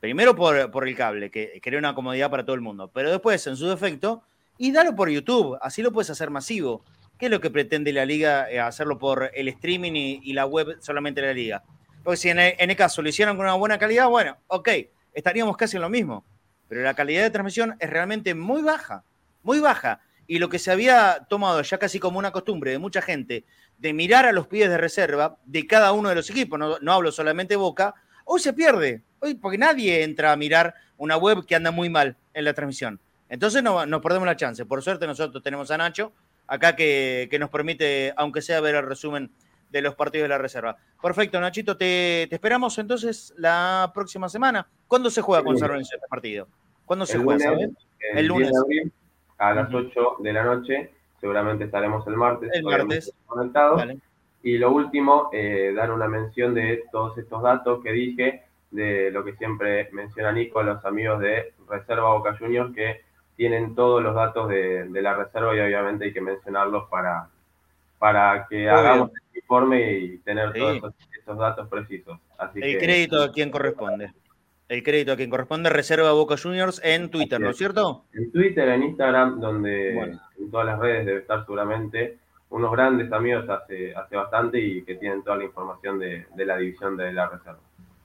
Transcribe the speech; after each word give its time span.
Primero 0.00 0.34
por, 0.34 0.70
por 0.72 0.88
el 0.88 0.96
cable, 0.96 1.30
que 1.30 1.60
crea 1.62 1.78
una 1.78 1.94
comodidad 1.94 2.30
para 2.30 2.44
todo 2.44 2.54
el 2.54 2.62
mundo, 2.62 2.90
pero 2.92 3.10
después, 3.10 3.46
en 3.46 3.56
su 3.56 3.68
defecto, 3.68 4.24
y 4.58 4.72
dalo 4.72 4.96
por 4.96 5.10
YouTube, 5.10 5.58
así 5.62 5.80
lo 5.80 5.92
puedes 5.92 6.10
hacer 6.10 6.30
masivo. 6.30 6.84
¿Qué 7.18 7.26
es 7.26 7.30
lo 7.30 7.40
que 7.40 7.50
pretende 7.50 7.92
la 7.92 8.04
liga? 8.04 8.50
eh, 8.50 8.58
hacerlo 8.58 8.98
por 8.98 9.30
el 9.32 9.46
streaming 9.48 9.92
y, 9.92 10.20
y 10.24 10.32
la 10.32 10.46
web 10.46 10.78
solamente 10.80 11.20
de 11.20 11.26
la 11.28 11.34
liga. 11.34 11.62
Porque 12.02 12.16
si 12.16 12.30
en 12.30 12.38
el, 12.38 12.76
caso 12.76 13.02
lo 13.02 13.08
hicieron 13.08 13.36
con 13.36 13.44
una 13.46 13.54
buena 13.54 13.78
calidad, 13.78 14.08
bueno, 14.08 14.38
ok, 14.46 14.68
estaríamos 15.12 15.56
casi 15.56 15.76
en 15.76 15.82
lo 15.82 15.90
mismo. 15.90 16.24
Pero 16.68 16.82
la 16.82 16.94
calidad 16.94 17.22
de 17.22 17.30
transmisión 17.30 17.76
es 17.78 17.90
realmente 17.90 18.34
muy 18.34 18.62
baja, 18.62 19.04
muy 19.42 19.60
baja. 19.60 20.00
Y 20.26 20.38
lo 20.38 20.48
que 20.48 20.58
se 20.58 20.70
había 20.70 21.26
tomado 21.28 21.60
ya 21.62 21.78
casi 21.78 21.98
como 21.98 22.18
una 22.18 22.30
costumbre 22.30 22.70
de 22.70 22.78
mucha 22.78 23.02
gente 23.02 23.44
de 23.78 23.92
mirar 23.92 24.26
a 24.26 24.32
los 24.32 24.46
pies 24.46 24.68
de 24.68 24.78
reserva 24.78 25.38
de 25.44 25.66
cada 25.66 25.92
uno 25.92 26.08
de 26.08 26.14
los 26.14 26.30
equipos, 26.30 26.58
no, 26.58 26.92
hablo 26.92 27.10
solamente 27.10 27.56
Boca, 27.56 27.94
hoy 28.24 28.40
se 28.40 28.52
pierde. 28.52 29.02
Hoy, 29.18 29.34
porque 29.34 29.58
nadie 29.58 30.02
entra 30.02 30.32
a 30.32 30.36
mirar 30.36 30.74
una 30.96 31.16
web 31.16 31.44
que 31.44 31.56
anda 31.56 31.70
muy 31.70 31.90
mal 31.90 32.16
en 32.32 32.44
la 32.44 32.54
transmisión. 32.54 33.00
Entonces 33.28 33.62
no, 33.62 33.84
nos 33.86 34.00
perdemos 34.00 34.26
la 34.26 34.36
chance. 34.36 34.64
Por 34.64 34.82
suerte 34.82 35.06
nosotros 35.06 35.42
tenemos 35.42 35.70
a 35.70 35.78
Nacho 35.78 36.12
acá 36.46 36.76
que 36.76 37.36
nos 37.38 37.50
permite, 37.50 38.12
aunque 38.16 38.42
sea 38.42 38.60
ver 38.60 38.76
el 38.76 38.86
resumen 38.86 39.32
de 39.70 39.82
los 39.82 39.94
partidos 39.94 40.24
de 40.24 40.28
la 40.28 40.38
reserva. 40.38 40.76
Perfecto, 41.00 41.40
Nachito, 41.40 41.76
te, 41.76 42.26
te 42.28 42.34
esperamos 42.34 42.76
entonces 42.78 43.32
la 43.36 43.90
próxima 43.94 44.28
semana. 44.28 44.66
¿Cuándo 44.86 45.10
se 45.10 45.22
juega 45.22 45.42
con 45.44 45.56
San 45.58 45.68
Lorenzo 45.68 45.94
este 45.94 46.08
partido? 46.08 46.48
¿Cuándo 46.84 47.06
se 47.06 47.16
El 47.16 47.24
juega, 47.24 47.50
lunes, 47.50 47.70
sabes? 47.70 47.86
el 48.12 48.18
El 48.18 48.26
10 48.26 48.28
lunes. 48.28 48.50
de 48.52 48.58
abril 48.58 48.92
a 49.38 49.54
las 49.54 49.72
8 49.72 50.16
de 50.20 50.32
la 50.32 50.42
noche. 50.44 50.90
Seguramente 51.20 51.64
estaremos 51.64 52.06
el 52.06 52.16
martes. 52.16 52.50
El 52.52 52.64
martes. 52.64 53.12
Conectados. 53.26 53.76
Vale. 53.76 53.98
Y 54.42 54.56
lo 54.58 54.72
último, 54.72 55.28
eh, 55.32 55.72
dar 55.76 55.90
una 55.92 56.08
mención 56.08 56.54
de 56.54 56.84
todos 56.90 57.16
estos 57.18 57.42
datos 57.42 57.82
que 57.82 57.92
dije, 57.92 58.44
de 58.70 59.10
lo 59.10 59.22
que 59.24 59.34
siempre 59.36 59.88
menciona 59.92 60.32
Nico, 60.32 60.62
los 60.62 60.82
amigos 60.84 61.20
de 61.20 61.52
Reserva 61.68 62.14
Boca 62.14 62.36
Juniors, 62.38 62.74
que 62.74 63.02
tienen 63.36 63.74
todos 63.74 64.02
los 64.02 64.14
datos 64.14 64.48
de, 64.48 64.84
de 64.88 65.02
la 65.02 65.14
reserva 65.14 65.54
y 65.54 65.60
obviamente 65.60 66.06
hay 66.06 66.12
que 66.12 66.20
mencionarlos 66.20 66.88
para, 66.88 67.28
para 68.00 68.46
que 68.50 68.68
hagamos 68.68 69.10
el 69.32 69.36
informe 69.38 69.92
y 69.98 70.18
tener 70.18 70.52
Sí. 70.52 70.58
todos 70.58 70.76
esos, 70.78 70.94
esos 71.22 71.38
datos 71.38 71.68
precisos. 71.68 72.18
Así 72.38 72.58
El 72.60 72.78
que, 72.78 72.84
crédito 72.84 73.22
a 73.22 73.30
quien 73.30 73.50
corresponde. 73.52 74.12
El 74.68 74.82
crédito 74.82 75.12
a 75.12 75.16
quien 75.16 75.30
corresponde, 75.30 75.68
Reserva 75.70 76.10
Boca 76.12 76.36
Juniors 76.36 76.80
en 76.82 77.10
Twitter, 77.10 77.40
¿no 77.40 77.50
es 77.50 77.56
cierto? 77.56 78.04
En 78.14 78.32
Twitter, 78.32 78.68
en 78.70 78.82
Instagram, 78.84 79.38
donde 79.40 79.90
en 80.00 80.50
todas 80.50 80.66
las 80.66 80.78
redes 80.78 81.06
debe 81.06 81.18
estar 81.20 81.40
seguramente 81.44 82.18
unos 82.48 82.72
grandes 82.72 83.12
amigos 83.12 83.48
hace, 83.48 83.94
hace 83.94 84.16
bastante 84.16 84.58
y 84.58 84.82
que 84.82 84.94
tienen 84.96 85.22
toda 85.22 85.36
la 85.36 85.44
información 85.44 85.98
de, 85.98 86.26
de 86.34 86.44
la 86.46 86.56
división 86.56 86.96
de 86.96 87.12
la 87.12 87.28
reserva. 87.28 87.58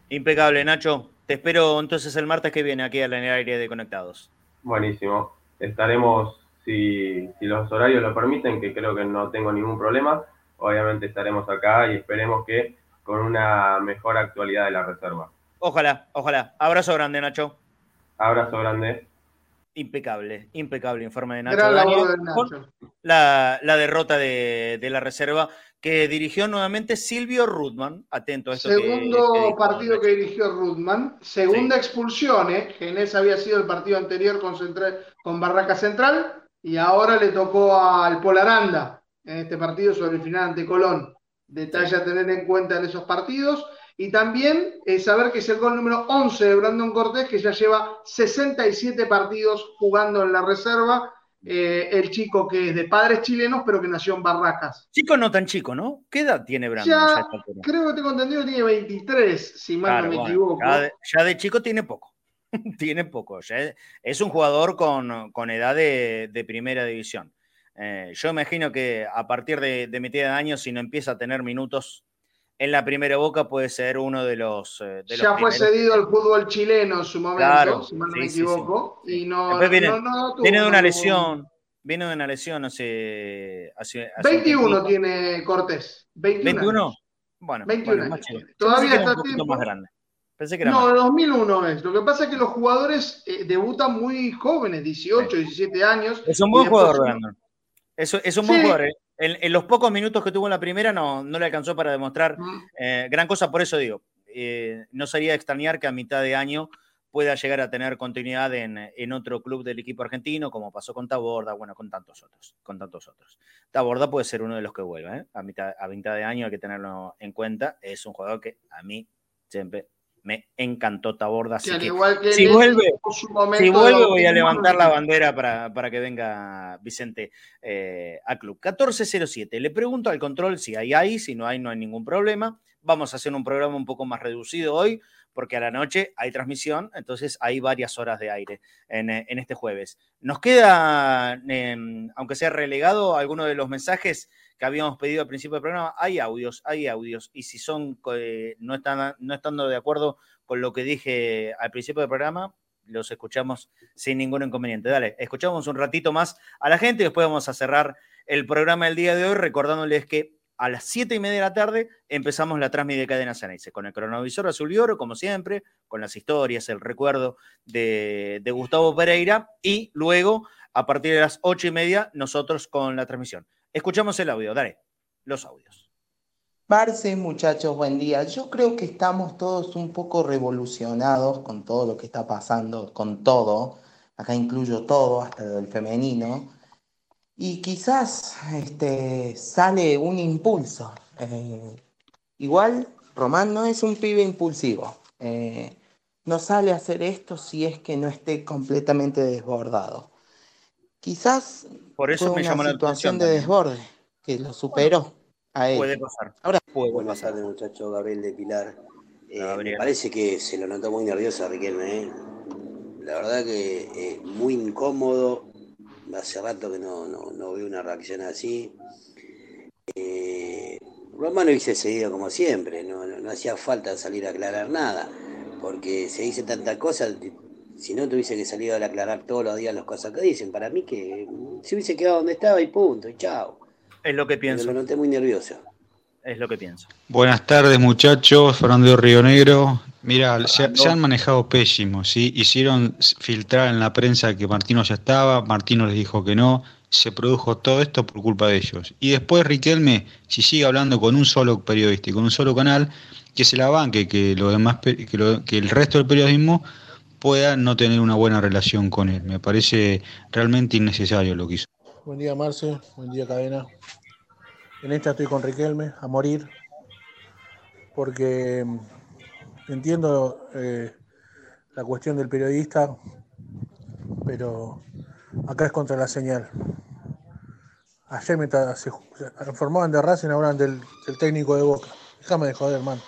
Impecable, 0.09 0.63
Nacho. 0.65 1.09
Te 1.25 1.35
espero 1.35 1.79
entonces 1.79 2.15
el 2.15 2.27
martes 2.27 2.51
que 2.51 2.61
viene 2.61 2.83
aquí 2.83 3.01
al 3.01 3.13
aire 3.13 3.57
de 3.57 3.67
Conectados. 3.67 4.29
Buenísimo. 4.61 5.33
Estaremos, 5.59 6.44
si, 6.65 7.29
si 7.39 7.45
los 7.45 7.71
horarios 7.71 8.01
lo 8.01 8.13
permiten, 8.13 8.59
que 8.59 8.73
creo 8.73 8.93
que 8.95 9.05
no 9.05 9.29
tengo 9.29 9.53
ningún 9.53 9.77
problema, 9.77 10.23
obviamente 10.57 11.05
estaremos 11.05 11.47
acá 11.47 11.87
y 11.91 11.97
esperemos 11.97 12.45
que 12.45 12.75
con 13.03 13.19
una 13.19 13.79
mejor 13.79 14.17
actualidad 14.17 14.65
de 14.65 14.71
la 14.71 14.83
reserva. 14.83 15.29
Ojalá, 15.59 16.07
ojalá. 16.13 16.55
Abrazo 16.59 16.93
grande, 16.95 17.21
Nacho. 17.21 17.57
Abrazo 18.17 18.57
grande. 18.59 19.07
Impecable, 19.75 20.49
impecable 20.53 21.03
informe 21.03 21.35
de 21.35 21.43
Nacho. 21.43 21.57
Gran 21.57 21.75
Daniel, 21.75 21.97
labor 21.99 22.17
de 22.17 22.23
Nacho. 22.23 22.69
La, 23.03 23.59
la 23.61 23.75
derrota 23.77 24.17
de, 24.17 24.77
de 24.79 24.89
la 24.89 25.01
reserva 25.01 25.49
que 25.81 26.07
dirigió 26.07 26.47
nuevamente 26.47 26.95
Silvio 26.95 27.45
Rudman. 27.45 28.05
Atento 28.09 28.51
a 28.51 28.55
esto. 28.55 28.69
Segundo 28.69 29.33
que 29.33 29.55
partido 29.57 29.99
que 29.99 30.15
dirigió 30.15 30.49
Rudman, 30.51 31.17
segunda 31.21 31.75
expulsión, 31.75 32.51
¿eh? 32.51 32.73
que 32.79 32.89
en 32.89 32.97
ese 32.97 33.17
había 33.17 33.37
sido 33.37 33.57
el 33.59 33.67
partido 33.67 33.97
anterior 33.97 34.39
con, 34.39 34.55
Central- 34.55 34.99
con 35.23 35.39
Barraca 35.39 35.75
Central, 35.75 36.44
y 36.65 36.77
ahora 36.77 37.17
le 37.17 37.29
tocó 37.29 37.75
al 37.79 38.19
Polaranda 38.21 39.01
en 39.23 39.37
este 39.39 39.57
partido 39.57 39.93
sobre 39.93 40.17
el 40.17 40.23
final 40.23 40.49
ante 40.49 40.65
Colón. 40.65 41.13
Detalle 41.47 41.95
a 41.95 42.03
tener 42.03 42.27
en 42.29 42.45
cuenta 42.47 42.77
en 42.79 42.85
esos 42.85 43.03
partidos. 43.03 43.65
Y 43.97 44.11
también 44.11 44.73
eh, 44.85 44.99
saber 44.99 45.31
que 45.31 45.39
es 45.39 45.49
el 45.49 45.57
gol 45.57 45.75
número 45.75 46.05
11 46.07 46.43
de 46.45 46.55
Brandon 46.55 46.91
Cortés, 46.91 47.27
que 47.29 47.39
ya 47.39 47.51
lleva 47.51 47.97
67 48.03 49.05
partidos 49.05 49.63
jugando 49.77 50.23
en 50.23 50.33
la 50.33 50.41
reserva. 50.41 51.11
eh, 51.47 51.89
el 51.91 52.09
chico 52.09 52.47
que 52.47 52.69
es 52.69 52.75
de 52.75 52.85
padres 52.85 53.21
chilenos, 53.21 53.61
pero 53.65 53.79
que 53.79 53.87
nació 53.87 54.15
en 54.15 54.23
Barracas. 54.23 54.89
Chico 54.91 55.15
no 55.15 55.29
tan 55.29 55.45
chico, 55.45 55.75
¿no? 55.75 56.03
¿Qué 56.09 56.21
edad 56.21 56.43
tiene 56.43 56.67
Brandon? 56.69 56.89
Ya, 56.89 57.07
ya 57.21 57.61
creo 57.61 57.87
que 57.87 57.93
tengo 57.93 58.11
entendido 58.11 58.41
que 58.41 58.47
tiene 58.47 58.63
23, 58.63 59.61
si 59.61 59.77
mal 59.77 59.91
Claro, 59.91 60.05
no 60.05 60.09
me 60.09 60.15
bueno, 60.15 60.29
equivoco. 60.29 60.59
ya, 60.65 60.79
de, 60.79 60.91
ya 61.15 61.23
de 61.23 61.37
chico 61.37 61.61
tiene 61.61 61.83
poco. 61.83 62.14
tiene 62.77 63.05
poco. 63.05 63.39
ya 63.41 63.73
es, 64.03 64.21
un 64.21 64.29
jugador 64.29 64.75
con, 64.75 65.31
con 65.31 65.49
edad 65.49 65.75
de, 65.75 66.29
de 66.31 66.43
primera 66.45 66.85
división. 66.85 67.33
Eh, 67.77 68.11
yo 68.13 68.29
imagino 68.29 68.71
que 68.71 69.05
a 69.13 69.27
partir 69.27 69.59
de, 69.59 69.87
de 69.87 69.99
mitad 69.99 70.19
de 70.19 70.25
año, 70.27 70.57
si 70.57 70.71
no 70.71 70.79
empieza 70.79 71.11
a 71.11 71.17
tener 71.17 71.43
minutos 71.43 72.03
en 72.57 72.71
la 72.71 72.85
primera 72.85 73.17
boca, 73.17 73.49
puede 73.49 73.67
ser 73.67 73.97
uno 73.97 74.23
de 74.23 74.37
los. 74.37 74.79
eh, 74.79 75.03
de 75.05 75.17
los 75.17 75.17
ya 75.19 75.37
fue 75.37 75.51
cedido 75.51 75.93
al 75.93 76.03
fútbol 76.07 76.47
chileno 76.47 76.99
en 76.99 77.03
su 77.05 77.19
momento, 77.19 77.37
Claro, 77.39 77.83
si 77.83 77.95
mal 77.95 78.07
no 78.09 78.13
sí, 78.13 78.19
me 78.19 78.29
sí, 78.29 78.35
sí. 78.35 78.41
equivoco. 78.41 79.01
Y 79.05 79.25
no, 79.25 79.59
viene, 79.69 79.87
no- 79.89 79.99
no 79.99 80.35
tuvo- 80.35 80.43
viene 80.43 80.61
de 80.61 80.67
una 80.67 80.81
lesión. 80.81 81.47
Viene 81.83 82.05
de 82.07 82.13
una 82.15 82.25
lesión 82.27 82.63
hace. 82.65 83.71
hace, 83.77 84.09
hace 84.15 84.27
un 84.29 84.35
21 84.35 84.83
tiempito. 84.85 84.85
tiene 84.87 85.43
Cortés. 85.43 86.07
21. 86.15 86.45
21. 86.61 86.81
años. 86.85 86.97
Bueno, 87.39 87.65
21 87.67 87.97
bueno, 87.97 88.09
más 88.09 88.15
años 88.17 88.25
chico. 88.25 88.37
tiene. 88.39 88.51
Yo 88.51 88.57
Todavía 88.57 88.95
está 88.95 89.09
un 89.09 89.15
poquito 89.17 89.35
tiempo. 89.35 89.45
más 89.45 89.59
grande. 89.59 89.89
Pensé 90.37 90.57
que 90.57 90.63
era 90.63 90.71
No, 90.71 90.89
el 90.89 90.95
2001 90.95 91.67
es. 91.69 91.83
Lo 91.83 91.93
que 91.93 92.01
pasa 92.01 92.25
es 92.25 92.29
que 92.29 92.35
los 92.37 92.49
jugadores 92.49 93.23
eh, 93.25 93.45
debutan 93.45 93.93
muy 93.99 94.31
jóvenes, 94.33 94.83
18, 94.83 95.37
17 95.37 95.83
años. 95.83 96.21
Es 96.27 96.39
un 96.41 96.51
buen 96.51 96.67
jugador. 96.67 96.97
Es, 97.95 98.13
es 98.13 98.37
un 98.37 98.47
buen 98.47 98.59
Sí. 98.59 98.65
jugador. 98.65 98.87
¿eh? 98.87 98.93
En, 99.17 99.37
en 99.41 99.53
los 99.53 99.63
pocos 99.63 99.89
minutos 99.91 100.21
que 100.23 100.31
tuvo 100.33 100.47
en 100.47 100.51
la 100.51 100.59
primera 100.59 100.91
no, 100.91 101.23
no 101.23 101.39
le 101.39 101.45
alcanzó 101.45 101.73
para 101.75 101.91
demostrar 101.91 102.37
Mm. 102.37 102.61
eh, 102.79 103.07
gran 103.09 103.27
cosa, 103.27 103.49
por 103.49 103.61
eso 103.61 103.77
digo, 103.77 104.01
eh, 104.27 104.85
no 104.91 105.07
sería 105.07 105.29
de 105.31 105.35
extrañar 105.37 105.79
que 105.79 105.87
a 105.87 105.93
mitad 105.93 106.21
de 106.21 106.35
año 106.35 106.69
pueda 107.11 107.33
llegar 107.35 107.61
a 107.61 107.69
tener 107.69 107.97
continuidad 107.97 108.53
en, 108.53 108.77
en 108.77 109.13
otro 109.13 109.41
club 109.41 109.63
del 109.63 109.79
equipo 109.79 110.03
argentino, 110.03 110.51
como 110.51 110.69
pasó 110.73 110.93
con 110.93 111.07
Taborda, 111.07 111.53
bueno, 111.53 111.73
con 111.73 111.89
tantos 111.89 112.21
otros, 112.23 112.57
con 112.61 112.77
tantos 112.77 113.07
otros. 113.07 113.39
Taborda 113.71 114.11
puede 114.11 114.25
ser 114.25 114.41
uno 114.41 114.57
de 114.57 114.61
los 114.61 114.73
que 114.73 114.81
vuelva, 114.81 115.15
¿eh? 115.19 115.25
a, 115.33 115.41
mitad, 115.41 115.71
a 115.79 115.87
mitad 115.87 116.13
de 116.13 116.25
año 116.25 116.47
hay 116.47 116.51
que 116.51 116.57
tenerlo 116.57 117.15
en 117.19 117.31
cuenta, 117.31 117.77
es 117.81 118.05
un 118.05 118.11
jugador 118.11 118.41
que 118.41 118.57
a 118.71 118.83
mí 118.83 119.07
siempre 119.47 119.87
me 120.25 120.47
encantó 120.57 121.15
Taborda, 121.15 121.57
así 121.57 121.69
Que 121.69 121.75
al 121.75 121.79
que 121.79 121.85
igual 121.85 122.19
que 122.19 122.33
si 122.33 122.47
vuelve, 122.47 122.95
si 123.59 123.69
vuelve 123.69 124.05
voy 124.07 124.25
a 124.25 124.31
levantar 124.31 124.75
la 124.75 124.87
bandera 124.87 125.35
para, 125.35 125.71
para 125.71 125.91
que 125.91 125.99
venga 125.99 126.79
Vicente 126.81 127.31
eh, 127.61 128.19
a 128.25 128.35
club. 128.39 128.55
1407. 128.55 129.59
Le 129.59 129.69
pregunto 129.69 130.09
al 130.09 130.17
control 130.17 130.57
si 130.57 130.75
hay 130.75 130.93
ahí, 130.93 131.19
si 131.19 131.35
no 131.35 131.45
hay, 131.45 131.59
no 131.59 131.69
hay 131.69 131.77
ningún 131.77 132.03
problema. 132.03 132.59
Vamos 132.81 133.13
a 133.13 133.17
hacer 133.17 133.35
un 133.35 133.43
programa 133.43 133.75
un 133.75 133.85
poco 133.85 134.05
más 134.05 134.19
reducido 134.19 134.73
hoy, 134.73 134.99
porque 135.31 135.57
a 135.57 135.59
la 135.59 135.69
noche 135.69 136.13
hay 136.17 136.31
transmisión, 136.31 136.89
entonces 136.95 137.37
hay 137.39 137.59
varias 137.59 137.99
horas 137.99 138.19
de 138.19 138.31
aire 138.31 138.61
en, 138.89 139.11
eh, 139.11 139.27
en 139.29 139.37
este 139.37 139.53
jueves. 139.53 139.99
Nos 140.21 140.39
queda, 140.39 141.39
eh, 141.47 141.77
aunque 142.15 142.33
sea 142.33 142.49
relegado, 142.49 143.15
alguno 143.15 143.45
de 143.45 143.53
los 143.53 143.69
mensajes 143.69 144.31
que 144.57 144.65
habíamos 144.65 144.97
pedido 144.97 145.21
al 145.21 145.27
principio 145.27 145.55
del 145.55 145.61
programa. 145.61 145.93
Hay 145.97 146.19
audios, 146.19 146.61
hay 146.65 146.87
audios, 146.87 147.29
y 147.33 147.43
si 147.43 147.59
son 147.59 147.99
eh, 148.13 148.55
no, 148.59 148.75
están, 148.75 149.15
no 149.19 149.33
estando 149.33 149.67
de 149.67 149.75
acuerdo 149.75 150.17
con 150.45 150.61
lo 150.61 150.73
que 150.73 150.83
dije 150.83 151.53
al 151.59 151.71
principio 151.71 152.01
del 152.01 152.09
programa, 152.09 152.55
los 152.85 153.09
escuchamos 153.11 153.71
sin 153.95 154.17
ningún 154.17 154.43
inconveniente. 154.43 154.89
Dale, 154.89 155.15
escuchamos 155.19 155.67
un 155.67 155.75
ratito 155.75 156.11
más 156.11 156.37
a 156.59 156.69
la 156.69 156.77
gente 156.77 157.03
y 157.03 157.05
después 157.05 157.25
vamos 157.25 157.49
a 157.49 157.53
cerrar 157.53 157.95
el 158.25 158.45
programa 158.45 158.85
del 158.85 158.95
día 158.95 159.15
de 159.15 159.25
hoy 159.25 159.35
recordándoles 159.35 160.05
que 160.05 160.35
a 160.57 160.69
las 160.69 160.85
7 160.85 161.15
y 161.15 161.19
media 161.19 161.35
de 161.35 161.41
la 161.41 161.53
tarde 161.53 161.89
empezamos 162.07 162.59
la 162.59 162.71
transmisión 162.71 163.03
de 163.03 163.07
Cadena 163.07 163.33
Ceneice 163.33 163.71
con 163.71 163.85
el 163.85 163.93
cronovisor 163.93 164.47
azul 164.47 164.71
y 164.71 164.77
oro, 164.77 164.97
como 164.97 165.15
siempre, 165.15 165.63
con 165.87 165.99
las 165.99 166.15
historias, 166.15 166.69
el 166.69 166.79
recuerdo 166.79 167.37
de, 167.65 168.39
de 168.41 168.51
Gustavo 168.51 168.95
Pereira 168.95 169.49
y 169.61 169.91
luego, 169.93 170.47
a 170.73 170.85
partir 170.85 171.13
de 171.13 171.19
las 171.19 171.39
8 171.41 171.67
y 171.67 171.71
media, 171.71 172.09
nosotros 172.13 172.67
con 172.67 172.95
la 172.95 173.05
transmisión. 173.05 173.45
Escuchamos 173.75 174.17
el 174.21 174.29
audio, 174.29 174.53
dale, 174.53 174.77
los 175.25 175.43
audios. 175.43 175.91
Marce, 176.69 177.13
muchachos, 177.17 177.75
buen 177.75 177.99
día. 177.99 178.23
Yo 178.23 178.49
creo 178.49 178.77
que 178.77 178.85
estamos 178.85 179.37
todos 179.37 179.75
un 179.75 179.91
poco 179.91 180.23
revolucionados 180.23 181.39
con 181.39 181.65
todo 181.65 181.85
lo 181.85 181.97
que 181.97 182.05
está 182.05 182.25
pasando, 182.25 182.93
con 182.93 183.25
todo. 183.25 183.79
Acá 184.15 184.33
incluyo 184.33 184.85
todo, 184.85 185.23
hasta 185.23 185.59
el 185.59 185.67
femenino. 185.67 186.53
Y 187.35 187.61
quizás 187.61 188.37
este, 188.53 189.35
sale 189.35 189.97
un 189.97 190.19
impulso. 190.19 190.93
Eh, 191.19 191.75
igual, 192.37 192.87
Román 193.13 193.53
no 193.53 193.65
es 193.65 193.83
un 193.83 193.97
pibe 193.97 194.21
impulsivo. 194.21 194.95
Eh, 195.19 195.75
no 196.23 196.39
sale 196.39 196.71
a 196.71 196.77
hacer 196.77 197.03
esto 197.03 197.35
si 197.35 197.65
es 197.65 197.79
que 197.79 197.97
no 197.97 198.07
esté 198.07 198.45
completamente 198.45 199.21
desbordado. 199.21 200.11
Quizás 201.01 201.67
Por 201.95 202.11
eso 202.11 202.27
fue 202.27 202.35
me 202.35 202.41
una 202.41 202.49
llamó 202.49 202.63
la 202.63 202.71
situación 202.71 203.15
atención 203.15 203.29
de 203.29 203.35
desborde 203.35 203.77
que 204.23 204.39
lo 204.39 204.53
superó 204.53 205.13
a 205.53 205.69
él. 205.69 205.77
Puede 205.77 205.97
pasar. 205.97 206.35
Ahora, 206.41 206.59
Puede 206.73 206.91
Buenas 206.91 207.19
pasar. 207.19 207.31
tardes, 207.31 207.45
muchacho 207.45 207.91
Gabriel 207.91 208.21
de 208.21 208.33
Pilar. 208.33 208.75
Eh, 209.29 209.41
me 209.63 209.77
parece 209.77 210.09
que 210.09 210.39
se 210.39 210.57
lo 210.57 210.67
notó 210.67 210.91
muy 210.91 211.05
nervioso 211.05 211.45
a 211.45 211.49
Riquelme. 211.49 212.03
¿eh? 212.03 212.11
La 212.99 213.15
verdad 213.15 213.43
que 213.45 213.89
eh, 213.95 214.21
muy 214.23 214.53
incómodo. 214.53 215.45
Hace 216.13 216.41
rato 216.41 216.71
que 216.71 216.79
no, 216.79 217.07
no, 217.07 217.31
no 217.31 217.53
veo 217.53 217.65
una 217.65 217.81
reacción 217.81 218.21
así. 218.21 218.73
Eh, 219.95 220.77
Romano 221.17 221.49
hubiese 221.49 221.75
seguido 221.75 222.11
como 222.11 222.29
siempre. 222.29 222.83
No, 222.83 223.05
no, 223.05 223.19
no 223.19 223.31
hacía 223.31 223.55
falta 223.57 223.97
salir 223.97 224.27
a 224.27 224.31
aclarar 224.31 224.69
nada. 224.69 225.09
Porque 225.61 226.09
se 226.09 226.23
dice 226.23 226.43
tantas 226.43 226.77
cosas. 226.77 227.15
Si 227.77 227.93
no 227.93 228.07
tuviese 228.07 228.35
que 228.35 228.45
salir 228.45 228.71
a 228.71 228.85
aclarar 228.85 229.23
todos 229.27 229.43
los 229.43 229.57
días 229.57 229.75
las 229.75 229.83
cosas 229.83 230.13
que 230.13 230.21
dicen. 230.21 230.51
Para 230.51 230.69
mí 230.69 230.83
que 230.83 231.27
mm, 231.29 231.63
se 231.63 231.75
hubiese 231.75 231.95
quedado 231.95 232.17
donde 232.17 232.33
estaba 232.33 232.61
y 232.61 232.67
punto. 232.67 233.09
Y 233.09 233.15
chao. 233.17 233.59
Es 234.03 234.15
lo 234.15 234.27
que 234.27 234.37
pienso. 234.37 234.65
lo 234.65 234.73
noté 234.73 234.95
muy 234.95 235.07
nervioso. 235.07 235.55
Es 236.23 236.37
lo 236.37 236.47
que 236.47 236.57
pienso. 236.57 236.87
Buenas 237.07 237.45
tardes 237.45 237.79
muchachos, 237.79 238.57
Fernando 238.57 238.95
Río 238.97 239.21
Negro. 239.21 239.81
Mira, 240.01 240.47
se, 240.47 240.69
han 240.87 240.99
manejado 240.99 241.49
pésimos, 241.49 242.09
¿sí? 242.09 242.31
Hicieron 242.35 242.95
filtrar 243.19 243.69
en 243.69 243.79
la 243.79 243.91
prensa 243.93 244.35
que 244.37 244.47
Martino 244.47 244.83
ya 244.83 244.95
estaba, 244.95 245.43
Martino 245.43 245.87
les 245.87 245.95
dijo 245.95 246.23
que 246.23 246.35
no, 246.35 246.63
se 246.89 247.11
produjo 247.11 247.57
todo 247.57 247.81
esto 247.81 248.05
por 248.05 248.21
culpa 248.21 248.47
de 248.47 248.57
ellos. 248.57 248.93
Y 248.99 249.09
después 249.11 249.45
Riquelme, 249.45 250.05
si 250.27 250.41
sigue 250.43 250.65
hablando 250.65 250.99
con 250.99 251.15
un 251.15 251.25
solo 251.25 251.65
periodista 251.65 252.09
y 252.11 252.13
con 252.13 252.23
un 252.23 252.31
solo 252.31 252.55
canal, 252.55 252.89
que 253.35 253.45
se 253.45 253.57
la 253.57 253.69
banque, 253.69 254.07
que, 254.07 254.35
lo 254.35 254.49
demás, 254.49 254.77
que, 254.81 255.07
lo- 255.13 255.43
que 255.43 255.57
el 255.57 255.69
resto 255.69 255.97
del 255.97 256.07
periodismo 256.07 256.63
pueda 257.25 257.57
no 257.57 257.75
tener 257.75 258.01
una 258.01 258.13
buena 258.13 258.39
relación 258.39 258.91
con 258.91 259.09
él. 259.09 259.23
Me 259.23 259.39
parece 259.39 260.03
realmente 260.31 260.77
innecesario 260.77 261.33
lo 261.33 261.47
que 261.47 261.55
hizo. 261.55 261.65
Buen 262.05 262.19
día, 262.19 262.35
Marce. 262.35 262.79
Buen 262.95 263.09
día, 263.09 263.25
Cadena. 263.25 263.65
En 264.83 264.91
esta 264.91 265.09
estoy 265.09 265.25
con 265.25 265.41
Riquelme, 265.41 265.91
a 265.99 266.07
morir, 266.07 266.47
porque 267.95 268.63
mm, 268.63 268.79
entiendo 269.69 270.49
eh, 270.53 270.93
la 271.75 271.83
cuestión 271.83 272.15
del 272.15 272.29
periodista, 272.29 272.95
pero 274.23 274.83
acá 275.47 275.65
es 275.65 275.71
contra 275.71 275.97
la 275.97 276.07
señal. 276.07 276.47
Ayer 278.05 278.37
me 278.37 278.47
se, 278.75 278.91
informaban 279.47 279.91
de 279.91 279.99
Racing, 279.99 280.29
ahora 280.29 280.53
del, 280.53 280.79
del 281.07 281.17
técnico 281.17 281.55
de 281.55 281.63
Boca. 281.63 281.87
Déjame 282.19 282.45
de 282.45 282.53
joder, 282.53 282.75
hermano. 282.75 283.01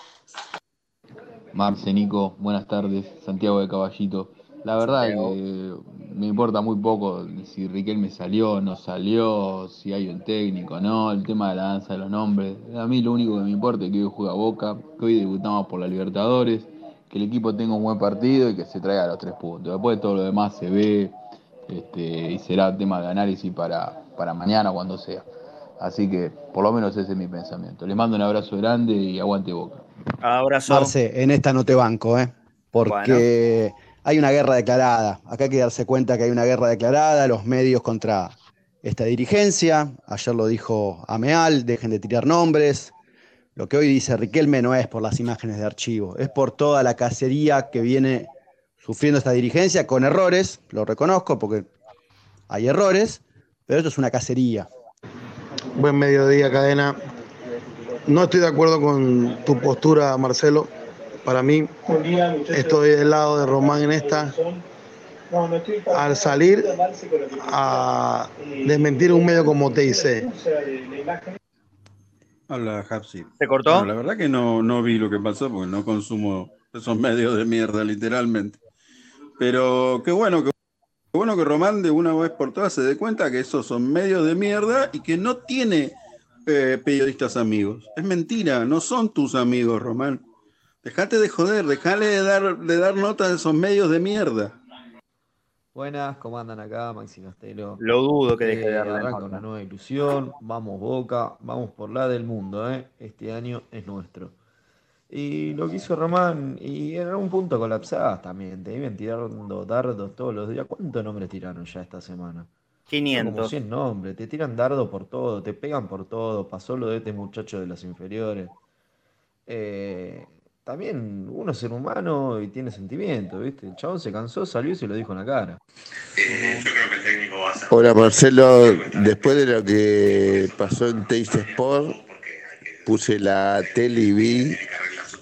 Marce, 1.57 1.91
Nico, 1.91 2.35
buenas 2.37 2.67
tardes. 2.67 3.11
Santiago 3.25 3.59
de 3.59 3.67
Caballito. 3.67 4.27
La 4.63 4.75
verdad 4.75 5.07
que 5.07 5.73
me 6.15 6.27
importa 6.27 6.61
muy 6.61 6.75
poco 6.75 7.25
si 7.45 7.67
Riquelme 7.67 8.11
salió 8.11 8.51
o 8.51 8.61
no 8.61 8.75
salió, 8.75 9.67
si 9.67 9.91
hay 9.91 10.07
un 10.07 10.19
técnico 10.19 10.75
o 10.75 10.79
no, 10.79 11.11
el 11.11 11.23
tema 11.23 11.49
de 11.49 11.55
la 11.55 11.63
danza 11.63 11.93
de 11.93 11.99
los 11.99 12.11
nombres. 12.11 12.57
A 12.77 12.85
mí 12.85 13.01
lo 13.01 13.11
único 13.11 13.37
que 13.37 13.41
me 13.41 13.49
importa 13.49 13.85
es 13.85 13.91
que 13.91 14.03
hoy 14.03 14.11
juega 14.15 14.33
Boca, 14.33 14.77
que 14.99 15.05
hoy 15.05 15.19
debutamos 15.19 15.65
por 15.65 15.79
la 15.79 15.87
Libertadores, 15.87 16.63
que 17.09 17.17
el 17.17 17.23
equipo 17.23 17.55
tenga 17.55 17.73
un 17.73 17.81
buen 17.81 17.97
partido 17.97 18.51
y 18.51 18.55
que 18.55 18.65
se 18.65 18.79
traiga 18.79 19.07
los 19.07 19.17
tres 19.17 19.33
puntos. 19.33 19.73
Después 19.73 19.99
todo 19.99 20.13
lo 20.13 20.23
demás 20.23 20.55
se 20.57 20.69
ve 20.69 21.11
este, 21.67 22.33
y 22.33 22.37
será 22.37 22.77
tema 22.77 23.01
de 23.01 23.07
análisis 23.07 23.51
para, 23.51 24.03
para 24.15 24.35
mañana 24.35 24.71
cuando 24.71 24.95
sea. 24.99 25.23
Así 25.79 26.09
que 26.09 26.31
por 26.53 26.63
lo 26.63 26.71
menos 26.73 26.97
ese 26.97 27.11
es 27.11 27.17
mi 27.17 27.27
pensamiento. 27.27 27.85
Les 27.85 27.95
mando 27.95 28.15
un 28.15 28.21
abrazo 28.21 28.57
grande 28.57 28.93
y 28.93 29.19
aguante 29.19 29.53
Boca. 29.53 29.83
Abrazo. 30.21 30.73
Marce, 30.73 31.21
en 31.21 31.31
esta 31.31 31.53
no 31.53 31.63
te 31.65 31.75
banco, 31.75 32.17
¿eh? 32.17 32.33
Porque 32.71 33.73
hay 34.03 34.17
una 34.17 34.31
guerra 34.31 34.55
declarada. 34.55 35.21
Acá 35.25 35.45
hay 35.45 35.49
que 35.49 35.57
darse 35.59 35.85
cuenta 35.85 36.17
que 36.17 36.25
hay 36.25 36.31
una 36.31 36.45
guerra 36.45 36.67
declarada, 36.67 37.27
los 37.27 37.45
medios 37.45 37.81
contra 37.81 38.31
esta 38.81 39.05
dirigencia. 39.05 39.91
Ayer 40.05 40.35
lo 40.35 40.47
dijo 40.47 41.03
Ameal, 41.07 41.65
dejen 41.65 41.91
de 41.91 41.99
tirar 41.99 42.25
nombres. 42.25 42.93
Lo 43.55 43.67
que 43.67 43.77
hoy 43.77 43.87
dice 43.87 44.15
Riquelme 44.15 44.61
no 44.61 44.75
es 44.75 44.87
por 44.87 45.01
las 45.01 45.19
imágenes 45.19 45.57
de 45.57 45.65
archivo, 45.65 46.15
es 46.17 46.29
por 46.29 46.51
toda 46.51 46.83
la 46.83 46.95
cacería 46.95 47.69
que 47.71 47.81
viene 47.81 48.27
sufriendo 48.77 49.17
esta 49.17 49.31
dirigencia 49.31 49.87
con 49.87 50.05
errores, 50.05 50.61
lo 50.69 50.85
reconozco 50.85 51.39
porque 51.39 51.65
hay 52.47 52.67
errores, 52.67 53.21
pero 53.65 53.79
esto 53.79 53.89
es 53.89 53.97
una 53.97 54.11
cacería. 54.11 54.69
Buen 55.77 55.95
mediodía, 55.95 56.51
cadena. 56.51 56.95
No 58.07 58.23
estoy 58.23 58.39
de 58.39 58.47
acuerdo 58.47 58.81
con 58.81 59.37
tu 59.45 59.59
postura, 59.59 60.17
Marcelo. 60.17 60.67
Para 61.23 61.43
mí, 61.43 61.67
estoy 62.49 62.89
del 62.89 63.11
lado 63.11 63.39
de 63.39 63.45
Román 63.45 63.83
en 63.83 63.91
esta. 63.91 64.33
Al 65.95 66.15
salir 66.15 66.65
a 67.41 68.27
desmentir 68.65 69.13
un 69.13 69.23
medio 69.23 69.45
como 69.45 69.71
TIC. 69.71 70.27
Habla 72.47 72.85
Hapsi. 72.89 73.25
¿Se 73.37 73.47
cortó? 73.47 73.71
Bueno, 73.71 73.85
la 73.87 73.93
verdad 73.93 74.17
que 74.17 74.29
no, 74.29 74.63
no 74.63 74.81
vi 74.81 74.97
lo 74.97 75.09
que 75.11 75.19
pasó 75.19 75.51
porque 75.51 75.69
no 75.69 75.85
consumo 75.85 76.49
esos 76.73 76.97
medios 76.97 77.37
de 77.37 77.45
mierda, 77.45 77.83
literalmente. 77.83 78.57
Pero 79.37 80.01
qué 80.03 80.11
bueno 80.11 80.43
que, 80.43 80.51
qué 81.17 81.19
bueno 81.19 81.35
que 81.35 81.45
Román 81.45 81.81
de 81.81 81.89
una 81.89 82.13
vez 82.13 82.29
por 82.29 82.53
todas 82.53 82.71
se 82.73 82.83
dé 82.83 82.95
cuenta 82.95 83.31
que 83.31 83.39
esos 83.39 83.65
son 83.65 83.91
medios 83.91 84.23
de 84.23 84.35
mierda 84.35 84.91
y 84.93 84.99
que 84.99 85.17
no 85.17 85.37
tiene 85.37 85.91
eh, 86.45 86.79
periodistas 86.85 87.37
amigos. 87.37 87.89
Es 87.95 88.03
mentira, 88.03 88.65
no 88.65 88.79
son 88.79 89.09
tus 89.09 89.33
amigos, 89.33 89.81
Román. 89.81 90.21
Dejate 90.83 91.17
de 91.17 91.27
joder, 91.27 91.65
dejale 91.65 92.05
de 92.05 92.21
dar, 92.21 92.59
de 92.59 92.77
dar 92.77 92.93
nota 92.95 93.27
de 93.29 93.37
esos 93.37 93.55
medios 93.55 93.89
de 93.89 93.99
mierda. 93.99 94.61
Buenas, 95.73 96.17
¿cómo 96.17 96.37
andan 96.37 96.59
acá? 96.59 96.93
Maxi 96.93 97.19
Castelo. 97.23 97.77
Lo 97.79 97.99
dudo 98.03 98.37
que 98.37 98.45
deje 98.45 98.61
de 98.65 98.67
Eh, 98.69 98.73
darle 98.75 98.91
arranca 98.91 99.09
nota. 99.09 99.25
una 99.25 99.39
nueva 99.39 99.63
ilusión. 99.63 100.31
Vamos 100.41 100.79
Boca, 100.79 101.33
vamos 101.39 101.71
por 101.71 101.89
la 101.89 102.07
del 102.07 102.25
mundo, 102.25 102.71
¿eh? 102.71 102.89
Este 102.99 103.33
año 103.33 103.63
es 103.71 103.87
nuestro. 103.87 104.33
Y 105.09 105.53
lo 105.53 105.69
que 105.69 105.77
hizo 105.77 105.95
Román, 105.95 106.57
y 106.59 106.95
en 106.95 107.07
algún 107.07 107.29
punto 107.29 107.57
colapsás 107.57 108.21
también. 108.21 108.63
Te 108.63 108.75
iban 108.75 108.97
tirando 108.97 109.65
dardos 109.65 110.15
todos 110.15 110.33
los 110.33 110.49
días. 110.49 110.65
¿Cuántos 110.67 111.03
nombres 111.03 111.29
tiraron 111.29 111.63
ya 111.65 111.81
esta 111.81 112.01
semana? 112.01 112.45
Son 112.83 112.89
500. 112.89 113.33
Como 113.33 113.47
100 113.47 113.69
nombres. 113.69 114.15
Te 114.15 114.27
tiran 114.27 114.55
dardo 114.55 114.89
por 114.89 115.05
todo, 115.05 115.41
te 115.41 115.53
pegan 115.53 115.87
por 115.87 116.05
todo. 116.09 116.47
Pasó 116.47 116.75
lo 116.75 116.87
de 116.87 116.97
este 116.97 117.13
muchacho 117.13 117.59
de 117.59 117.67
las 117.67 117.83
inferiores. 117.83 118.49
Eh, 119.45 120.25
también 120.65 121.29
uno 121.31 121.53
es 121.53 121.57
ser 121.57 121.71
humano 121.71 122.41
y 122.41 122.49
tiene 122.49 122.71
sentimientos, 122.71 123.41
¿viste? 123.41 123.67
El 123.67 123.77
chabón 123.77 124.01
se 124.01 124.11
cansó, 124.11 124.45
salió 124.45 124.73
y 124.73 124.75
se 124.75 124.85
lo 124.85 124.95
dijo 124.95 125.13
en 125.13 125.19
la 125.19 125.25
cara. 125.25 125.57
Hola 127.69 127.93
Marcelo, 127.93 128.73
después 129.01 129.37
de 129.37 129.45
lo 129.45 129.63
que 129.63 130.49
pasó 130.57 130.89
en 130.89 131.03
Taste 131.03 131.39
Sport, 131.51 131.95
puse 132.85 133.17
la 133.17 133.63
tele 133.73 134.01
y 134.01 134.11
vi 134.11 134.57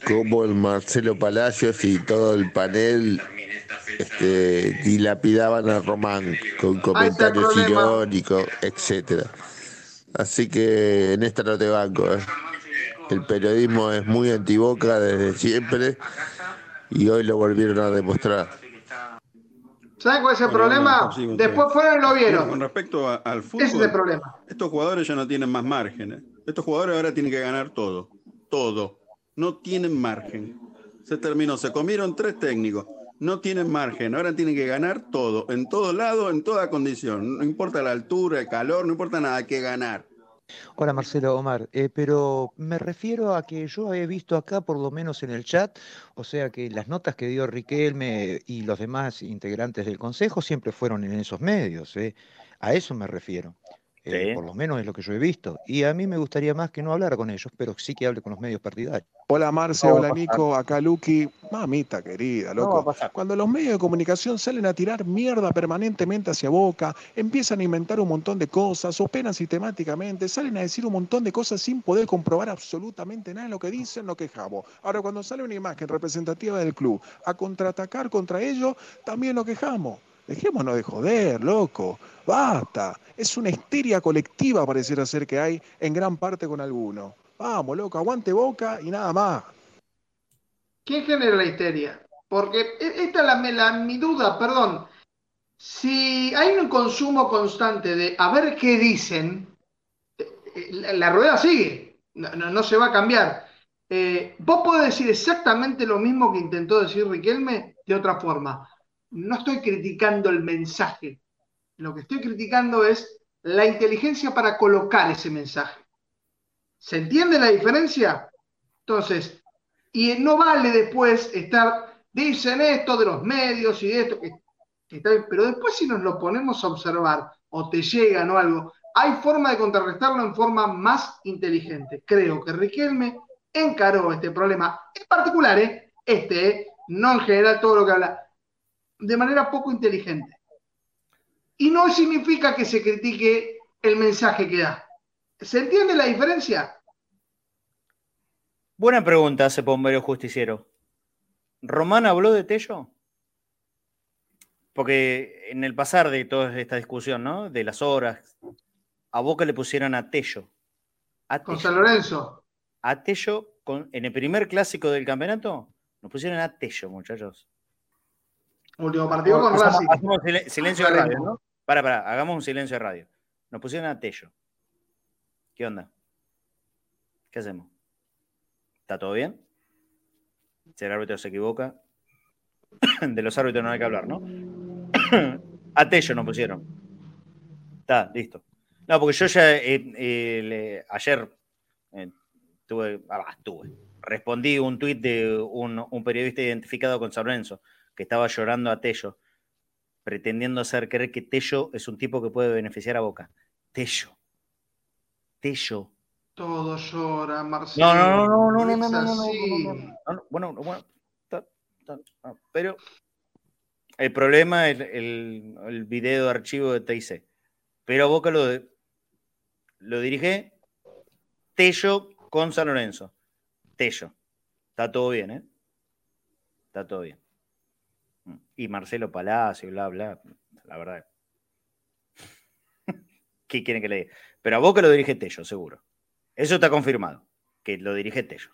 cómo 0.07 0.44
el 0.44 0.56
Marcelo 0.56 1.18
Palacios 1.18 1.84
y 1.84 1.99
todo 1.99 2.34
el 2.36 2.52
panel 2.52 3.22
este, 3.99 4.73
dilapidaban 4.84 5.69
a 5.69 5.80
Román 5.80 6.36
con 6.60 6.80
comentarios 6.80 7.56
irónicos, 7.57 8.45
etcétera. 8.61 9.26
Así 10.14 10.48
que 10.48 11.14
en 11.14 11.23
esta 11.23 11.44
no 11.44 11.57
te 11.57 11.68
banco. 11.69 12.06
¿eh? 12.14 12.19
El 13.10 13.26
periodismo 13.26 13.91
es 13.91 14.06
muy 14.06 14.32
antiboca 14.32 14.99
desde 14.99 15.38
siempre 15.38 15.98
y 16.90 17.10
hoy 17.10 17.23
lo 17.23 17.38
volvieron 17.38 17.80
a 17.80 17.90
demostrar. 17.90 18.49
¿Saben 19.98 20.22
cuál 20.22 20.36
es 20.36 20.41
el 20.41 20.48
Bueno, 20.48 20.60
problema? 20.65 21.10
sí, 21.15 21.27
Después 21.36 21.68
fueron 21.73 21.98
y 21.98 22.02
lo 22.02 22.14
vieron. 22.14 22.49
con 22.49 22.60
respecto 22.60 23.10
a- 23.10 23.15
al 23.15 23.41
fútbol, 23.44 23.65
Ese 23.68 23.77
es 23.77 23.84
el 23.84 23.91
problema. 23.91 24.36
estos 24.48 24.69
jugadores 24.69 25.07
ya 25.07 25.15
no 25.15 25.27
tienen 25.27 25.49
más 25.49 25.64
márgenes. 25.64 26.22
Estos 26.45 26.64
jugadores 26.64 26.95
ahora 26.95 27.14
tienen 27.14 27.32
que 27.32 27.40
ganar 27.40 27.72
todo. 27.72 28.10
Todo. 28.49 28.99
No 29.36 29.57
tienen 29.57 29.99
margen. 29.99 30.60
Se 31.03 31.18
terminó. 31.18 31.57
Se 31.57 31.72
comieron 31.72 32.16
tres 32.16 32.40
técnicos. 32.40 32.86
No 33.20 33.40
tienen 33.41 33.70
margen. 33.70 34.16
Ahora 34.16 34.36
tienen 34.36 34.56
que 34.56 34.68
ganar 34.68 35.10
todo. 35.12 35.45
En 35.49 35.68
todo 35.68 35.94
lado, 35.94 36.30
en 36.30 36.44
toda 36.44 36.70
condición. 36.70 37.38
No 37.38 37.44
importa 37.44 37.82
la 37.82 37.91
altura, 37.91 38.40
el 38.40 38.48
calor, 38.48 38.86
no 38.86 38.94
importa 38.94 39.20
nada. 39.20 39.38
Hay 39.38 39.45
que 39.45 39.62
ganar. 39.62 40.07
Hola 40.76 40.94
Marcelo 40.94 41.36
Omar, 41.36 41.68
eh, 41.72 41.90
pero 41.90 42.53
me 42.56 42.78
refiero 42.78 43.36
a 43.36 43.41
que 43.44 43.66
yo 43.68 43.95
he 43.95 44.06
visto 44.06 44.38
acá, 44.38 44.62
por 44.62 44.78
lo 44.78 44.91
menos 44.91 45.24
en 45.24 45.32
el 45.32 45.44
chat, 45.44 45.80
o 46.14 46.24
sea 46.24 46.52
que 46.52 46.70
las 46.70 46.88
notas 46.88 47.16
que 47.16 47.28
dio 47.28 47.48
Riquelme 47.48 48.41
y 48.45 48.62
los 48.62 48.78
demás 48.78 49.24
integrantes 49.24 49.88
del 49.88 49.98
Consejo 49.98 50.44
siempre 50.44 50.72
fueron 50.72 51.03
en 51.03 51.14
esos 51.14 51.41
medios, 51.41 51.98
eh. 51.98 52.14
A 52.60 52.74
eso 52.74 52.94
me 52.94 53.07
refiero. 53.07 53.56
Eh, 54.06 54.34
por 54.36 54.45
lo 54.45 54.53
menos 54.53 54.80
es 54.80 54.86
lo 54.86 54.94
que 54.94 55.02
yo 55.02 55.14
he 55.14 55.18
visto. 55.18 55.60
Y 55.65 55.84
a 55.84 55.94
mí 55.94 56.06
me 56.06 56.18
gustaría 56.18 56.53
más 56.53 56.69
que 56.69 56.84
no 56.84 56.94
hablara 56.94 57.18
con 57.18 57.32
ellos, 57.32 57.52
pero 57.57 57.76
sí 57.77 57.95
que 57.95 58.06
hable 58.06 58.22
con 58.22 58.32
los 58.32 58.40
medios 58.40 58.61
partidarios. 58.61 59.10
Hola 59.27 59.52
Marce, 59.52 59.91
hola 59.91 60.11
Nico, 60.11 60.56
acá 60.56 60.80
Lucky. 60.80 61.27
Mamita 61.52 62.03
querida, 62.03 62.53
loco. 62.53 62.95
Cuando 63.11 63.36
los 63.36 63.48
medios 63.48 63.73
de 63.73 63.80
comunicación 63.80 64.38
salen 64.38 64.65
a 64.68 64.73
tirar 64.73 65.06
mierda 65.06 65.52
permanentemente 65.52 66.32
hacia 66.32 66.49
Boca, 66.49 66.95
empiezan 67.15 67.60
a 67.60 67.64
inventar 67.64 67.99
un 67.99 68.07
montón 68.07 68.38
de 68.38 68.48
cosas, 68.48 68.99
operan 69.02 69.34
sistemáticamente, 69.34 70.27
salen 70.27 70.57
a 70.57 70.61
decir 70.61 70.86
un 70.86 70.94
montón 70.94 71.23
de 71.23 71.32
cosas 71.32 71.61
sin 71.61 71.82
poder 71.82 72.06
comprobar 72.06 72.49
absolutamente 72.49 73.34
nada 73.34 73.48
de 73.48 73.52
lo 73.52 73.60
que 73.60 73.72
dicen, 73.72 74.06
lo 74.06 74.15
quejamos. 74.15 74.65
Ahora, 74.84 75.02
cuando 75.02 75.23
sale 75.23 75.44
una 75.44 75.56
imagen 75.56 75.88
representativa 75.88 76.60
del 76.60 76.76
club 76.76 77.02
a 77.26 77.34
contraatacar 77.34 78.10
contra 78.10 78.41
ellos, 78.41 78.76
también 79.03 79.36
lo 79.36 79.44
quejamos. 79.44 79.99
Dejémonos 80.27 80.76
de 80.76 80.84
joder, 80.84 81.43
loco. 81.43 81.99
Basta. 82.26 82.99
Es 83.15 83.38
una 83.38 83.49
histeria 83.49 84.02
colectiva, 84.02 84.65
pareciera 84.65 85.06
ser 85.06 85.27
que 85.27 85.39
hay 85.39 85.61
en 85.80 85.93
gran 85.93 86.18
parte 86.18 86.47
con 86.47 86.60
algunos. 86.60 87.14
Vamos, 87.38 87.77
loco, 87.77 87.97
aguante 87.97 88.34
boca 88.34 88.80
y 88.81 88.89
nada 88.89 89.14
más. 89.14 89.43
¿Quién 90.84 91.06
genera 91.06 91.35
la 91.35 91.45
histeria? 91.45 92.02
Porque 92.27 92.60
e, 92.80 93.03
esta 93.03 93.43
es 93.43 93.85
mi 93.85 93.97
duda, 93.97 94.39
perdón. 94.39 94.88
Si 95.57 96.34
hay 96.35 96.57
un 96.57 96.68
consumo 96.68 97.30
constante 97.30 97.95
de 97.95 98.15
a 98.18 98.31
ver 98.34 98.56
qué 98.56 98.77
dicen, 98.77 99.47
eh, 100.18 100.27
eh, 100.56 100.93
la, 100.93 101.11
rueda 101.11 101.38
sigue, 101.38 102.02
no, 102.15 102.64
se 102.64 102.77
va 102.77 102.88
a 102.88 102.91
cambiar. 102.91 103.45
Eh, 103.88 104.35
vos 104.39 104.61
podés 104.64 104.88
decir 104.88 105.10
exactamente 105.10 105.85
lo 105.85 105.99
mismo 105.99 106.34
que 106.34 106.39
intentó 106.39 106.81
decir 106.81 107.07
Riquelme 107.07 107.76
de 107.85 107.95
otra 107.95 108.19
forma 108.19 108.68
no 109.15 109.37
estoy 109.37 109.61
criticando 109.61 110.29
el 110.29 110.41
mensaje, 110.41 111.21
lo 111.77 111.93
que 111.93 112.01
estoy 112.01 112.19
criticando 112.19 112.83
es 112.83 113.21
la 113.43 113.65
inteligencia 113.65 114.33
para 114.33 114.57
colocar 114.57 115.09
ese 115.11 115.29
mensaje. 115.29 115.79
¿Se 116.77 116.97
entiende 116.97 117.39
la 117.39 117.47
diferencia? 117.47 118.29
Entonces, 118.79 119.41
y 119.93 120.15
no 120.15 120.37
vale 120.37 120.71
después 120.71 121.33
estar, 121.33 122.03
dicen 122.11 122.59
esto 122.59 122.97
de 122.97 123.05
los 123.05 123.23
medios 123.23 123.81
y 123.83 123.87
de 123.87 124.01
esto, 124.01 124.19
que, 124.19 125.01
pero 125.29 125.45
después 125.45 125.75
si 125.75 125.87
nos 125.87 126.01
lo 126.01 126.19
ponemos 126.19 126.63
a 126.63 126.67
observar 126.67 127.31
o 127.49 127.69
te 127.69 127.81
llegan 127.81 128.29
o 128.31 128.37
algo, 128.37 128.73
hay 128.93 129.13
forma 129.21 129.51
de 129.51 129.57
contrarrestarlo 129.57 130.23
en 130.23 130.35
forma 130.35 130.67
más 130.67 131.19
inteligente. 131.23 132.03
Creo 132.05 132.43
que 132.43 132.51
Riquelme 132.51 133.19
encaró 133.53 134.11
este 134.11 134.31
problema 134.31 134.79
en 134.93 135.05
particular, 135.07 135.57
¿eh? 135.59 135.93
este, 136.05 136.47
¿eh? 136.47 136.67
no 136.89 137.13
en 137.13 137.19
general 137.21 137.61
todo 137.61 137.77
lo 137.77 137.85
que 137.85 137.91
habla, 137.93 138.24
de 138.99 139.17
manera 139.17 139.49
poco 139.51 139.72
inteligente. 139.72 140.38
Y 141.57 141.69
no 141.69 141.89
significa 141.89 142.55
que 142.55 142.65
se 142.65 142.81
critique 142.81 143.59
el 143.81 143.95
mensaje 143.95 144.47
que 144.47 144.57
da. 144.59 144.85
¿Se 145.39 145.59
entiende 145.59 145.95
la 145.95 146.05
diferencia? 146.05 146.76
Buena 148.77 149.03
pregunta, 149.03 149.45
hace 149.45 149.63
Pombero 149.63 150.01
Justiciero. 150.01 150.67
¿Román 151.61 152.05
habló 152.05 152.34
de 152.34 152.43
Tello? 152.43 152.89
Porque 154.73 155.49
en 155.49 155.63
el 155.63 155.73
pasar 155.73 156.09
de 156.09 156.26
toda 156.26 156.59
esta 156.59 156.76
discusión, 156.76 157.23
¿no? 157.23 157.49
De 157.49 157.63
las 157.63 157.81
horas, 157.81 158.38
a 159.11 159.22
Boca 159.22 159.45
le 159.45 159.53
pusieron 159.53 159.95
a 159.95 160.09
Tello. 160.09 160.49
con 161.43 161.57
San 161.57 161.76
Lorenzo. 161.76 162.43
A 162.81 163.01
Tello, 163.01 163.55
en 163.65 164.05
el 164.05 164.11
primer 164.11 164.47
clásico 164.49 164.91
del 164.91 165.05
campeonato, 165.05 165.69
nos 166.01 166.11
pusieron 166.11 166.39
a 166.39 166.57
Tello, 166.57 166.89
muchachos. 166.89 167.47
Último 168.77 169.10
partido 169.10 169.39
con 169.39 169.57
Racing. 169.60 169.88
Hacemos 169.89 170.19
silencio 170.47 170.85
de 170.85 170.91
radio, 170.91 171.19
¿no? 171.19 171.41
Para, 171.64 171.81
para, 171.81 172.11
hagamos 172.11 172.35
un 172.35 172.41
silencio 172.41 172.76
de 172.76 172.80
radio. 172.80 173.07
Nos 173.49 173.61
pusieron 173.61 173.89
a 173.89 173.99
Tello. 173.99 174.31
¿Qué 175.56 175.65
onda? 175.65 175.89
¿Qué 177.31 177.39
hacemos? 177.39 177.68
¿Está 178.81 178.99
todo 178.99 179.14
bien? 179.14 179.39
Si 180.76 180.85
el 180.85 180.91
árbitro 180.91 181.18
se 181.18 181.30
equivoca. 181.30 181.76
De 183.02 183.22
los 183.22 183.38
árbitros 183.38 183.64
no 183.64 183.72
hay 183.72 183.80
que 183.80 183.85
hablar, 183.85 184.07
¿no? 184.07 184.22
a 185.76 185.89
Tello 185.89 186.15
nos 186.15 186.26
pusieron. 186.26 186.65
Está, 187.80 188.11
listo. 188.14 188.43
No, 188.88 188.99
porque 188.99 189.15
yo 189.15 189.26
ya 189.27 189.56
eh, 189.56 189.93
eh, 189.97 190.85
ayer 190.89 191.30
eh, 191.93 192.11
tuve, 192.65 193.02
ah, 193.10 193.35
tuve, 193.41 193.72
respondí 194.02 194.60
un 194.60 194.77
tuit 194.77 194.99
de 194.99 195.38
un, 195.38 195.84
un 195.89 196.03
periodista 196.03 196.41
identificado 196.41 196.99
con 196.99 197.11
San 197.11 197.26
Lorenzo 197.26 197.61
que 197.95 198.03
estaba 198.03 198.27
llorando 198.27 198.69
a 198.69 198.81
Tello, 198.81 199.17
pretendiendo 200.03 200.61
hacer 200.61 200.89
creer 200.89 201.11
que 201.11 201.22
Tello 201.22 201.69
es 201.73 201.88
un 201.88 201.97
tipo 201.97 202.22
que 202.22 202.30
puede 202.30 202.53
beneficiar 202.53 202.97
a 202.97 203.01
Boca. 203.01 203.31
Tello. 203.72 204.17
Tello. 205.39 205.91
Todo 206.34 206.77
llora, 206.77 207.43
Marcelo. 207.43 207.85
No, 207.85 207.93
no, 207.95 208.51
no, 208.51 208.65
no, 208.65 208.77
no, 208.77 208.89
no, 208.89 209.01
no, 209.01 209.73
no, 210.05 210.26
Bueno, 210.30 210.53
bueno, 210.53 210.85
pero 212.51 212.76
el 213.97 214.11
problema 214.11 214.69
es 214.69 214.80
el, 214.80 215.55
el, 215.67 215.85
video 215.85 216.26
de 216.26 216.30
archivo 216.30 216.73
de 216.73 216.81
TIC. 216.81 217.23
Pero 217.85 218.09
Boca 218.09 218.31
lo, 218.31 218.45
lo 219.80 219.99
dirige 220.01 220.53
Tello 221.53 222.09
con 222.30 222.51
San 222.51 222.67
Lorenzo. 222.67 223.13
Tello. 223.76 224.13
Está 224.69 224.91
todo 224.91 225.09
bien, 225.09 225.31
¿eh? 225.31 225.43
Está 226.67 226.85
todo 226.85 227.01
bien. 227.01 227.24
Y 228.56 228.68
Marcelo 228.68 229.11
Palacio, 229.11 229.69
bla, 229.69 229.88
bla. 229.90 230.22
La 230.64 230.77
verdad. 230.77 231.06
¿Qué 233.48 233.64
quieren 233.64 233.82
que 233.82 233.90
le 233.90 233.95
diga? 233.95 234.15
Pero 234.41 234.56
a 234.57 234.60
Boca 234.60 234.82
lo 234.82 234.90
dirige 234.90 235.15
Tello, 235.15 235.44
seguro. 235.44 235.84
Eso 236.36 236.56
está 236.56 236.69
confirmado, 236.69 237.26
que 237.64 237.77
lo 237.77 237.94
dirige 237.94 238.23
Tello. 238.23 238.52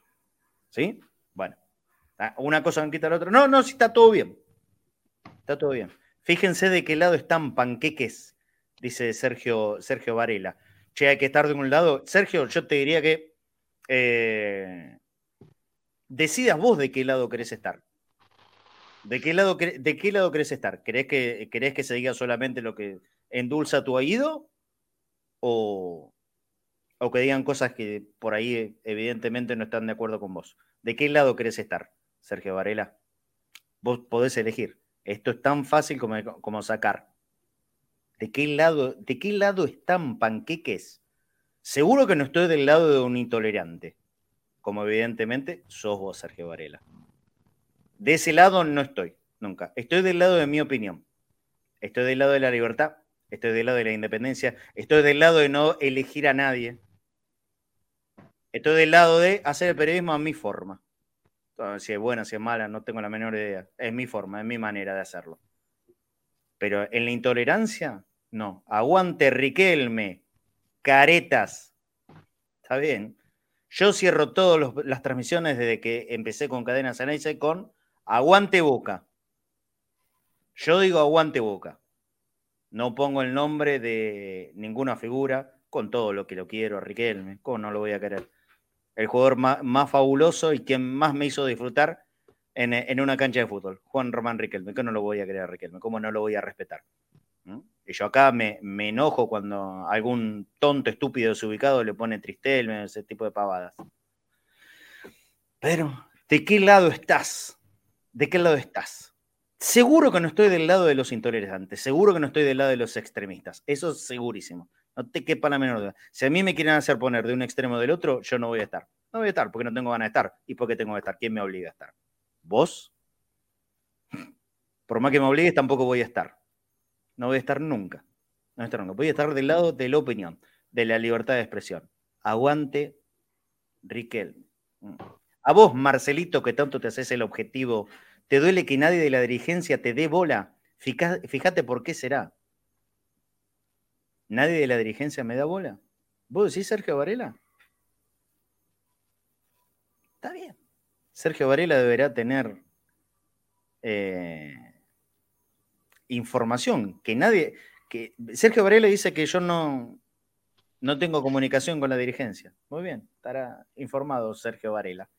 ¿Sí? 0.70 1.00
Bueno. 1.34 1.56
Ah, 2.18 2.36
una 2.38 2.62
cosa 2.62 2.86
no 2.86 2.92
quita 2.92 3.10
la 3.10 3.16
otra. 3.16 3.32
No, 3.32 3.48
no, 3.48 3.64
sí 3.64 3.72
está 3.72 3.92
todo 3.92 4.12
bien. 4.12 4.38
Está 5.40 5.58
todo 5.58 5.72
bien. 5.72 5.92
Fíjense 6.22 6.70
de 6.70 6.84
qué 6.84 6.96
lado 6.96 7.16
están 7.16 7.56
panqueques, 7.56 8.38
dice 8.80 9.14
Sergio, 9.14 9.82
Sergio 9.82 10.16
Varela. 10.16 10.56
Che, 10.94 11.08
hay 11.08 11.18
que 11.18 11.26
estar 11.26 11.48
de 11.48 11.54
un 11.54 11.70
lado. 11.70 12.04
Sergio, 12.06 12.48
yo 12.48 12.68
te 12.68 12.76
diría 12.76 13.02
que 13.02 13.34
eh, 13.88 15.00
decidas 16.08 16.58
vos 16.58 16.78
de 16.78 16.92
qué 16.92 17.04
lado 17.06 17.28
querés 17.28 17.52
estar. 17.52 17.82
¿De 19.04 19.20
qué 19.20 19.34
lado, 19.34 19.56
de 19.56 19.98
qué 19.98 20.12
lado 20.12 20.32
querés 20.32 20.52
estar? 20.52 20.84
¿Querés 20.84 21.08
que, 21.08 21.50
¿Querés 21.52 21.74
que 21.74 21.84
se 21.84 21.96
diga 21.96 22.14
solamente 22.14 22.62
lo 22.62 22.76
que 22.76 23.00
endulza 23.30 23.84
tu 23.84 23.96
oído? 23.96 24.50
O, 25.40 26.14
o 27.00 27.12
que 27.12 27.20
digan 27.20 27.44
cosas 27.44 27.74
que 27.74 28.06
por 28.20 28.36
ahí 28.36 28.80
evidentemente 28.84 29.56
no 29.56 29.64
están 29.64 29.88
de 29.88 29.94
acuerdo 29.94 30.20
con 30.20 30.34
vos. 30.34 30.58
¿De 30.84 30.96
qué 30.96 31.10
lado 31.10 31.36
querés 31.36 31.58
estar, 31.58 31.94
Sergio 32.20 32.56
Varela? 32.56 32.98
Vos 33.82 34.02
podés 34.10 34.38
elegir. 34.38 34.80
Esto 35.04 35.32
es 35.32 35.42
tan 35.42 35.66
fácil 35.66 35.98
como, 36.00 36.16
como 36.42 36.62
sacar. 36.62 37.12
¿De 38.20 38.32
qué, 38.32 38.48
lado, 38.48 38.94
¿De 38.94 39.18
qué 39.18 39.34
lado 39.34 39.66
están 39.66 40.20
panqueques? 40.20 41.02
Seguro 41.62 42.06
que 42.06 42.16
no 42.16 42.24
estoy 42.24 42.48
del 42.48 42.68
lado 42.68 42.92
de 42.92 43.00
un 43.00 43.18
intolerante, 43.18 43.98
como 44.62 44.86
evidentemente 44.86 45.64
sos 45.68 46.00
vos, 46.00 46.18
Sergio 46.18 46.48
Varela. 46.48 46.84
De 48.02 48.16
ese 48.16 48.34
lado 48.34 48.64
no 48.64 48.82
estoy, 48.82 49.16
nunca. 49.40 49.74
Estoy 49.76 50.02
del 50.02 50.18
lado 50.18 50.36
de 50.36 50.48
mi 50.48 50.60
opinión. 50.60 51.06
Estoy 51.82 52.04
del 52.04 52.18
lado 52.18 52.32
de 52.32 52.40
la 52.40 52.50
libertad, 52.50 52.96
estoy 53.30 53.52
del 53.52 53.68
lado 53.68 53.78
de 53.78 53.84
la 53.84 53.92
independencia, 53.92 54.56
estoy 54.74 55.04
del 55.04 55.20
lado 55.20 55.38
de 55.38 55.50
no 55.50 55.78
elegir 55.80 56.28
a 56.28 56.34
nadie. 56.34 56.80
Estoy 58.54 58.76
del 58.76 58.90
lado 58.90 59.20
de 59.20 59.44
hacer 59.46 59.70
el 59.70 59.76
periodismo 59.76 60.14
a 60.14 60.18
mi 60.18 60.34
forma. 60.34 60.82
Si 61.78 61.94
es 61.94 62.00
buena, 62.00 62.26
si 62.26 62.38
es 62.38 62.42
mala, 62.42 62.68
no 62.68 62.84
tengo 62.84 63.02
la 63.02 63.10
menor 63.10 63.36
idea. 63.36 63.70
Es 63.78 63.94
mi 63.94 64.08
forma, 64.08 64.40
es 64.40 64.48
mi 64.48 64.58
manera 64.58 64.96
de 64.96 65.02
hacerlo. 65.02 65.40
Pero 66.58 66.92
en 66.92 67.06
la 67.06 67.12
intolerancia, 67.12 68.04
no. 68.32 68.64
Aguante 68.66 69.30
Riquelme, 69.30 70.24
caretas. 70.82 71.76
Está 72.64 72.78
bien. 72.78 73.20
Yo 73.70 73.94
cierro 73.94 74.34
todas 74.34 74.74
las 74.86 75.04
transmisiones 75.04 75.60
desde 75.60 75.80
que 75.80 76.08
empecé 76.10 76.50
con 76.50 76.64
Cadenas 76.64 77.00
Análisis 77.00 77.38
con 77.38 77.72
Aguante 78.14 78.60
Boca. 78.60 79.06
Yo 80.54 80.82
digo 80.82 81.00
aguante 81.00 81.40
Boca. 81.40 81.80
No 82.70 82.94
pongo 82.94 83.22
el 83.22 83.34
nombre 83.34 83.80
de 83.80 84.52
ninguna 84.56 84.98
figura, 84.98 85.56
con 85.70 85.92
todo 85.92 86.12
lo 86.12 86.28
que 86.28 86.36
lo 86.36 86.46
quiero 86.46 86.78
a 86.78 86.82
Riquelme. 86.82 87.40
¿Cómo 87.42 87.60
no 87.60 87.72
lo 87.72 87.80
voy 87.80 87.94
a 87.94 88.02
querer? 88.02 88.30
El 88.98 89.08
jugador 89.08 89.38
más, 89.38 89.90
fabuloso 89.90 90.52
y 90.52 90.60
quien 90.60 90.94
más 90.94 91.14
me 91.14 91.28
hizo 91.28 91.46
disfrutar 91.46 92.04
en, 92.54 93.00
una 93.00 93.16
cancha 93.16 93.40
de 93.40 93.48
fútbol, 93.48 93.80
Juan 93.86 94.12
Román 94.12 94.40
Riquelme. 94.40 94.74
¿Cómo 94.74 94.88
no 94.88 94.92
lo 94.92 95.02
voy 95.04 95.22
a 95.22 95.26
querer 95.26 95.44
a 95.44 95.48
Riquelme? 95.48 95.80
¿Cómo 95.80 95.98
no 96.02 96.12
lo 96.12 96.20
voy 96.20 96.36
a 96.36 96.42
respetar? 96.42 96.84
¿Mm? 97.46 97.60
Y 97.86 97.94
yo 97.94 98.08
acá 98.08 98.34
me, 98.34 98.60
me, 98.62 98.90
enojo 98.90 99.30
cuando 99.30 99.88
algún 99.88 100.50
tonto 100.60 100.90
estúpido 100.90 101.30
desubicado 101.30 101.82
le 101.82 101.94
pone 101.94 102.20
tristel, 102.20 102.72
ese 102.72 103.04
tipo 103.04 103.24
de 103.24 103.32
pavadas. 103.32 103.74
Pero, 105.62 106.10
¿de 106.28 106.44
qué 106.44 106.60
lado 106.60 106.90
estás? 106.90 107.58
¿De 108.12 108.30
qué 108.30 108.40
lado 108.40 108.56
estás? 108.56 109.16
Seguro 109.60 110.12
que 110.12 110.20
no 110.20 110.28
estoy 110.28 110.50
del 110.50 110.68
lado 110.68 110.86
de 110.86 110.96
los 110.96 111.12
intolerantes, 111.12 111.82
seguro 111.82 112.14
que 112.14 112.20
no 112.20 112.28
estoy 112.28 112.44
del 112.44 112.58
lado 112.58 112.72
de 112.72 112.78
los 112.78 112.98
extremistas, 112.98 113.64
eso 113.68 113.92
es 113.92 114.06
segurísimo. 114.06 114.70
No 114.96 115.10
te 115.10 115.24
quepa 115.24 115.50
la 115.50 115.60
menor 115.60 115.80
duda. 115.80 115.96
Si 116.12 116.26
a 116.26 116.30
mí 116.30 116.44
me 116.44 116.56
quieren 116.56 116.74
hacer 116.74 116.98
poner 117.00 117.26
de 117.26 117.34
un 117.34 117.42
extremo 117.42 117.80
del 117.80 117.92
otro, 117.92 118.22
yo 118.22 118.40
no 118.40 118.48
voy 118.48 118.60
a 118.60 118.64
estar. 118.64 118.88
No 119.14 119.20
voy 119.20 119.28
a 119.28 119.30
estar 119.30 119.52
porque 119.52 119.64
no 119.64 119.74
tengo 119.74 119.92
ganas 119.92 120.08
de 120.08 120.10
estar. 120.10 120.36
¿Y 120.46 120.56
por 120.56 120.68
qué 120.68 120.76
tengo 120.76 120.94
que 120.94 121.00
estar? 121.00 121.18
¿Quién 121.18 121.34
me 121.34 121.42
obliga 121.42 121.70
a 121.70 121.72
estar? 121.72 121.94
¿Vos? 122.44 122.94
Por 124.86 125.00
más 125.00 125.12
que 125.12 125.20
me 125.20 125.26
obligues, 125.26 125.54
tampoco 125.54 125.86
voy 125.86 126.02
a 126.02 126.06
estar. 126.06 126.38
No 127.16 127.28
voy 127.28 127.38
a 127.38 127.40
estar 127.40 127.62
nunca. 127.62 128.04
No 128.56 128.58
voy 128.58 128.64
a 128.64 128.66
estar 128.66 128.80
nunca. 128.82 128.94
Voy 128.94 129.08
a 129.08 129.12
estar 129.12 129.34
del 129.34 129.48
lado 129.48 129.72
de 129.72 129.90
la 129.90 129.98
opinión, 129.98 130.40
de 130.72 130.86
la 130.86 131.00
libertad 131.00 131.36
de 131.36 131.42
expresión. 131.42 131.90
Aguante, 132.22 132.98
Riquel. 133.84 134.46
A 135.44 135.54
vos, 135.54 135.74
Marcelito, 135.74 136.44
que 136.44 136.54
tanto 136.54 136.80
te 136.80 136.88
haces 136.88 137.12
el 137.12 137.22
objetivo, 137.22 137.88
¿te 138.28 138.40
duele 138.40 138.66
que 138.66 138.78
nadie 138.78 139.00
de 139.00 139.10
la 139.10 139.22
dirigencia 139.22 139.82
te 139.82 139.94
dé 139.94 140.08
bola? 140.08 140.56
Fíjate 140.78 141.64
por 141.64 141.84
qué 141.84 141.94
será. 141.94 142.34
¿Nadie 144.28 144.60
de 144.60 144.68
la 144.68 144.78
dirigencia 144.78 145.24
me 145.24 145.36
da 145.36 145.46
bola? 145.46 145.80
¿Vos 146.30 146.54
decís 146.54 146.68
Sergio 146.68 146.98
Varela? 146.98 147.36
Está 150.16 150.32
bien. 150.32 150.56
Sergio 151.12 151.48
Varela 151.48 151.78
deberá 151.78 152.14
tener 152.14 152.64
eh, 153.82 154.56
información 156.08 157.02
que 157.04 157.16
nadie. 157.16 157.56
Que 157.90 158.16
Sergio 158.34 158.64
Varela 158.64 158.88
dice 158.88 159.14
que 159.14 159.26
yo 159.26 159.42
no, 159.42 160.00
no 160.80 160.98
tengo 160.98 161.22
comunicación 161.22 161.80
con 161.80 161.90
la 161.90 161.98
dirigencia. 161.98 162.54
Muy 162.70 162.84
bien, 162.84 163.10
estará 163.16 163.66
informado 163.76 164.34
Sergio 164.34 164.72
Varela. 164.72 165.10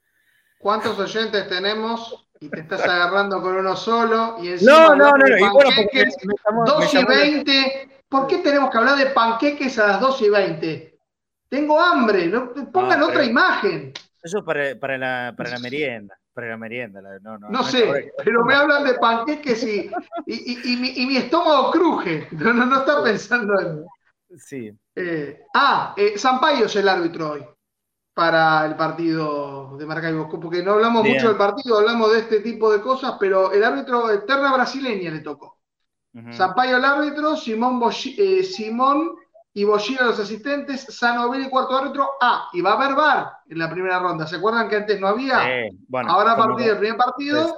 ¿Cuántos 0.63 0.97
oyentes 0.99 1.49
tenemos? 1.49 2.25
Y 2.39 2.49
te 2.49 2.61
estás 2.61 2.83
agarrando 2.85 3.43
con 3.43 3.57
uno 3.57 3.75
solo. 3.77 4.37
Y 4.41 4.49
encima 4.53 4.95
no, 4.95 4.97
no, 4.97 5.11
no, 5.13 5.27
no. 5.27 5.53
Panqueques, 5.59 6.17
2 6.67 6.95
y 6.95 7.05
20. 7.05 7.89
¿Por 8.09 8.27
qué 8.29 8.39
tenemos 8.39 8.71
que 8.71 8.79
hablar 8.79 8.97
de 8.97 9.07
panqueques 9.07 9.77
a 9.81 9.89
las 9.89 10.01
2 10.01 10.23
y 10.23 10.29
20? 10.31 10.99
Tengo 11.49 11.81
hambre. 11.81 12.31
Pongan 12.73 13.01
No, 13.01 13.07
otra 13.07 13.19
pero- 13.21 13.31
imagen. 13.31 13.93
Eso 14.23 14.39
es 14.39 14.45
para, 14.45 14.77
para, 14.79 14.97
la, 14.99 15.35
para 15.37 15.51
la 15.51 15.59
merienda. 15.59 16.17
Para 16.33 16.49
la 16.51 16.57
merienda. 16.57 17.03
la- 17.03 17.19
no, 17.19 17.39
no, 17.39 17.49
No 17.49 17.61
es 17.63 17.67
sé, 17.67 17.87
correcto. 17.87 18.23
pero 18.25 18.45
me 18.45 18.55
hablan 18.55 18.85
de 18.85 18.95
panqueques 18.95 19.65
y, 19.65 19.91
y, 20.27 20.53
y- 20.53 20.73
y 20.73 20.77
mi, 20.77 20.89
y 20.97 21.07
mi 21.07 21.17
estómago 21.17 21.73
cruje. 21.73 22.29
No, 22.31 22.53
no, 22.53 22.67
no 22.67 22.79
está 22.79 23.03
pensando 23.03 23.61
en. 23.61 23.85
Sí. 24.39 24.73
Eh, 24.95 25.43
ah, 25.55 25.93
eh, 25.97 26.17
Sampaio 26.17 26.67
es 26.67 26.77
el 26.77 26.89
árbitro 26.89 27.33
hoy 27.33 27.45
para 28.15 28.67
el 28.67 28.77
partido 28.77 29.77
de 29.79 29.87
Maracaibo, 29.87 30.29
porque 30.29 30.63
no 30.63 30.73
hablamos 30.73 31.03
Bien. 31.03 31.17
mucho 31.17 31.29
del 31.29 31.37
partido, 31.37 31.79
hablamos 31.79 32.13
de 32.13 32.19
este 32.21 32.41
tipo 32.41 32.71
de 32.73 32.81
cosas, 32.81 33.15
pero 33.19 33.53
el 33.53 33.65
árbitro, 33.65 34.11
Eterna 34.11 34.53
Brasileña 34.53 35.11
le 35.11 35.21
tocó. 35.21 35.59
Sampaio 36.31 36.77
el 36.77 36.85
árbitro, 36.85 37.37
Simón, 37.37 37.81
Boshi- 37.81 38.15
eh, 38.19 38.45
Simón 38.45 39.13
y 39.55 39.65
Bollino 39.65 40.05
los 40.05 40.21
asistentes, 40.21 40.83
Sanovelli 40.95 41.49
cuarto 41.49 41.75
árbitro. 41.79 42.07
Ah, 42.21 42.49
y 42.53 42.61
va 42.61 42.73
a 42.73 42.75
haber 42.75 42.95
VAR 42.95 43.33
en 43.49 43.59
la 43.59 43.71
primera 43.71 43.99
ronda. 43.99 44.27
¿Se 44.27 44.37
acuerdan 44.37 44.69
que 44.69 44.77
antes 44.77 45.01
no 45.01 45.07
había? 45.09 45.41
Bueno, 45.89 46.11
Ahora 46.11 46.33
a 46.33 46.37
partir 46.37 46.67
del 46.67 46.79
primer 46.79 46.99
partido, 46.99 47.57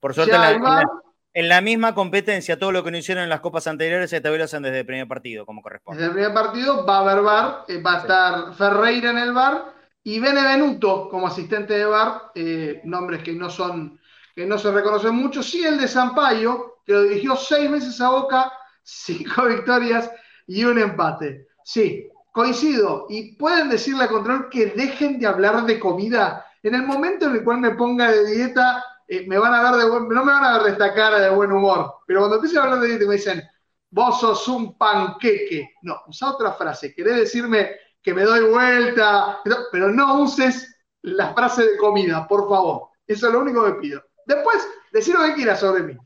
Por 0.00 0.14
suerte, 0.14 0.32
la, 0.32 0.52
en 0.52 0.62
la- 0.62 0.90
en 1.32 1.48
la 1.48 1.60
misma 1.60 1.94
competencia, 1.94 2.58
todo 2.58 2.72
lo 2.72 2.82
que 2.82 2.90
no 2.90 2.96
hicieron 2.96 3.22
en 3.22 3.30
las 3.30 3.40
copas 3.40 3.66
anteriores, 3.66 4.10
esta 4.12 4.30
vez 4.30 4.38
lo 4.38 4.44
hacen 4.46 4.62
desde 4.62 4.80
el 4.80 4.86
primer 4.86 5.06
partido, 5.06 5.44
como 5.46 5.60
corresponde. 5.62 5.98
desde 6.00 6.08
el 6.10 6.14
primer 6.14 6.34
partido 6.34 6.84
va 6.86 6.96
a 6.96 7.00
haber 7.00 7.22
VAR, 7.22 7.64
eh, 7.68 7.82
va 7.82 7.94
a 7.94 7.98
estar 7.98 8.54
Ferreira 8.54 9.10
en 9.10 9.18
el 9.18 9.32
VAR 9.32 9.74
y 10.02 10.18
Benevenuto 10.18 11.08
como 11.08 11.26
asistente 11.26 11.74
de 11.74 11.84
VAR, 11.84 12.32
eh, 12.34 12.80
nombres 12.84 13.22
que 13.22 13.32
no 13.32 13.50
son, 13.50 14.00
que 14.34 14.46
no 14.46 14.58
se 14.58 14.70
reconocen 14.70 15.14
mucho. 15.14 15.42
Sí, 15.42 15.64
el 15.64 15.78
de 15.78 15.88
Sampaio, 15.88 16.80
que 16.86 16.92
lo 16.92 17.02
dirigió 17.02 17.36
seis 17.36 17.68
meses 17.70 18.00
a 18.00 18.10
Boca, 18.10 18.52
cinco 18.82 19.44
victorias 19.46 20.10
y 20.46 20.64
un 20.64 20.78
empate. 20.78 21.48
Sí, 21.62 22.08
coincido. 22.32 23.06
Y 23.10 23.36
pueden 23.36 23.68
decirle 23.68 24.04
a 24.04 24.08
Control 24.08 24.48
que 24.48 24.66
dejen 24.66 25.18
de 25.18 25.26
hablar 25.26 25.64
de 25.66 25.78
comida. 25.78 26.46
En 26.62 26.74
el 26.74 26.82
momento 26.82 27.26
en 27.26 27.36
el 27.36 27.44
cual 27.44 27.58
me 27.58 27.74
ponga 27.74 28.10
de 28.10 28.34
dieta, 28.34 28.84
eh, 29.06 29.24
me 29.26 29.38
van 29.38 29.52
a 29.54 29.62
ver 29.62 29.86
no 29.86 30.24
me 30.24 30.32
van 30.32 30.44
a 30.44 30.52
ver 30.54 30.62
de 30.62 30.70
esta 30.72 30.94
cara 30.94 31.20
de 31.20 31.30
buen 31.30 31.52
humor. 31.52 31.96
Pero 32.06 32.20
cuando 32.20 32.36
empiecen 32.36 32.60
a 32.60 32.62
hablar 32.64 32.80
de 32.80 32.88
dieta 32.88 33.06
me 33.06 33.14
dicen, 33.14 33.42
vos 33.90 34.18
sos 34.18 34.48
un 34.48 34.78
panqueque. 34.78 35.74
No, 35.82 36.00
usa 36.06 36.30
otra 36.30 36.52
frase. 36.52 36.94
¿Querés 36.94 37.16
decirme 37.16 37.70
que 38.02 38.14
me 38.14 38.22
doy 38.22 38.50
vuelta? 38.50 39.40
Pero 39.72 39.90
no 39.90 40.22
uses 40.22 40.76
la 41.02 41.32
frase 41.34 41.62
de 41.62 41.76
comida, 41.76 42.26
por 42.26 42.48
favor. 42.48 42.88
Eso 43.06 43.26
es 43.26 43.32
lo 43.32 43.40
único 43.40 43.64
que 43.64 43.80
pido. 43.80 44.02
Después, 44.26 44.66
decir 44.92 45.14
lo 45.14 45.24
que 45.24 45.34
quieras 45.34 45.60
sobre 45.60 45.82
mí. 45.82 45.96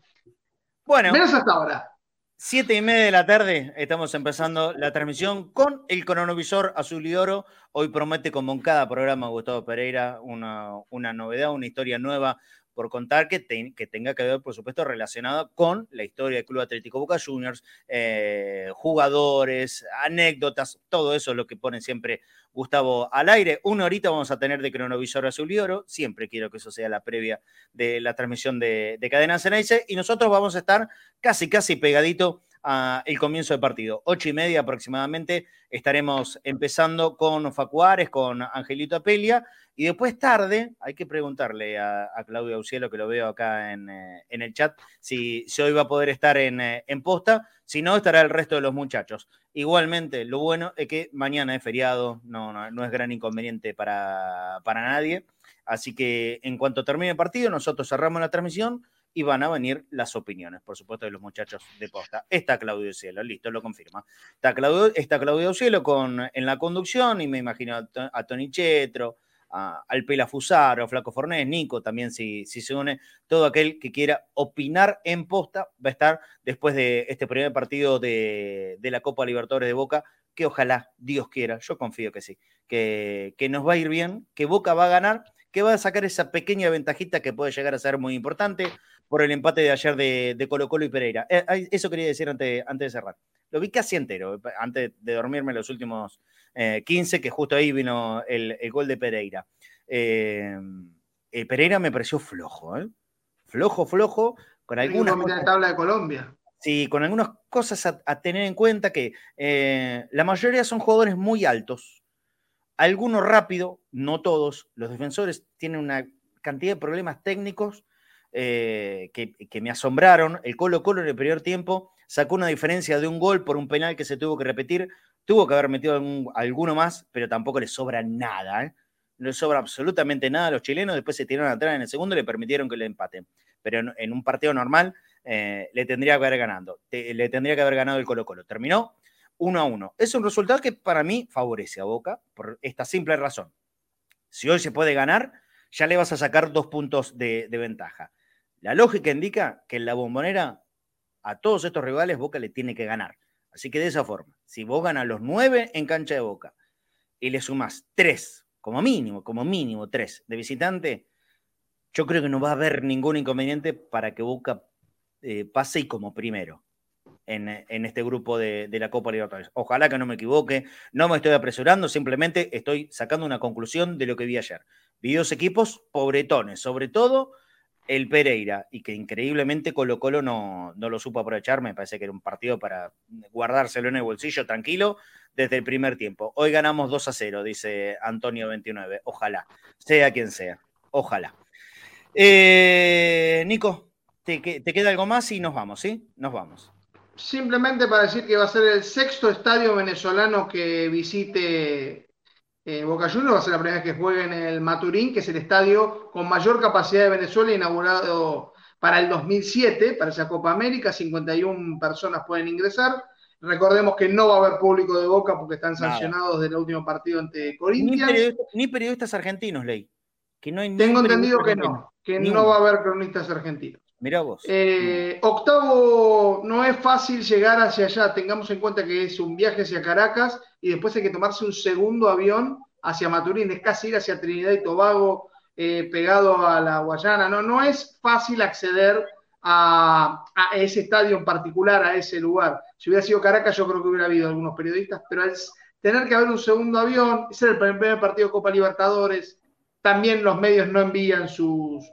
Bueno. 0.87 1.13
Menos 1.13 1.33
hasta 1.33 1.53
ahora. 1.53 1.91
Siete 2.37 2.75
y 2.75 2.83
media 2.83 3.05
de 3.05 3.11
la 3.11 3.27
tarde, 3.27 3.73
estamos 3.77 4.15
empezando 4.15 4.75
la 4.75 4.93
transmisión 4.93 5.53
con 5.53 5.85
el 5.89 6.05
cronovisor 6.05 6.75
azul 6.77 7.07
y 7.07 7.15
oro. 7.15 7.47
Hoy 7.73 7.89
promete, 7.89 8.31
como 8.31 8.53
en 8.53 8.61
cada 8.61 8.89
programa, 8.89 9.29
Gustavo 9.29 9.65
Pereira, 9.65 10.19
una, 10.21 10.73
una 10.91 11.13
novedad, 11.13 11.53
una 11.53 11.67
historia 11.67 11.99
nueva 11.99 12.39
por 12.75 12.91
contar 12.91 13.29
que, 13.29 13.39
te- 13.41 13.73
que 13.75 13.87
tenga 13.87 14.15
que 14.15 14.25
ver, 14.25 14.41
por 14.41 14.55
supuesto, 14.55 14.85
relacionada 14.85 15.49
con 15.55 15.89
la 15.91 16.05
historia 16.05 16.37
del 16.39 16.45
Club 16.45 16.61
Atlético 16.63 16.99
Boca 16.99 17.17
Juniors, 17.25 17.63
eh, 17.89 18.69
jugadores, 18.75 19.87
anécdotas, 20.03 20.81
todo 20.89 21.15
eso 21.15 21.31
es 21.31 21.37
lo 21.37 21.47
que 21.47 21.57
pone 21.57 21.81
siempre 21.81 22.21
Gustavo 22.53 23.13
al 23.13 23.29
aire. 23.29 23.61
Una 23.65 23.85
horita 23.85 24.11
vamos 24.11 24.31
a 24.31 24.39
tener 24.39 24.63
de 24.63 24.71
cronovisor 24.71 25.27
azul 25.27 25.51
y 25.51 25.59
oro. 25.59 25.85
Siempre 25.87 26.29
quiero 26.29 26.51
que 26.51 26.59
eso 26.59 26.71
sea 26.71 26.89
la 26.89 27.01
previa 27.03 27.41
de 27.73 28.01
la 28.01 28.15
transmisión 28.15 28.59
de, 28.61 28.97
de 29.01 29.11
Cadena 29.11 29.39
Ceneice. 29.39 29.85
Y 29.89 29.97
nosotros 29.97 30.31
vamos 30.31 30.55
a 30.55 30.59
estar 30.59 30.89
casi, 31.21 31.49
casi 31.49 31.77
pegadito 31.77 32.43
al 32.63 33.19
comienzo 33.19 33.53
del 33.55 33.61
partido. 33.61 34.03
Ocho 34.07 34.29
y 34.29 34.33
media 34.33 34.61
aproximadamente 34.61 35.47
estaremos 35.69 36.41
empezando 36.45 37.17
con 37.17 37.53
Facuares, 37.53 38.09
con 38.09 38.41
Angelito 38.41 38.97
Apelia. 38.97 39.45
Y 39.77 39.85
después 39.85 40.19
tarde, 40.19 40.75
hay 40.81 40.95
que 40.95 41.07
preguntarle 41.07 41.79
a, 41.79 42.09
Claudio 42.27 42.57
Aucielo, 42.57 42.91
que 42.91 42.97
lo 42.97 43.09
veo 43.09 43.29
acá 43.29 43.73
en, 43.73 43.89
eh, 43.89 44.25
en 44.29 44.43
el 44.43 44.55
chat, 44.55 44.79
si, 45.01 45.45
si 45.49 45.63
hoy 45.63 45.73
va 45.73 45.83
a 45.83 45.89
poder 45.89 46.09
estar 46.09 46.37
en, 46.37 46.61
eh, 46.61 46.85
en 46.87 47.03
posta. 47.03 47.49
Si 47.65 47.83
no, 47.83 47.97
estará 47.97 48.21
el 48.21 48.31
resto 48.31 48.55
de 48.55 48.61
los 48.61 48.75
muchachos. 48.75 49.29
Igualmente, 49.53 50.25
lo 50.25 50.39
bueno 50.39 50.73
es 50.77 50.87
que 50.87 51.11
mañana 51.13 51.55
es 51.55 51.63
feriado, 51.63 52.21
no, 52.25 52.53
no, 52.53 52.71
no 52.71 52.85
es 52.85 52.91
gran 52.91 53.11
inconveniente 53.11 53.75
para, 53.75 54.61
para 54.65 54.83
nadie. 54.83 55.25
Así 55.65 55.95
que 55.95 56.41
en 56.43 56.59
cuanto 56.59 56.85
termine 56.85 57.11
el 57.11 57.17
partido, 57.17 57.51
nosotros 57.51 57.89
cerramos 57.89 58.21
la 58.21 58.31
transmisión 58.31 58.85
y 59.15 59.23
van 59.23 59.43
a 59.45 59.49
venir 59.49 59.87
las 59.91 60.17
opiniones, 60.17 60.61
por 60.63 60.77
supuesto, 60.77 61.07
de 61.07 61.13
los 61.13 61.23
muchachos 61.23 61.63
de 61.79 61.89
posta. 61.89 62.27
Está 62.29 62.59
Claudio 62.59 62.93
Cielo, 62.93 63.23
listo, 63.23 63.51
lo 63.51 63.63
confirma. 63.63 64.05
Está 64.35 64.55
Claudio, 64.55 64.93
está 64.95 65.21
Claudio 65.21 65.55
Cielo 65.55 65.83
con, 65.83 66.21
en 66.33 66.47
la 66.47 66.59
conducción 66.59 67.21
y 67.21 67.29
me 67.29 67.39
imagino 67.39 67.77
a, 67.77 67.89
a 68.13 68.25
Tony 68.25 68.51
Chetro, 68.51 69.19
a, 69.55 69.85
al 69.87 70.05
Pela 70.05 70.27
Fusaro, 70.27 70.85
a 70.85 70.89
Flaco 70.89 71.13
Fornés, 71.13 71.47
Nico 71.47 71.81
también 71.81 72.11
si, 72.11 72.45
si 72.45 72.61
se 72.61 72.75
une, 72.75 73.01
todo 73.27 73.47
aquel 73.47 73.79
que 73.79 73.93
quiera 73.93 74.27
opinar 74.35 75.01
en 75.05 75.27
posta 75.27 75.69
va 75.85 75.91
a 75.91 75.93
estar 75.93 76.21
después 76.43 76.75
de 76.75 77.07
este 77.09 77.27
primer 77.27 77.53
partido 77.53 78.01
de, 78.01 78.77
de 78.81 78.91
la 78.91 79.01
Copa 79.01 79.25
Libertadores 79.25 79.69
de 79.69 79.73
Boca, 79.73 80.05
que 80.35 80.47
ojalá, 80.47 80.91
Dios 80.99 81.29
quiera, 81.29 81.59
yo 81.61 81.79
confío 81.79 82.11
que 82.11 82.21
sí, 82.21 82.39
que, 82.67 83.35
que 83.39 83.49
nos 83.49 83.67
va 83.67 83.75
a 83.75 83.77
ir 83.77 83.89
bien, 83.89 84.27
que 84.35 84.47
Boca 84.47 84.75
va 84.75 84.87
a 84.87 84.89
ganar, 84.89 85.25
que 85.53 85.63
va 85.63 85.73
a 85.73 85.79
sacar 85.79 86.05
esa 86.05 86.33
pequeña 86.33 86.69
ventajita 86.69 87.21
que 87.21 87.33
puede 87.33 87.53
llegar 87.53 87.75
a 87.75 87.79
ser 87.79 87.99
muy 87.99 88.15
importante 88.15 88.67
por 89.07 89.23
el 89.23 89.31
empate 89.31 89.61
de 89.61 89.71
ayer 89.71 89.95
de, 89.95 90.35
de 90.37 90.49
Colo 90.49 90.69
Colo 90.69 90.85
y 90.85 90.89
Pereira. 90.89 91.27
Eh, 91.31 91.45
ay, 91.47 91.69
eso 91.71 91.89
quería 91.89 92.07
decir 92.07 92.29
antes, 92.29 92.65
antes 92.67 92.87
de 92.87 92.99
cerrar. 92.99 93.17
Lo 93.53 93.61
vi 93.61 93.71
casi 93.71 93.95
entero, 93.95 94.35
eh, 94.35 94.41
antes 94.59 94.91
de 94.99 95.13
dormirme 95.13 95.53
los 95.53 95.71
últimos 95.71 96.21
eh, 96.55 96.83
15, 96.87 97.21
que 97.21 97.31
justo 97.31 97.57
ahí 97.57 97.73
vino 97.73 98.23
el, 98.29 98.57
el 98.61 98.71
gol 98.71 98.87
de 98.89 98.97
Pereira. 98.97 99.47
Eh, 99.87 100.57
el 101.33 101.47
Pereira 101.47 101.79
me 101.79 101.91
pareció 101.93 102.19
flojo, 102.19 102.77
¿eh? 102.79 102.87
Flojo, 103.47 103.87
flojo, 103.87 104.37
con 104.67 104.79
algunas 104.79 105.13
Alguna 105.15 105.35
cosas- 105.35 105.45
tabla 105.45 105.69
de 105.69 105.75
Colombia. 105.77 106.35
Sí, 106.61 106.87
con 106.89 107.03
algunas 107.05 107.29
cosas 107.51 107.85
a, 107.87 108.01
a 108.07 108.23
tener 108.23 108.43
en 108.45 108.55
cuenta 108.55 108.91
que 108.91 109.13
eh, 109.37 110.07
la 110.13 110.25
mayoría 110.25 110.65
son 110.65 110.79
jugadores 110.79 111.15
muy 111.17 111.45
altos, 111.45 112.03
algunos 112.77 113.23
rápido, 113.23 113.81
no 113.93 114.23
todos. 114.23 114.69
Los 114.75 114.91
defensores 114.91 115.45
tienen 115.59 115.79
una 115.81 116.07
cantidad 116.41 116.75
de 116.75 116.81
problemas 116.81 117.23
técnicos 117.23 117.85
eh, 118.33 119.11
que, 119.13 119.35
que 119.35 119.61
me 119.61 119.71
asombraron. 119.71 120.41
El 120.43 120.57
Colo 120.57 120.83
Colo 120.83 121.03
en 121.03 121.09
el 121.09 121.15
primer 121.15 121.41
tiempo 121.43 121.91
sacó 122.07 122.35
una 122.35 122.47
diferencia 122.49 122.99
de 122.99 123.07
un 123.09 123.19
gol 123.19 123.45
por 123.45 123.57
un 123.57 123.69
penal 123.69 123.95
que 123.95 124.05
se 124.05 124.17
tuvo 124.17 124.37
que 124.39 124.45
repetir. 124.45 124.89
Tuvo 125.25 125.47
que 125.47 125.55
haber 125.55 125.69
metido 125.69 126.03
alguno 126.35 126.75
más, 126.75 127.07
pero 127.11 127.29
tampoco 127.29 127.61
le 127.61 127.67
sobra 127.67 128.03
nada. 128.03 128.65
¿eh? 128.65 128.75
No 129.19 129.29
le 129.29 129.33
sobra 129.33 129.59
absolutamente 129.59 130.29
nada 130.31 130.49
a 130.49 130.51
los 130.51 130.63
chilenos. 130.63 130.95
Después 130.95 131.17
se 131.17 131.27
tiraron 131.27 131.51
atrás 131.51 131.75
en 131.75 131.83
el 131.83 131.89
segundo 131.89 132.15
y 132.15 132.19
le 132.19 132.25
permitieron 132.25 132.69
que 132.69 132.77
le 132.77 132.85
empaten. 132.85 133.27
Pero 133.63 133.95
en, 133.97 134.13
un 134.13 134.23
partido 134.23 134.53
normal 134.53 134.95
eh, 135.25 135.71
le 135.73 135.87
tendría 135.87 136.15
que 136.15 136.27
haber 136.27 136.39
ganado. 136.39 136.81
Le 136.91 137.29
tendría 137.31 137.55
que 137.57 137.63
haber 137.63 137.77
ganado 137.77 137.99
el 137.99 138.05
Colo 138.05 138.27
Colo. 138.27 138.45
Terminó 138.45 138.97
1 139.39 139.61
a 139.61 139.65
1. 139.65 139.95
Es 139.97 140.15
un 140.15 140.23
resultado 140.23 140.61
que 140.61 140.73
para 140.73 141.03
mí 141.03 141.27
favorece 141.31 141.81
a 141.81 141.85
Boca 141.85 142.21
por 142.35 142.59
esta 142.61 142.85
simple 142.85 143.17
razón. 143.17 143.53
Si 144.29 144.51
hoy 144.51 144.59
se 144.59 144.73
puede 144.73 144.93
ganar, 144.93 145.33
ya 145.71 145.87
le 145.87 145.97
vas 145.97 146.13
a 146.13 146.17
sacar 146.17 146.53
dos 146.53 146.67
puntos 146.67 147.17
de 147.17 147.49
ventaja. 147.51 148.13
La 148.61 148.75
lógica 148.75 149.11
indica 149.11 149.63
que 149.69 149.77
en 149.77 149.85
la 149.85 149.95
bombonera 149.95 150.63
a 151.23 151.39
todos 151.39 151.65
estos 151.65 151.85
rivales 151.85 152.17
Boca 152.17 152.39
le 152.39 152.49
tiene 152.49 152.75
que 152.75 152.85
ganar. 152.85 153.17
Así 153.55 153.71
que 153.71 153.79
de 153.79 153.87
esa 153.87 154.05
forma, 154.05 154.37
si 154.45 154.65
vos 154.65 154.83
ganas 154.83 155.07
los 155.07 155.21
nueve 155.21 155.71
en 155.75 155.87
cancha 155.87 156.15
de 156.15 156.21
Boca 156.21 156.55
y 157.21 157.31
le 157.31 157.41
sumás 157.41 157.87
tres, 157.95 158.47
como 158.61 158.83
mínimo, 158.83 159.23
como 159.23 159.45
mínimo 159.45 159.89
tres 159.89 160.25
de 160.27 160.37
visitante, 160.37 161.07
yo 161.93 162.07
creo 162.07 162.23
que 162.23 162.29
no 162.29 162.41
va 162.41 162.51
a 162.51 162.53
haber 162.53 162.83
ningún 162.83 163.17
inconveniente 163.17 163.73
para 163.73 164.15
que 164.15 164.23
Boca 164.23 164.65
eh, 165.23 165.45
pase 165.45 165.81
y 165.81 165.89
como 165.89 166.13
primero 166.13 166.65
en, 167.27 167.85
este 167.87 168.03
grupo 168.03 168.39
de, 168.39 168.69
la 168.73 168.91
Copa 168.91 169.13
Libertadores. 169.13 169.51
Ojalá 169.55 169.89
que 169.89 169.99
no 169.99 170.07
me 170.07 170.15
equivoque, 170.15 170.65
no 170.93 171.09
me 171.09 171.17
estoy 171.17 171.33
apresurando, 171.33 171.89
simplemente 171.89 172.55
estoy 172.57 172.89
sacando 172.91 173.25
una 173.25 173.39
conclusión 173.39 173.99
de 173.99 174.07
lo 174.07 174.17
que 174.17 174.27
vi 174.27 174.37
ayer. 174.37 174.67
Vi 175.01 175.15
dos 175.15 175.33
equipos 175.33 175.85
pobretones, 175.93 176.61
sobre 176.61 176.89
todo 176.89 177.33
el 177.87 178.09
Pereira, 178.09 178.67
y 178.71 178.83
que 178.83 178.93
increíblemente 178.93 179.73
Colo 179.73 179.99
Colo 179.99 180.23
no, 180.23 180.73
no 180.77 180.89
lo 180.89 180.99
supo 180.99 181.21
aprovechar, 181.21 181.61
me 181.61 181.75
parece 181.75 181.99
que 181.99 182.05
era 182.05 182.13
un 182.13 182.21
partido 182.21 182.59
para 182.59 182.93
guardárselo 183.31 183.89
en 183.89 183.97
el 183.97 184.03
bolsillo 184.03 184.47
tranquilo 184.47 184.97
desde 185.35 185.57
el 185.57 185.65
primer 185.65 185.97
tiempo. 185.97 186.33
Hoy 186.37 186.51
ganamos 186.51 186.91
2 186.91 187.09
a 187.09 187.13
0, 187.13 187.43
dice 187.43 187.97
Antonio 188.01 188.49
29, 188.49 189.03
ojalá, 189.05 189.47
sea 189.79 190.13
quien 190.13 190.31
sea, 190.31 190.59
ojalá. 190.91 191.35
Eh, 192.15 193.45
Nico, 193.47 193.91
te, 194.23 194.39
te 194.39 194.73
queda 194.73 194.91
algo 194.91 195.07
más 195.07 195.31
y 195.33 195.41
nos 195.41 195.55
vamos, 195.55 195.81
¿sí? 195.81 196.09
Nos 196.17 196.33
vamos. 196.33 196.71
Simplemente 197.17 197.87
para 197.87 198.05
decir 198.05 198.27
que 198.27 198.37
va 198.37 198.45
a 198.45 198.49
ser 198.49 198.65
el 198.65 198.83
sexto 198.83 199.31
estadio 199.31 199.77
venezolano 199.77 200.49
que 200.49 200.89
visite 200.89 202.04
eh, 202.65 202.85
Boca 202.85 203.11
Juniors, 203.11 203.35
va 203.35 203.39
a 203.39 203.43
ser 203.43 203.53
la 203.53 203.59
primera 203.59 203.83
vez 203.83 203.93
que 203.93 204.01
juegue 204.01 204.25
en 204.25 204.33
el 204.33 204.61
Maturín, 204.61 205.13
que 205.13 205.21
es 205.21 205.29
el 205.29 205.37
estadio 205.37 206.11
con 206.11 206.29
mayor 206.29 206.61
capacidad 206.61 207.05
de 207.05 207.11
Venezuela, 207.11 207.53
inaugurado 207.53 208.55
para 208.79 209.01
el 209.01 209.09
2007, 209.09 209.95
para 209.95 210.11
esa 210.11 210.29
Copa 210.29 210.53
América, 210.53 210.93
51 210.93 211.79
personas 211.79 212.23
pueden 212.27 212.49
ingresar. 212.49 213.05
Recordemos 213.41 213.97
que 213.97 214.09
no 214.09 214.29
va 214.29 214.37
a 214.37 214.47
haber 214.47 214.59
público 214.59 214.99
de 214.99 215.07
Boca 215.07 215.39
porque 215.39 215.57
están 215.57 215.77
sancionados 215.77 216.41
del 216.41 216.57
último 216.57 216.85
partido 216.85 217.21
ante 217.21 217.57
Corinthians. 217.59 218.35
Ni, 218.55 218.67
periodistas, 218.67 219.13
argentinos, 219.13 219.65
Ley. 219.65 219.89
Que 220.41 220.51
no 220.51 220.63
Tengo 220.77 221.01
entendido 221.01 221.39
que 221.41 221.57
no, 221.57 221.93
que 222.03 222.19
no 222.19 222.47
va 222.47 222.57
a 222.57 222.59
haber 222.61 222.83
cronistas 222.83 223.29
argentinos. 223.29 223.83
Mira 224.05 224.21
vos. 224.21 224.43
Eh, 224.47 225.19
octavo, 225.23 226.43
no 226.45 226.63
es 226.63 226.77
fácil 226.77 227.23
llegar 227.23 227.59
hacia 227.63 227.87
allá. 227.87 228.13
Tengamos 228.13 228.51
en 228.51 228.61
cuenta 228.61 228.85
que 228.85 229.05
es 229.05 229.19
un 229.19 229.35
viaje 229.35 229.63
hacia 229.63 229.81
Caracas 229.81 230.39
y 230.61 230.73
después 230.73 230.95
hay 230.95 231.05
que 231.05 231.09
tomarse 231.09 231.47
un 231.47 231.55
segundo 231.55 232.11
avión 232.11 232.59
hacia 232.83 233.09
Maturín. 233.09 233.51
Es 233.51 233.63
casi 233.63 233.89
ir 233.89 233.97
hacia 233.97 234.21
Trinidad 234.21 234.53
y 234.53 234.63
Tobago, 234.63 235.31
eh, 235.57 235.89
pegado 235.91 236.47
a 236.47 236.61
la 236.61 236.81
Guayana. 236.81 237.31
No, 237.31 237.41
no 237.41 237.63
es 237.63 237.99
fácil 238.03 238.43
acceder 238.43 239.07
a, 239.41 240.27
ese 240.53 240.81
estadio 240.81 241.17
en 241.17 241.25
particular, 241.25 241.83
a 241.83 241.95
ese 241.95 242.21
lugar. 242.21 242.63
Si 242.77 242.91
hubiera 242.91 243.07
sido 243.07 243.23
Caracas, 243.23 243.57
yo 243.57 243.67
creo 243.67 243.81
que 243.81 243.89
hubiera 243.89 244.05
habido 244.05 244.29
algunos 244.29 244.55
periodistas, 244.55 245.01
pero 245.09 245.25
es 245.25 245.51
tener 245.81 246.07
que 246.07 246.15
haber 246.15 246.29
un 246.29 246.39
segundo 246.39 246.79
avión, 246.79 247.29
ser 247.31 247.53
el 247.53 247.59
primer 247.59 247.99
partido 247.99 248.29
de 248.29 248.33
Copa 248.33 248.51
Libertadores, 248.51 249.41
también 249.85 250.25
los 250.25 250.41
medios 250.41 250.69
no 250.69 250.81
envían 250.81 251.29
sus, 251.29 251.85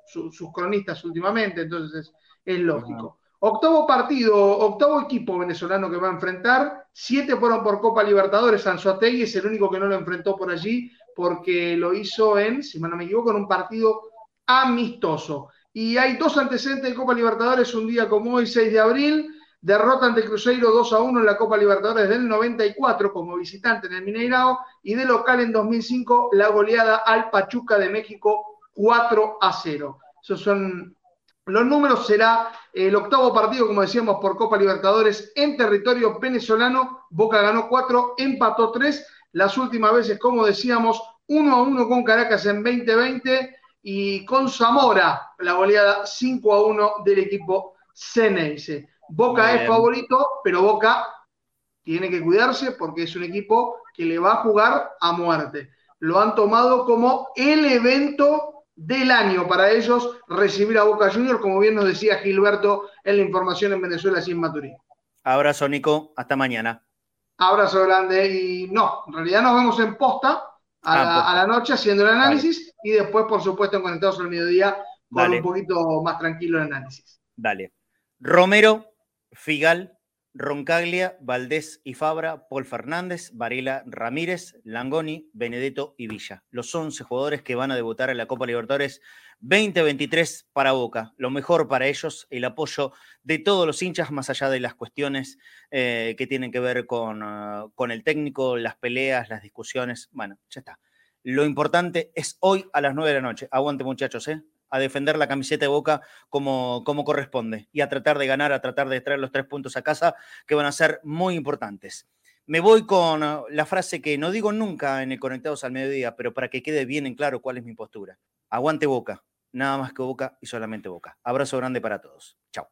cronistas 0.54 1.04
últimamente, 1.04 1.64
entonces 1.64 2.10
es, 2.46 2.60
lógico. 2.60 3.20
Octavo 3.40 3.86
partido, 3.86 4.34
octavo 4.34 5.02
equipo 5.02 5.38
venezolano 5.38 5.92
que 5.92 5.98
va 5.98 6.08
a 6.08 6.14
enfrentar. 6.14 6.86
Siete 6.94 7.36
fueron 7.36 7.62
por 7.62 7.82
Copa 7.82 8.02
Libertadores. 8.02 8.66
Anzuategui 8.66 9.24
es 9.24 9.36
el 9.36 9.46
único 9.46 9.70
que 9.70 9.78
no 9.78 9.88
lo 9.88 9.96
enfrentó 9.96 10.38
por 10.38 10.50
allí 10.50 10.90
porque 11.14 11.76
lo 11.76 11.94
hizo 11.94 12.40
en, 12.40 12.64
si 12.64 12.80
no 12.80 12.96
me 12.96 13.04
equivoco, 13.04 13.32
en 13.32 13.36
un 13.36 13.48
partido 13.50 14.04
amistoso. 14.46 15.50
Y 15.74 15.98
hay 15.98 16.16
dos 16.16 16.38
antecedentes 16.38 16.92
de 16.92 16.96
Copa 16.96 17.14
Libertadores 17.14 17.76
un 17.76 17.88
día 17.88 18.08
como 18.08 18.36
hoy, 18.36 18.48
6 18.48 18.72
de 18.72 18.80
abril. 18.80 19.36
Derrota 19.64 20.08
ante 20.08 20.26
Cruzeiro 20.26 20.72
2 20.72 20.94
a 20.94 21.00
1 21.02 21.20
en 21.20 21.26
la 21.26 21.38
Copa 21.38 21.56
Libertadores 21.56 22.10
del 22.10 22.28
94 22.28 23.14
como 23.14 23.38
visitante 23.38 23.86
en 23.86 23.94
el 23.94 24.04
Mineirao 24.04 24.58
y 24.82 24.96
de 24.96 25.06
local 25.06 25.40
en 25.40 25.52
2005 25.52 26.30
la 26.34 26.48
goleada 26.48 26.98
al 26.98 27.30
Pachuca 27.30 27.78
de 27.78 27.90
México 27.90 28.60
4 28.74 29.38
a 29.40 29.54
0. 29.54 30.00
Esos 30.24 30.42
son 30.42 30.98
los 31.46 31.66
números. 31.66 32.08
Será 32.08 32.52
el 32.74 32.96
octavo 32.96 33.34
partido, 33.34 33.68
como 33.68 33.82
decíamos, 33.82 34.18
por 34.20 34.36
Copa 34.36 34.58
Libertadores 34.58 35.32
en 35.36 35.56
territorio 35.56 36.20
venezolano. 36.20 37.06
Boca 37.12 37.42
ganó 37.42 37.70
4, 37.70 38.16
empató 38.18 38.72
3. 38.72 39.08
Las 39.34 39.58
últimas 39.60 39.94
veces, 39.94 40.18
como 40.18 40.44
decíamos, 40.44 41.00
1 41.28 41.56
a 41.56 41.62
1 41.62 41.88
con 41.88 42.04
Caracas 42.04 42.48
en 42.48 42.64
2020 42.64 43.56
y 43.84 44.26
con 44.26 44.50
Zamora 44.50 45.34
la 45.40 45.54
goleada 45.54 46.06
5 46.06 46.54
a 46.54 46.66
1 46.66 46.92
del 47.06 47.20
equipo 47.20 47.76
Ceneice. 47.94 48.91
Boca 49.12 49.54
es 49.54 49.68
favorito, 49.68 50.28
pero 50.44 50.62
Boca 50.62 51.06
tiene 51.84 52.10
que 52.10 52.22
cuidarse 52.22 52.72
porque 52.74 53.04
es 53.04 53.16
un 53.16 53.24
equipo 53.24 53.78
que 53.94 54.06
le 54.06 54.20
va 54.20 54.34
a 54.34 54.44
jugar 54.44 54.92
a 55.00 55.12
muerte. 55.12 55.70
Lo 56.00 56.20
han 56.20 56.36
tomado 56.36 56.86
como 56.86 57.30
el 57.36 57.66
evento 57.66 58.66
del 58.76 59.12
año 59.12 59.48
para 59.48 59.70
ellos 59.70 60.18
recibir 60.28 60.78
a 60.78 60.84
Boca 60.84 61.12
Juniors, 61.12 61.42
como 61.42 61.60
bien 61.60 61.76
nos 61.76 61.86
decía 61.86 62.20
Gilberto 62.20 62.90
en 63.04 63.18
la 63.18 63.24
información 63.24 63.74
en 63.74 63.82
Venezuela 63.82 64.22
sin 64.22 64.40
Maturín. 64.40 64.76
Abrazo, 65.24 65.68
Nico. 65.68 66.14
Hasta 66.16 66.36
mañana. 66.36 66.84
Abrazo 67.38 67.84
grande. 67.84 68.28
Y 68.28 68.68
no, 68.68 69.04
en 69.08 69.14
realidad 69.14 69.42
nos 69.42 69.56
vemos 69.56 69.80
en 69.80 69.98
posta 69.98 70.44
a, 70.84 71.32
ah, 71.32 71.36
la, 71.36 71.48
noche 71.48 71.74
haciendo 71.74 72.04
el 72.04 72.10
análisis 72.10 72.74
y 72.84 72.92
después, 72.92 73.26
por 73.28 73.42
supuesto, 73.42 73.78
en 73.78 73.84
Conectados 73.84 74.20
al 74.20 74.30
Mediodía 74.30 74.78
con 75.12 75.32
un 75.32 75.42
poquito 75.42 76.02
más 76.02 76.18
tranquilo 76.18 76.58
el 76.58 76.64
análisis. 76.64 77.22
Dale. 77.36 77.74
Romero, 78.20 78.91
Figal, 79.32 79.98
Roncaglia, 80.34 81.18
Valdés 81.20 81.82
y 81.84 81.94
Fabra, 81.94 82.48
Paul 82.48 82.66
Fernández, 82.66 83.32
Varela 83.34 83.84
Ramírez, 83.86 84.56
Langoni, 84.64 85.30
Benedetto 85.34 85.94
y 85.98 86.08
Villa. 86.08 86.44
Los 86.52 86.74
11 86.74 87.04
jugadores 87.04 87.42
que 87.42 87.56
van 87.56 87.72
a 87.72 87.76
debutar 87.76 88.10
en 88.10 88.18
la 88.18 88.28
Copa 88.28 88.46
Libertadores 88.46 89.02
2023 89.42 90.48
para 90.54 90.72
Boca. 90.72 91.14
Lo 91.18 91.30
mejor 91.32 91.68
para 91.68 91.88
ellos, 91.88 92.28
el 92.30 92.46
apoyo 92.46 92.94
de 93.24 93.40
todos 93.40 93.68
los 93.68 93.82
hinchas, 93.82 94.12
más 94.12 94.30
allá 94.30 94.50
de 94.50 94.62
las 94.62 94.76
cuestiones 94.76 95.38
eh, 95.70 96.16
que 96.18 96.28
tienen 96.28 96.52
que 96.52 96.60
ver 96.60 96.86
con, 96.86 97.22
ah, 97.24 97.68
con 97.76 97.92
el 97.92 98.04
técnico, 98.04 98.56
las 98.56 98.78
peleas, 98.78 99.30
las 99.30 99.42
discusiones. 99.42 100.08
Bueno, 100.12 100.38
ya 100.50 100.60
está. 100.62 100.80
Lo 101.24 101.46
importante 101.46 102.12
es 102.16 102.38
hoy 102.40 102.66
a 102.72 102.82
las 102.82 102.96
9 102.96 103.10
de 103.10 103.16
la 103.16 103.22
noche. 103.22 103.48
Aguante 103.52 103.84
muchachos, 103.84 104.28
¿eh? 104.28 104.42
A 104.72 104.80
defender 104.80 105.18
la 105.18 105.28
camiseta 105.28 105.66
de 105.66 105.70
Boca 105.70 106.02
como, 106.30 106.84
como 106.84 107.04
corresponde 107.04 107.68
y 107.72 107.82
a 107.82 107.90
tratar 107.90 108.18
de 108.18 108.26
ganar, 108.26 108.52
a 108.52 108.62
tratar 108.62 108.90
de 108.90 109.02
traer 109.02 109.20
los 109.20 109.32
tres 109.32 109.46
puntos 109.46 109.78
a 109.78 109.84
casa 109.84 110.16
que 110.48 110.56
van 110.56 110.66
a 110.66 110.72
ser 110.72 111.00
muy 111.04 111.36
importantes. 111.36 112.08
Me 112.48 112.60
voy 112.60 112.86
con 112.86 113.22
uh, 113.22 113.46
la 113.50 113.66
frase 113.66 114.02
que 114.02 114.18
no 114.18 114.32
digo 114.32 114.52
nunca 114.52 115.04
en 115.04 115.12
el 115.12 115.20
Conectados 115.20 115.64
al 115.64 115.72
Mediodía, 115.72 116.16
pero 116.16 116.34
para 116.34 116.50
que 116.50 116.64
quede 116.64 116.86
bien 116.86 117.06
en 117.06 117.16
claro 117.16 117.42
cuál 117.42 117.58
es 117.58 117.64
mi 117.64 117.76
postura. 117.76 118.18
Aguante 118.50 118.88
Boca, 118.88 119.24
nada 119.52 119.78
más 119.78 119.94
que 119.94 120.02
Boca 120.02 120.38
y 120.42 120.48
solamente 120.48 120.90
Boca. 120.90 121.18
Abrazo 121.24 121.58
grande 121.58 121.80
para 121.80 122.02
todos. 122.02 122.38
Chao. 122.52 122.68